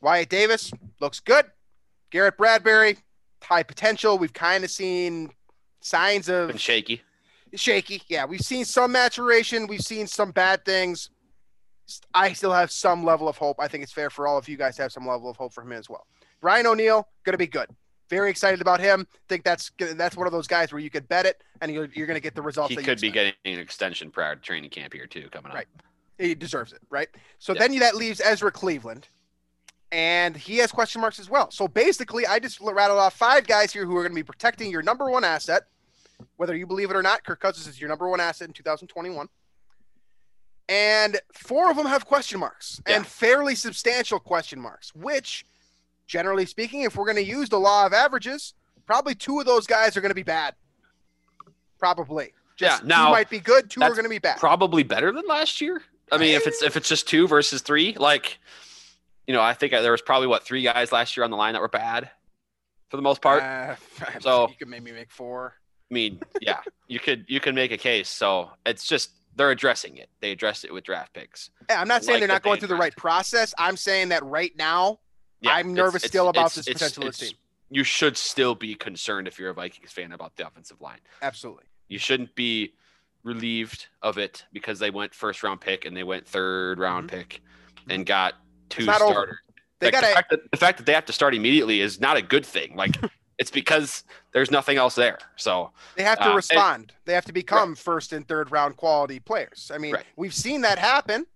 Wyatt 0.04 0.28
Davis 0.28 0.70
looks 1.00 1.18
good. 1.18 1.46
Garrett 2.10 2.36
Bradbury, 2.36 2.98
high 3.42 3.62
potential. 3.62 4.18
We've 4.18 4.34
kind 4.34 4.62
of 4.62 4.70
seen 4.70 5.30
signs 5.80 6.28
of 6.28 6.48
been 6.48 6.58
shaky. 6.58 7.00
shaky. 7.54 8.02
Yeah, 8.08 8.26
we've 8.26 8.42
seen 8.42 8.66
some 8.66 8.92
maturation. 8.92 9.66
We've 9.66 9.80
seen 9.80 10.06
some 10.06 10.30
bad 10.30 10.62
things. 10.66 11.08
I 12.12 12.34
still 12.34 12.52
have 12.52 12.70
some 12.70 13.02
level 13.02 13.28
of 13.28 13.38
hope. 13.38 13.56
I 13.58 13.66
think 13.66 13.82
it's 13.82 13.92
fair 13.92 14.10
for 14.10 14.26
all 14.26 14.36
of 14.36 14.46
you 14.46 14.58
guys 14.58 14.76
to 14.76 14.82
have 14.82 14.92
some 14.92 15.06
level 15.06 15.30
of 15.30 15.38
hope 15.38 15.54
for 15.54 15.62
him 15.62 15.72
as 15.72 15.88
well. 15.88 16.06
Brian 16.42 16.66
O'Neill, 16.66 17.08
gonna 17.24 17.38
be 17.38 17.46
good. 17.46 17.68
Very 18.10 18.28
excited 18.28 18.60
about 18.60 18.80
him. 18.80 19.06
Think 19.30 19.42
that's 19.42 19.72
that's 19.78 20.18
one 20.18 20.26
of 20.26 20.32
those 20.34 20.46
guys 20.46 20.70
where 20.70 20.80
you 20.80 20.90
could 20.90 21.08
bet 21.08 21.24
it, 21.24 21.42
and 21.62 21.72
you're, 21.72 21.88
you're 21.94 22.06
gonna 22.06 22.20
get 22.20 22.34
the 22.34 22.42
results. 22.42 22.68
He 22.68 22.76
that 22.76 22.82
you 22.82 22.86
could 22.86 23.00
be 23.00 23.10
getting 23.10 23.32
an 23.46 23.58
extension 23.58 24.10
prior 24.10 24.34
to 24.36 24.40
training 24.42 24.68
camp 24.68 24.92
here 24.92 25.07
too, 25.07 25.30
coming 25.30 25.50
up. 25.50 25.57
Right. 25.57 25.66
He 26.18 26.34
deserves 26.34 26.74
it, 26.74 26.80
right? 26.90 27.09
So 27.38 27.55
Yeah. 27.55 27.61
then 27.61 27.78
that 27.78 27.96
leaves 27.96 28.20
Ezra 28.22 28.52
Cleveland, 28.52 29.09
and 29.95 30.36
he 30.36 30.57
has 30.57 30.72
question 30.72 31.01
marks 31.01 31.20
as 31.20 31.30
well. 31.30 31.53
So 31.53 31.68
basically, 31.68 32.26
I 32.26 32.40
just 32.40 32.61
rattled 32.61 32.99
off 32.99 33.14
five 33.14 33.47
guys 33.47 33.72
here 33.72 33.86
who 33.86 33.97
are 33.97 34.03
going 34.03 34.11
to 34.11 34.16
be 34.16 34.24
protecting 34.24 34.68
your 34.68 34.82
number 34.82 35.09
one 35.09 35.22
asset, 35.22 35.62
whether 36.36 36.57
you 36.57 36.66
believe 36.66 36.90
it 36.90 36.97
or 36.97 37.03
not. 37.03 37.24
Kirk 37.24 37.38
Cousins 37.38 37.68
is 37.68 37.80
your 37.80 37.88
number 37.88 38.09
one 38.09 38.18
asset 38.18 38.49
in 38.49 38.55
2021, 38.55 39.28
and 40.68 41.20
four 41.32 41.70
of 41.70 41.76
them 41.76 41.86
have 41.86 42.07
question 42.07 42.40
marks 42.40 42.82
Yeah. 42.88 42.97
and 42.97 43.07
fairly 43.07 43.55
substantial 43.55 44.18
question 44.18 44.59
marks. 44.61 44.92
Which, 44.97 45.47
generally 46.09 46.47
speaking, 46.47 46.82
if 46.82 46.97
we're 46.97 47.05
going 47.07 47.24
to 47.24 47.24
use 47.24 47.49
the 47.49 47.61
law 47.61 47.86
of 47.86 47.92
averages, 47.92 48.55
probably 48.86 49.14
two 49.14 49.38
of 49.38 49.47
those 49.47 49.64
guys 49.64 49.97
are 49.97 50.01
going 50.01 50.11
to 50.11 50.16
be 50.16 50.24
bad. 50.24 50.57
Probably. 51.78 52.32
Just 52.57 52.82
Yeah, 52.82 52.88
now, 52.88 53.07
two 53.07 53.12
might 53.12 53.30
be 53.30 53.38
good, 53.38 53.70
two 53.70 53.80
are 53.80 53.90
going 53.90 54.03
to 54.03 54.09
be 54.09 54.18
bad. 54.18 54.38
Probably 54.38 54.82
better 54.82 55.12
than 55.12 55.22
last 55.28 55.61
year. 55.61 55.82
I 56.11 56.18
mean, 56.18 56.34
if 56.34 56.47
eh. 56.47 56.51
it's 56.51 56.62
if 56.64 56.76
it's 56.76 56.88
just 56.88 57.07
two 57.07 57.28
versus 57.28 57.62
three, 57.62 57.95
like, 57.97 58.38
you 59.27 59.35
know, 59.35 59.43
I 59.43 59.55
think 59.55 59.72
there 59.72 59.93
was 59.93 60.03
probably 60.03 60.27
what 60.29 60.43
three 60.45 60.62
guys 60.62 60.93
last 60.93 61.16
year 61.16 61.25
on 61.25 61.31
the 61.31 61.37
line 61.37 61.53
that 61.55 61.62
were 61.62 61.68
bad, 61.68 62.11
for 62.89 62.97
the 62.97 63.03
most 63.03 63.22
part. 63.22 63.43
Uh, 63.43 63.77
So- 64.20 64.49
you 64.49 64.57
could 64.57 64.68
maybe 64.68 64.93
make 64.93 65.11
four. 65.11 65.55
I 65.91 65.95
mean, 65.95 66.20
yeah, 66.41 66.61
you 66.89 66.99
could 66.99 67.25
you 67.29 67.41
could 67.41 67.55
make 67.55 67.70
a 67.70 67.77
case. 67.77 68.09
So 68.09 68.51
it's 68.66 68.87
just 68.89 69.11
they're 69.37 69.51
addressing 69.51 69.97
it. 69.99 70.09
They 70.20 70.33
addressed 70.33 70.64
it 70.64 70.72
with 70.72 70.83
draft 70.85 71.12
picks. 71.12 71.51
Yeah, 71.68 71.81
I'm 71.81 71.89
not 71.89 72.03
saying 72.05 72.14
like 72.14 72.20
they're 72.20 72.35
not 72.35 72.43
going 72.43 72.59
through 72.59 72.68
the 72.68 72.77
right 72.77 72.97
process. 72.97 73.53
I'm 73.59 73.77
saying 73.77 74.09
that 74.09 74.25
right 74.25 74.53
now, 74.57 75.01
Yeah, 75.41 75.53
I'm 75.55 75.75
nervous 75.75 76.03
it's- 76.05 76.11
still 76.11 76.29
about 76.29 76.47
it's- 76.47 76.55
this 76.57 76.68
it's- 76.68 76.79
potential 76.83 77.03
of 77.05 77.09
this 77.11 77.16
it's- 77.22 77.31
team. 77.33 77.39
You 77.70 77.85
should 77.85 78.16
still 78.16 78.55
be 78.55 78.75
concerned 78.75 79.27
if 79.29 79.39
you're 79.39 79.51
a 79.51 79.55
Vikings 79.55 79.91
fan 79.93 80.12
about 80.12 80.37
the 80.37 80.47
offensive 80.47 80.81
line. 80.81 81.01
Absolutely. 81.22 81.64
You 81.89 81.99
shouldn't 81.99 82.35
be 82.35 82.72
relieved 83.25 83.87
of 84.03 84.18
it 84.18 84.45
because 84.53 84.79
they 84.79 84.91
went 84.91 85.14
first 85.14 85.43
round 85.43 85.61
pick 85.61 85.85
and 85.85 85.97
they 85.97 86.03
went 86.05 86.27
third 86.27 86.79
round 86.79 87.09
pick 87.09 87.41
and 87.89 88.05
got 88.07 88.35
two 88.68 88.84
not 88.84 89.00
over. 89.02 89.40
They 89.80 89.86
Like, 89.88 89.92
got 89.94 90.00
the, 90.02 90.06
fact 90.14 90.30
that, 90.30 90.50
the 90.50 90.56
fact 90.56 90.78
that 90.78 90.86
they 90.86 90.92
have 90.94 91.04
to 91.06 91.12
start 91.12 91.34
immediately 91.34 91.80
is 91.80 92.00
not 92.00 92.16
a 92.16 92.22
good 92.22 92.46
thing. 92.46 92.74
Like 92.76 92.96
it's 93.38 93.50
because 93.50 94.04
there's 94.32 94.50
nothing 94.50 94.76
else 94.78 94.94
there. 94.94 95.18
So 95.36 95.70
they 95.96 96.02
have 96.04 96.18
to 96.18 96.24
uh, 96.24 96.28
and- 96.28 96.36
respond. 96.36 96.92
they 97.04 97.12
have 97.14 97.24
to 97.26 97.32
become 97.32 97.74
first 97.74 98.12
and 98.12 98.26
third 98.26 98.50
round 98.50 98.76
quality 98.76 99.20
players. 99.20 99.70
I 99.74 99.78
mean, 99.78 99.94
Right. 99.94 100.04
we've 100.16 100.34
seen 100.34 100.60
that 100.62 100.78
happen. 100.78 101.26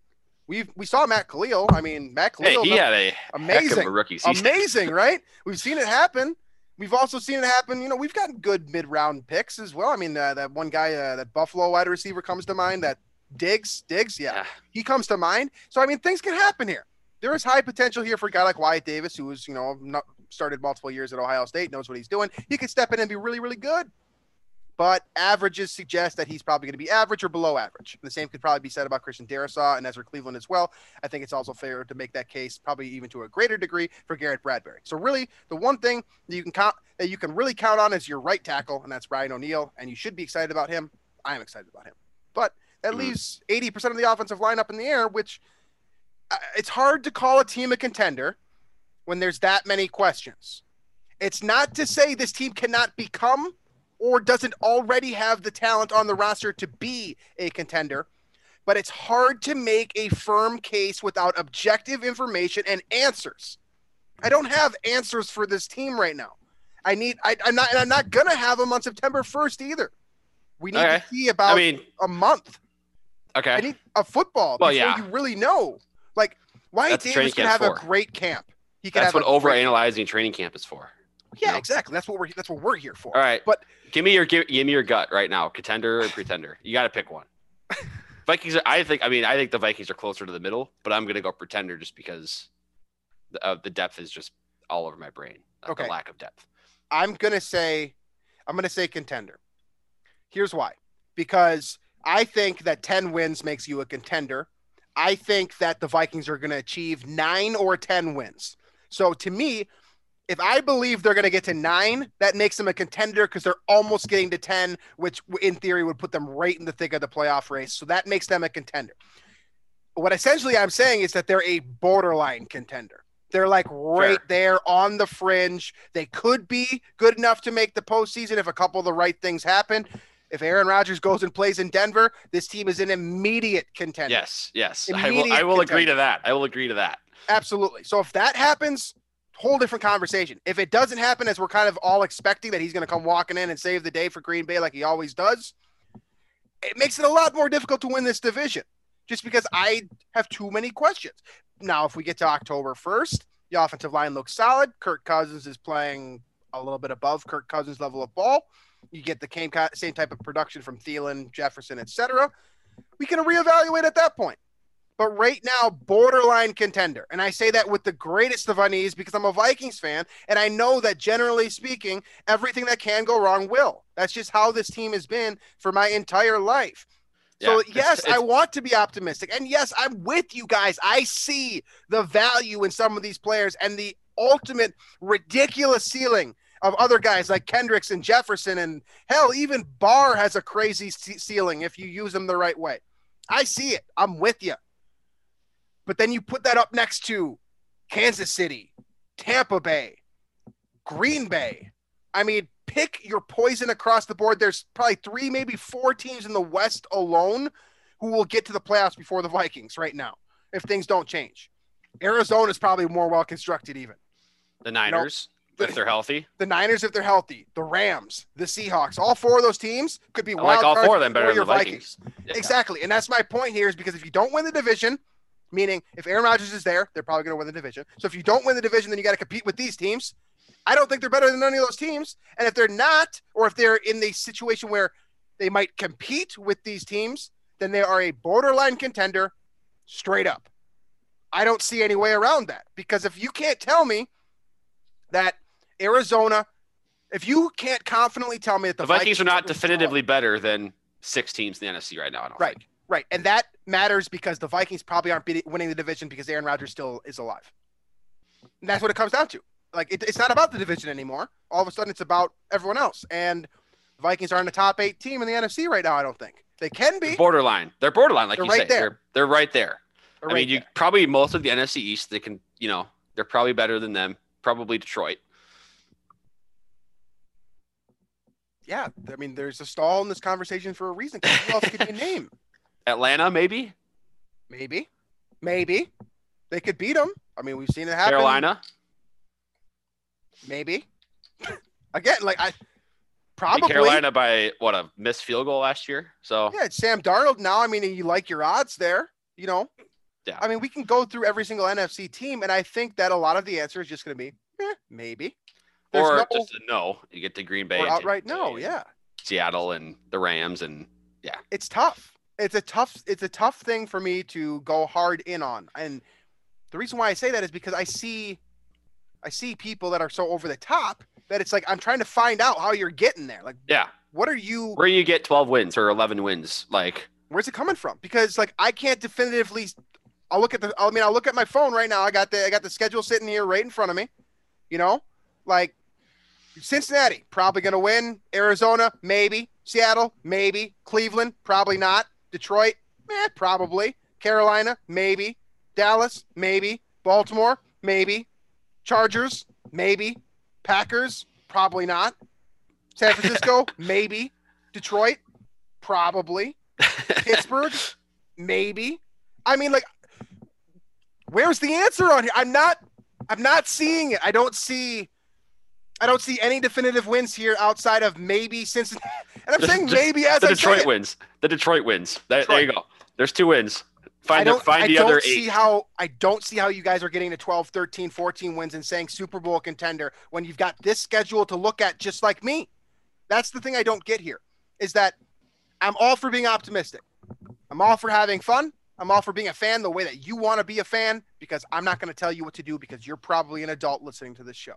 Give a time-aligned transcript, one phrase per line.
[0.46, 1.66] We've we saw Matt Kalil.
[1.72, 4.46] I mean, Matt hey, Kalil, he had a amazing, a rookie season.
[4.46, 5.20] amazing, right?
[5.44, 6.36] We've seen it happen.
[6.78, 7.82] We've also seen it happen.
[7.82, 9.90] You know, we've gotten good mid round picks as well.
[9.90, 12.82] I mean, uh, that one guy, uh, that Buffalo wide receiver comes to mind.
[12.84, 12.98] That
[13.36, 14.44] Diggs, Diggs, yeah, Yeah.
[14.70, 15.50] he comes to mind.
[15.68, 16.86] So I mean, things can happen here.
[17.20, 19.76] There is high potential here for a guy like Wyatt Davis, who was you know
[19.80, 22.30] not started multiple years at Ohio State, knows what he's doing.
[22.48, 23.90] He could step in and be really, really good.
[24.76, 27.98] But averages suggest that he's probably going to be average or below average.
[28.00, 30.72] The same could probably be said about Christian Darrisaw and Ezra Cleveland as well.
[31.02, 33.90] I think it's also fair to make that case, probably even to a greater degree,
[34.06, 34.78] for Garrett Bradbury.
[34.84, 37.92] So really, the one thing that you can count that you can really count on
[37.92, 39.72] is your right tackle, and that's Brian O'Neill.
[39.78, 40.92] And you should be excited about him.
[41.24, 41.94] I am excited about him.
[42.32, 42.98] But that Mhm.
[42.98, 45.40] leaves 80% of the offensive line up in the air, which
[46.56, 48.36] it's hard to call a team a contender
[49.04, 50.62] when there's that many questions.
[51.20, 53.52] It's not to say this team cannot become
[53.98, 58.06] or doesn't already have the talent on the roster to be a contender,
[58.66, 63.58] but it's hard to make a firm case without objective information and answers.
[64.22, 66.34] I don't have answers for this team right now.
[66.84, 67.18] I need.
[67.24, 67.70] I, I'm not.
[67.70, 69.90] And I'm not gonna have them on September 1st either.
[70.60, 70.98] We need Okay.
[70.98, 72.58] to see about I mean, a month.
[73.36, 73.52] Okay.
[73.54, 74.96] I need a football Well, before yeah.
[74.96, 75.78] you really know.
[76.72, 78.46] Wyatt That's Davis could have camp's a great camp.
[78.82, 80.90] He could That's have what overanalyzing training camp is for.
[81.36, 81.92] Yeah, exactly.
[81.92, 83.16] That's what we're that's what we're here for.
[83.16, 83.42] All right.
[83.44, 86.58] But give me your give, give me your gut right now, contender or pretender.
[86.62, 87.26] You got to pick one.
[88.26, 88.56] Vikings.
[88.56, 89.02] Are, I think.
[89.04, 91.32] I mean, I think the Vikings are closer to the middle, but I'm gonna go
[91.32, 92.48] pretender just because
[93.30, 94.32] the, uh, the depth is just
[94.70, 95.38] all over my brain.
[95.62, 95.84] uh, Okay.
[95.84, 96.46] The lack of depth.
[96.90, 97.94] I'm gonna say
[98.46, 99.38] I'm gonna say contender.
[100.30, 100.72] Here's why.
[101.14, 104.48] Because I think that 10 wins makes you a contender.
[104.98, 108.56] I think that the Vikings are gonna achieve nine or 10 wins.
[108.90, 109.68] So to me,
[110.26, 113.54] if I believe they're gonna get to nine, that makes them a contender because they're
[113.68, 117.00] almost getting to 10, which in theory would put them right in the thick of
[117.00, 117.72] the playoff race.
[117.72, 118.92] So that makes them a contender.
[119.94, 123.04] What essentially I'm saying is that they're a borderline contender.
[123.30, 124.26] They're like right Fair.
[124.28, 125.74] there on the fringe.
[125.92, 129.20] They could be good enough to make the postseason if a couple of the right
[129.20, 129.86] things happen.
[130.30, 134.12] If Aaron Rodgers goes and plays in Denver, this team is an immediate contender.
[134.12, 134.50] Yes.
[134.54, 134.90] Yes.
[134.94, 135.32] I will.
[135.32, 136.20] I will agree to that.
[136.24, 136.98] I will agree to that.
[137.28, 137.84] Absolutely.
[137.84, 138.94] So if that happens,
[139.38, 140.40] whole different conversation.
[140.44, 143.04] If it doesn't happen, as we're kind of all expecting that he's going to come
[143.04, 145.54] walking in and save the day for Green Bay like he always does,
[146.62, 148.64] it makes it a lot more difficult to win this division
[149.08, 151.14] just because I have too many questions.
[151.60, 154.72] Now, if we get to October 1st, the offensive line looks solid.
[154.80, 156.22] Kirk Cousins is playing
[156.52, 158.42] a little bit above Kirk Cousins' level of ball.
[158.90, 162.30] You get the same, same type of production from Thielen, Jefferson, etc.
[162.98, 164.38] We can reevaluate at that point.
[164.96, 167.06] But right now borderline contender.
[167.12, 170.36] And i say that with the greatest of unease because i'm a vikings fan and
[170.40, 173.84] i know that generally speaking everything that can go wrong will.
[173.96, 176.84] That's just how this team has been for my entire life.
[177.40, 179.32] So Yeah, it's- yes i want to be optimistic.
[179.32, 180.80] And yes i'm with you guys.
[180.82, 186.74] I see the value in some of these players and the ultimate ridiculous ceiling of
[186.74, 191.62] other guys like Kendricks and Jefferson and hell even Barr has a crazy ce- ceiling
[191.62, 192.78] if you use them the right way.
[193.28, 193.84] I see it.
[193.96, 194.54] I'm with you.
[195.86, 197.38] But then you put that up next to
[197.90, 198.72] Kansas City,
[199.16, 199.96] Tampa Bay,
[200.84, 201.70] Green Bay.
[202.12, 204.38] I mean, pick your poison across the board.
[204.38, 207.50] There's probably three, maybe four teams in the West alone
[208.00, 210.14] who will get to the playoffs before the Vikings right now
[210.52, 211.50] if things don't change.
[212.02, 213.96] Arizona is probably more well constructed, even.
[214.64, 215.28] The Niners,
[215.60, 219.42] if they're healthy, The Niners, if they're healthy, the Rams, the Seahawks, all four of
[219.42, 221.44] those teams could be I wild like all four of them better than the your
[221.44, 221.96] Vikings.
[222.26, 222.34] Yeah.
[222.36, 222.82] Exactly.
[222.82, 224.98] And that's my point here is because if you don't win the division,
[225.50, 227.84] meaning if Aaron Rodgers is there, they're probably going to win the division.
[227.98, 230.14] So if you don't win the division, then you got to compete with these teams.
[230.66, 232.16] I don't think they're better than any of those teams.
[232.38, 234.92] And if they're not, or if they're in the situation where
[235.38, 239.32] they might compete with these teams, then they are a borderline contender
[239.86, 240.48] straight up.
[241.32, 244.08] I don't see any way around that because if you can't tell me
[245.10, 245.36] that
[245.80, 246.46] Arizona,
[247.12, 250.72] if you can't confidently tell me that the, The Vikings are not definitively better than
[251.00, 252.24] six teams in the NFC right now.
[252.24, 252.54] I don't Right.
[252.56, 252.68] think.
[252.90, 256.44] Right, and that matters because the Vikings probably aren't beating, winning the division because Aaron
[256.46, 257.52] Rodgers still is alive.
[258.62, 259.40] And that's what it comes down to.
[259.74, 261.28] Like it, it's not about the division anymore.
[261.50, 263.04] All of a sudden, it's about everyone else.
[263.10, 263.44] And
[263.96, 265.94] the Vikings aren't a top eight team in the NFC right now.
[265.96, 267.14] I don't think they can be.
[267.14, 267.72] Borderline.
[267.80, 268.66] They're borderline, like They're you right say.
[268.68, 268.80] there.
[268.80, 269.80] They're they're right there.
[270.20, 270.66] They're I right mean, you there.
[270.74, 272.08] probably most of the NFC East.
[272.08, 274.16] They can, you know, they're probably better than them.
[274.40, 275.18] Probably Detroit.
[278.68, 278.88] Yeah.
[279.10, 281.20] I mean, there's a stall in this conversation for a reason.
[281.24, 282.30] Who else could you name?
[282.86, 283.72] Atlanta, maybe.
[284.50, 284.88] Maybe,
[285.42, 285.88] maybe
[286.50, 287.12] they could beat them.
[287.36, 288.12] I mean, we've seen it happen.
[288.12, 288.60] Carolina.
[290.46, 290.84] maybe.
[291.94, 292.56] Again, like I Beat
[293.36, 296.12] probably Carolina by what a missed field goal last year.
[296.22, 297.60] So Yeah, it's Sam Darnold now.
[297.60, 299.68] I mean, you like your odds there, you know?
[300.26, 300.38] Yeah.
[300.42, 303.16] I mean, we can go through every single NFC team, and I think that a
[303.16, 305.36] lot of the answer is just going to be, eh, maybe.
[305.92, 306.98] There's or no- just a no.
[307.10, 307.80] You get to Green Bay.
[307.80, 308.56] outright no.
[308.56, 308.82] Yeah,
[309.22, 310.86] Seattle and the Rams and
[311.22, 312.12] yeah, it's tough.
[312.38, 313.02] It's a tough.
[313.06, 316.02] It's a tough thing for me to go hard in on, and
[316.70, 318.38] the reason why I say that is because I see,
[319.24, 322.04] I see people that are so over the top that it's like I'm trying to
[322.04, 323.40] find out how you're getting there.
[323.42, 323.86] Like, yeah.
[324.12, 324.74] what are you?
[324.74, 327.98] Where you get 12 wins or 11 wins, like where's it coming from?
[328.00, 329.68] Because like I can't definitively.
[330.30, 330.74] I'll look at the.
[330.78, 332.02] I mean, I'll look at my phone right now.
[332.02, 332.44] I got the.
[332.44, 334.08] I got the schedule sitting here right in front of me.
[334.70, 335.02] You know,
[335.48, 335.74] like
[336.60, 338.20] Cincinnati probably going to win.
[338.34, 339.48] Arizona maybe.
[339.64, 340.74] Seattle maybe.
[340.84, 342.06] Cleveland probably not.
[342.30, 342.74] Detroit,
[343.10, 343.96] eh, probably.
[344.20, 345.36] Carolina maybe.
[345.74, 346.80] Dallas maybe.
[347.02, 348.26] Baltimore maybe.
[348.84, 350.16] Chargers maybe.
[350.62, 352.14] Packers probably not.
[352.94, 354.32] San Francisco maybe.
[354.72, 355.18] Detroit
[355.80, 356.56] probably.
[356.78, 357.72] Pittsburgh,
[358.36, 359.00] maybe.
[359.44, 359.84] I mean, like,
[361.30, 362.32] where's the answer on here?
[362.34, 362.78] I'm not.
[363.28, 364.20] I'm not seeing it.
[364.22, 365.08] I don't see.
[366.00, 369.06] I don't see any definitive wins here outside of maybe Cincinnati.
[369.46, 370.86] And I'm saying maybe as the I Detroit it.
[370.86, 371.16] wins.
[371.40, 372.20] The Detroit wins.
[372.28, 372.84] There, there you go.
[373.16, 373.82] There's two wins.
[374.20, 375.48] Find the, find I the don't other see eight.
[375.50, 378.84] how I don't see how you guys are getting to 12, 13, 14 wins and
[378.84, 382.68] saying Super Bowl contender when you've got this schedule to look at just like me.
[383.30, 384.40] That's the thing I don't get here
[384.80, 385.14] is that
[385.80, 387.00] I'm all for being optimistic.
[387.70, 388.72] I'm all for having fun.
[388.98, 391.22] I'm all for being a fan the way that you want to be a fan
[391.38, 394.02] because I'm not going to tell you what to do because you're probably an adult
[394.02, 394.74] listening to this show.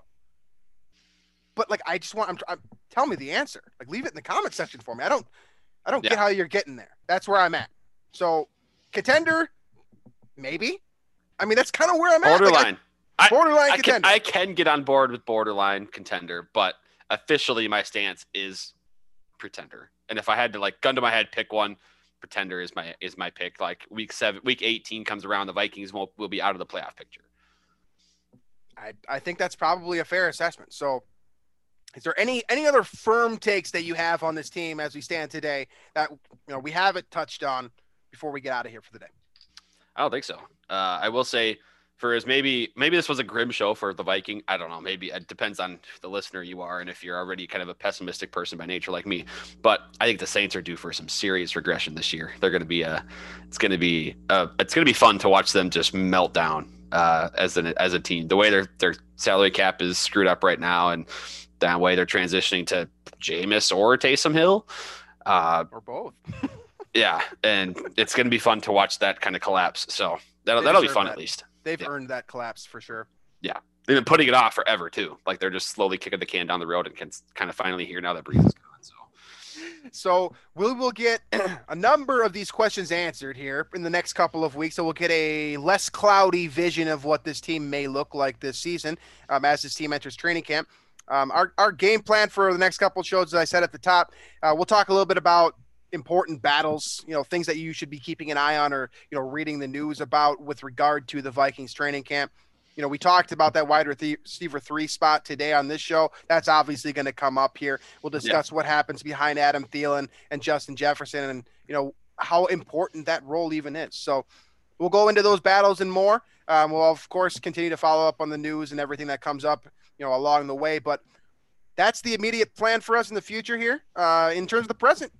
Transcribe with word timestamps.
But 1.55 1.69
like 1.69 1.81
I 1.85 1.97
just 1.97 2.15
want 2.15 2.29
I'm, 2.29 2.37
I'm 2.47 2.59
tell 2.89 3.05
me 3.05 3.15
the 3.15 3.31
answer. 3.31 3.61
Like 3.79 3.89
leave 3.89 4.05
it 4.05 4.09
in 4.09 4.15
the 4.15 4.21
comment 4.21 4.53
section 4.53 4.79
for 4.79 4.95
me. 4.95 5.03
I 5.03 5.09
don't 5.09 5.25
I 5.85 5.91
don't 5.91 6.03
get 6.03 6.17
how 6.17 6.27
you're 6.27 6.47
getting 6.47 6.75
there. 6.75 6.95
That's 7.07 7.27
where 7.27 7.39
I'm 7.39 7.55
at. 7.55 7.69
So 8.13 8.47
contender 8.91 9.49
maybe. 10.37 10.79
I 11.39 11.45
mean 11.45 11.55
that's 11.55 11.71
kind 11.71 11.91
of 11.91 11.97
where 11.97 12.15
I'm 12.15 12.23
at. 12.23 12.31
Like, 12.31 12.39
Borderline. 12.39 12.77
I- 13.19 13.29
borderline 13.29 13.71
I 13.71 13.75
can, 13.75 13.83
contender. 13.83 14.07
I 14.07 14.19
can 14.19 14.53
get 14.53 14.67
on 14.67 14.83
board 14.83 15.11
with 15.11 15.25
borderline 15.25 15.85
contender, 15.85 16.49
but 16.53 16.75
officially 17.09 17.67
my 17.67 17.83
stance 17.83 18.25
is 18.33 18.73
pretender. 19.37 19.91
And 20.09 20.17
if 20.17 20.27
I 20.27 20.35
had 20.35 20.53
to 20.53 20.59
like 20.59 20.81
gun 20.81 20.95
to 20.95 21.01
my 21.01 21.11
head 21.11 21.31
pick 21.31 21.53
one, 21.53 21.75
pretender 22.19 22.61
is 22.61 22.75
my 22.75 22.95
is 23.01 23.17
my 23.17 23.29
pick. 23.29 23.59
Like 23.59 23.85
week 23.91 24.11
seven, 24.13 24.41
week 24.43 24.61
eighteen 24.63 25.05
comes 25.05 25.25
around, 25.25 25.47
the 25.47 25.53
Vikings 25.53 25.93
will 25.93 26.13
will 26.17 26.29
be 26.29 26.41
out 26.41 26.55
of 26.55 26.59
the 26.59 26.65
playoff 26.65 26.95
picture. 26.95 27.21
I, 28.77 28.93
I 29.07 29.19
think 29.19 29.37
that's 29.37 29.55
probably 29.55 29.99
a 29.99 30.05
fair 30.05 30.27
assessment. 30.27 30.73
So, 30.73 31.03
is 31.95 32.03
there 32.03 32.17
any 32.19 32.43
any 32.49 32.65
other 32.65 32.83
firm 32.83 33.37
takes 33.37 33.71
that 33.71 33.83
you 33.83 33.93
have 33.93 34.23
on 34.23 34.35
this 34.35 34.49
team 34.49 34.79
as 34.79 34.95
we 34.95 35.01
stand 35.01 35.31
today 35.31 35.67
that 35.95 36.09
you 36.11 36.17
know 36.49 36.59
we 36.59 36.71
haven't 36.71 37.09
touched 37.11 37.43
on 37.43 37.71
before 38.11 38.31
we 38.31 38.41
get 38.41 38.53
out 38.53 38.65
of 38.65 38.71
here 38.71 38.81
for 38.81 38.91
the 38.93 38.99
day? 38.99 39.07
I 39.95 40.01
don't 40.01 40.11
think 40.11 40.23
so. 40.23 40.35
Uh, 40.69 40.99
I 41.01 41.09
will 41.09 41.25
say, 41.25 41.59
for 41.97 42.13
as 42.13 42.25
maybe 42.25 42.71
maybe 42.75 42.95
this 42.95 43.09
was 43.09 43.19
a 43.19 43.23
grim 43.23 43.51
show 43.51 43.73
for 43.73 43.93
the 43.93 44.03
Viking. 44.03 44.41
I 44.47 44.57
don't 44.57 44.69
know. 44.69 44.81
Maybe 44.81 45.11
it 45.11 45.27
depends 45.27 45.59
on 45.59 45.79
the 46.01 46.09
listener 46.09 46.43
you 46.43 46.61
are 46.61 46.79
and 46.79 46.89
if 46.89 47.03
you're 47.03 47.17
already 47.17 47.45
kind 47.45 47.61
of 47.61 47.69
a 47.69 47.73
pessimistic 47.73 48.31
person 48.31 48.57
by 48.57 48.65
nature 48.65 48.91
like 48.91 49.05
me. 49.05 49.25
But 49.61 49.81
I 49.99 50.05
think 50.05 50.19
the 50.19 50.27
Saints 50.27 50.55
are 50.55 50.61
due 50.61 50.77
for 50.77 50.93
some 50.93 51.09
serious 51.09 51.55
regression 51.55 51.93
this 51.93 52.13
year. 52.13 52.33
They're 52.39 52.49
going 52.51 52.61
to 52.61 52.67
be 52.67 52.83
a. 52.83 53.05
It's 53.47 53.57
going 53.57 53.71
to 53.71 53.77
be 53.77 54.15
a, 54.29 54.49
It's 54.59 54.73
going 54.73 54.85
to 54.85 54.89
be 54.89 54.93
fun 54.93 55.19
to 55.19 55.29
watch 55.29 55.51
them 55.51 55.69
just 55.69 55.93
melt 55.93 56.33
down 56.33 56.71
uh, 56.91 57.29
as 57.37 57.57
an 57.57 57.73
as 57.77 57.93
a 57.93 57.99
team. 57.99 58.27
The 58.27 58.35
way 58.35 58.49
their 58.49 58.67
their 58.79 58.95
salary 59.17 59.51
cap 59.51 59.81
is 59.81 59.97
screwed 59.97 60.27
up 60.27 60.43
right 60.43 60.59
now, 60.59 60.89
and 60.89 61.05
that 61.62 61.80
way 61.80 61.95
they're 61.95 62.05
transitioning 62.05 62.68
to 62.68 62.88
Jameis 63.22 63.76
or 63.76 63.97
Taysom 63.97 64.34
Hill. 64.34 64.68
Uh, 65.26 65.64
Or 65.72 65.82
both? 65.82 66.14
yeah, 66.93 67.22
and 67.43 67.78
it's 67.97 68.14
going 68.14 68.26
to 68.26 68.32
be 68.32 68.39
fun 68.39 68.62
to 68.62 68.72
watch 68.72 68.99
that 68.99 69.22
kind 69.22 69.36
of 69.36 69.41
collapse. 69.41 69.86
So 69.89 70.18
that'll 70.45 70.62
They 70.62 70.66
that'll 70.66 70.82
be 70.82 70.88
fun 70.88 71.05
that. 71.05 71.14
at 71.14 71.18
least. 71.18 71.45
They've 71.64 71.80
Yeah. 71.80 71.88
earned 71.88 72.09
that 72.09 72.28
collapse 72.28 72.66
for 72.66 72.82
sure. 72.82 73.07
Yeah. 73.41 73.57
They've 73.88 73.97
been 73.97 74.05
putting 74.05 74.28
it 74.28 74.34
off 74.34 74.53
forever 74.53 74.89
too. 74.89 75.18
Like 75.26 75.39
they're 75.39 75.49
just 75.49 75.70
slowly 75.70 75.97
kicking 75.97 76.20
the 76.20 76.26
can 76.26 76.47
down 76.47 76.59
the 76.59 76.68
road 76.68 76.86
and 76.88 76.95
can 76.95 77.09
kind 77.36 77.49
of 77.49 77.55
finally 77.55 77.86
here 77.86 78.01
now 78.01 78.14
that 78.14 78.24
Brees 78.24 78.45
is 78.45 78.53
gone. 78.53 78.66
So 78.82 78.93
So 79.91 80.34
we 80.55 80.72
will 80.74 80.91
get 80.91 81.22
a 81.70 81.76
number 81.76 82.22
of 82.24 82.34
these 82.34 82.51
questions 82.51 82.91
answered 82.91 83.36
here 83.38 83.68
in 83.74 83.82
the 83.84 83.89
next 83.89 84.14
couple 84.14 84.43
of 84.45 84.55
weeks. 84.55 84.76
So 84.76 84.84
we'll 84.84 84.93
get 84.93 85.12
a 85.12 85.57
less 85.57 85.89
cloudy 85.89 86.47
vision 86.47 86.88
of 86.88 87.05
what 87.05 87.24
this 87.24 87.41
team 87.41 87.70
may 87.70 87.88
look 87.88 88.14
like 88.16 88.39
this 88.39 88.57
season 88.57 88.97
um, 89.30 89.45
as 89.45 89.62
this 89.64 89.74
team 89.76 89.93
enters 89.93 90.16
training 90.16 90.43
camp. 90.43 90.68
Um, 91.07 91.31
our, 91.31 91.53
our 91.57 91.71
game 91.71 92.01
plan 92.01 92.29
for 92.29 92.51
the 92.51 92.59
next 92.59 92.77
couple 92.77 92.99
of 92.99 93.05
shows, 93.05 93.33
as 93.33 93.35
I 93.35 93.43
said 93.45 93.63
at 93.63 93.71
the 93.71 93.77
top, 93.77 94.13
uh, 94.43 94.53
we'll 94.55 94.65
talk 94.65 94.89
a 94.89 94.93
little 94.93 95.05
bit 95.05 95.17
about 95.17 95.55
important 95.91 96.41
battles, 96.41 97.03
you 97.07 97.13
know, 97.13 97.23
things 97.23 97.45
that 97.47 97.57
you 97.57 97.73
should 97.73 97.89
be 97.89 97.99
keeping 97.99 98.31
an 98.31 98.37
eye 98.37 98.57
on 98.57 98.71
or, 98.71 98.89
you 99.09 99.17
know, 99.17 99.27
reading 99.27 99.59
the 99.59 99.67
news 99.67 99.99
about 99.99 100.41
with 100.41 100.63
regard 100.63 101.07
to 101.09 101.21
the 101.21 101.31
Vikings 101.31 101.73
training 101.73 102.03
camp. 102.03 102.31
You 102.77 102.81
know, 102.81 102.87
we 102.87 102.97
talked 102.97 103.33
about 103.33 103.53
that 103.55 103.67
wide 103.67 103.87
receiver 103.87 104.59
three 104.59 104.87
spot 104.87 105.25
today 105.25 105.51
on 105.51 105.67
this 105.67 105.81
show. 105.81 106.09
That's 106.29 106.47
obviously 106.47 106.93
going 106.93 107.05
to 107.05 107.11
come 107.11 107.37
up 107.37 107.57
here. 107.57 107.81
We'll 108.01 108.11
discuss 108.11 108.49
what 108.51 108.65
happens 108.65 109.03
behind 109.03 109.37
Adam 109.37 109.65
Thielen 109.65 110.07
and 110.31 110.41
Justin 110.41 110.77
Jefferson 110.77 111.29
and, 111.29 111.43
you 111.67 111.73
know, 111.73 111.93
how 112.15 112.45
important 112.45 113.05
that 113.07 113.25
role 113.25 113.51
even 113.51 113.75
is. 113.75 113.95
So 113.95 114.25
we'll 114.79 114.89
go 114.89 115.09
into 115.09 115.21
those 115.21 115.41
battles 115.41 115.81
and 115.81 115.91
more. 115.91 116.23
Um, 116.47 116.71
we'll, 116.71 116.89
of 116.89 117.07
course, 117.09 117.39
continue 117.39 117.69
to 117.69 117.77
follow 117.77 118.07
up 118.07 118.21
on 118.21 118.29
the 118.29 118.37
news 118.37 118.71
and 118.71 118.79
everything 118.79 119.07
that 119.07 119.21
comes 119.21 119.43
up, 119.43 119.67
you 120.01 120.07
know, 120.07 120.15
along 120.15 120.47
the 120.47 120.55
way. 120.55 120.79
But 120.79 121.03
that's 121.75 122.01
the 122.01 122.15
immediate 122.15 122.55
plan 122.55 122.81
for 122.81 122.97
us 122.97 123.09
in 123.09 123.15
the 123.15 123.21
future 123.21 123.55
here. 123.55 123.83
Uh, 123.95 124.31
in 124.33 124.47
terms 124.47 124.63
of 124.63 124.67
the 124.67 124.73
present, 124.73 125.11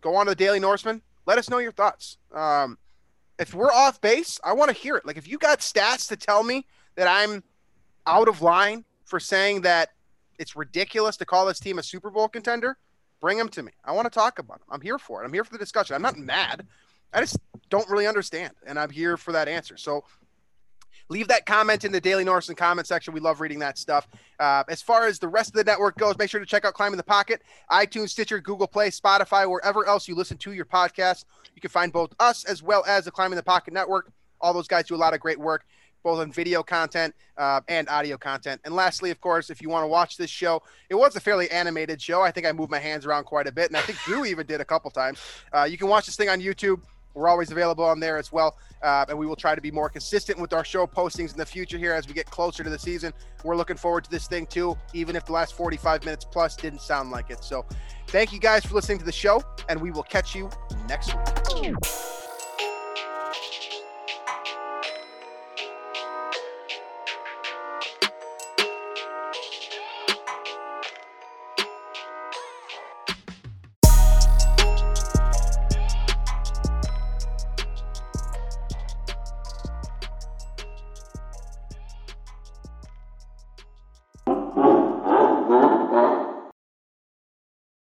go 0.00 0.16
on 0.16 0.24
to 0.24 0.30
the 0.30 0.36
Daily 0.36 0.58
Norseman. 0.58 1.02
Let 1.26 1.36
us 1.36 1.50
know 1.50 1.58
your 1.58 1.72
thoughts. 1.72 2.16
Um, 2.32 2.78
if 3.38 3.52
we're 3.52 3.70
off 3.70 4.00
base, 4.00 4.40
I 4.42 4.54
want 4.54 4.70
to 4.70 4.76
hear 4.76 4.96
it. 4.96 5.04
Like 5.04 5.18
if 5.18 5.28
you 5.28 5.36
got 5.36 5.58
stats 5.58 6.08
to 6.08 6.16
tell 6.16 6.42
me 6.42 6.66
that 6.94 7.06
I'm 7.06 7.44
out 8.06 8.28
of 8.28 8.40
line 8.40 8.86
for 9.04 9.20
saying 9.20 9.60
that 9.62 9.90
it's 10.38 10.56
ridiculous 10.56 11.18
to 11.18 11.26
call 11.26 11.44
this 11.44 11.60
team 11.60 11.78
a 11.78 11.82
Super 11.82 12.08
Bowl 12.08 12.28
contender, 12.28 12.78
bring 13.20 13.36
them 13.36 13.50
to 13.50 13.62
me. 13.62 13.72
I 13.84 13.92
want 13.92 14.06
to 14.06 14.10
talk 14.10 14.38
about 14.38 14.60
them. 14.60 14.68
I'm 14.70 14.80
here 14.80 14.98
for 14.98 15.22
it. 15.22 15.26
I'm 15.26 15.34
here 15.34 15.44
for 15.44 15.52
the 15.52 15.58
discussion. 15.58 15.94
I'm 15.94 16.02
not 16.02 16.16
mad. 16.16 16.66
I 17.12 17.20
just 17.20 17.38
don't 17.68 17.88
really 17.90 18.06
understand, 18.06 18.54
and 18.66 18.78
I'm 18.78 18.90
here 18.90 19.16
for 19.16 19.32
that 19.32 19.48
answer. 19.48 19.76
So 19.76 20.04
leave 21.08 21.28
that 21.28 21.46
comment 21.46 21.84
in 21.84 21.92
the 21.92 22.00
Daily 22.00 22.24
Norseman 22.24 22.56
comment 22.56 22.86
section. 22.86 23.14
We 23.14 23.20
love 23.20 23.40
reading 23.40 23.58
that 23.60 23.78
stuff. 23.78 24.08
Uh, 24.38 24.64
as 24.68 24.82
far 24.82 25.06
as 25.06 25.18
the 25.18 25.28
rest 25.28 25.50
of 25.50 25.54
the 25.54 25.64
network 25.64 25.96
goes, 25.96 26.16
make 26.18 26.30
sure 26.30 26.40
to 26.40 26.46
check 26.46 26.64
out 26.64 26.74
Climbing 26.74 26.96
the 26.96 27.02
Pocket, 27.02 27.42
iTunes, 27.70 28.10
Stitcher, 28.10 28.40
Google 28.40 28.66
Play, 28.66 28.90
Spotify, 28.90 29.48
wherever 29.48 29.86
else 29.86 30.08
you 30.08 30.14
listen 30.14 30.36
to 30.38 30.52
your 30.52 30.64
podcast. 30.64 31.24
You 31.54 31.60
can 31.60 31.70
find 31.70 31.92
both 31.92 32.12
us 32.18 32.44
as 32.44 32.62
well 32.62 32.84
as 32.86 33.04
the 33.04 33.10
Climbing 33.10 33.36
the 33.36 33.42
Pocket 33.42 33.74
network. 33.74 34.12
All 34.40 34.52
those 34.52 34.68
guys 34.68 34.86
do 34.86 34.94
a 34.94 34.96
lot 34.96 35.14
of 35.14 35.20
great 35.20 35.38
work 35.38 35.64
both 36.04 36.20
on 36.20 36.30
video 36.30 36.62
content 36.62 37.14
uh, 37.36 37.62
and 37.66 37.88
audio 37.88 38.16
content. 38.16 38.60
And 38.64 38.74
lastly, 38.74 39.10
of 39.10 39.20
course, 39.20 39.50
if 39.50 39.60
you 39.60 39.68
want 39.70 39.82
to 39.84 39.88
watch 39.88 40.16
this 40.16 40.30
show, 40.30 40.62
it 40.90 40.94
was 40.94 41.16
a 41.16 41.20
fairly 41.20 41.50
animated 41.50 42.00
show. 42.00 42.20
I 42.20 42.30
think 42.30 42.46
I 42.46 42.52
moved 42.52 42.70
my 42.70 42.78
hands 42.78 43.06
around 43.06 43.24
quite 43.24 43.48
a 43.48 43.52
bit, 43.52 43.68
and 43.68 43.76
I 43.76 43.80
think 43.80 43.98
Drew 44.00 44.24
even 44.26 44.46
did 44.46 44.60
a 44.60 44.64
couple 44.64 44.90
times. 44.90 45.18
Uh, 45.52 45.64
you 45.64 45.78
can 45.78 45.88
watch 45.88 46.06
this 46.06 46.14
thing 46.14 46.28
on 46.28 46.40
YouTube. 46.40 46.82
We're 47.14 47.28
always 47.28 47.50
available 47.50 47.84
on 47.84 48.00
there 48.00 48.18
as 48.18 48.32
well. 48.32 48.56
Uh, 48.82 49.04
and 49.08 49.18
we 49.18 49.26
will 49.26 49.36
try 49.36 49.54
to 49.54 49.60
be 49.60 49.70
more 49.70 49.88
consistent 49.88 50.38
with 50.38 50.52
our 50.52 50.64
show 50.64 50.86
postings 50.86 51.32
in 51.32 51.38
the 51.38 51.46
future 51.46 51.78
here 51.78 51.92
as 51.92 52.06
we 52.06 52.12
get 52.12 52.26
closer 52.26 52.62
to 52.62 52.70
the 52.70 52.78
season. 52.78 53.12
We're 53.42 53.56
looking 53.56 53.76
forward 53.76 54.04
to 54.04 54.10
this 54.10 54.26
thing 54.26 54.46
too, 54.46 54.76
even 54.92 55.16
if 55.16 55.24
the 55.26 55.32
last 55.32 55.54
45 55.54 56.04
minutes 56.04 56.24
plus 56.24 56.56
didn't 56.56 56.80
sound 56.80 57.10
like 57.10 57.30
it. 57.30 57.42
So 57.42 57.64
thank 58.08 58.32
you 58.32 58.40
guys 58.40 58.64
for 58.64 58.74
listening 58.74 58.98
to 58.98 59.04
the 59.04 59.12
show, 59.12 59.42
and 59.68 59.80
we 59.80 59.90
will 59.90 60.02
catch 60.02 60.34
you 60.34 60.50
next 60.88 61.14
week. 61.54 61.74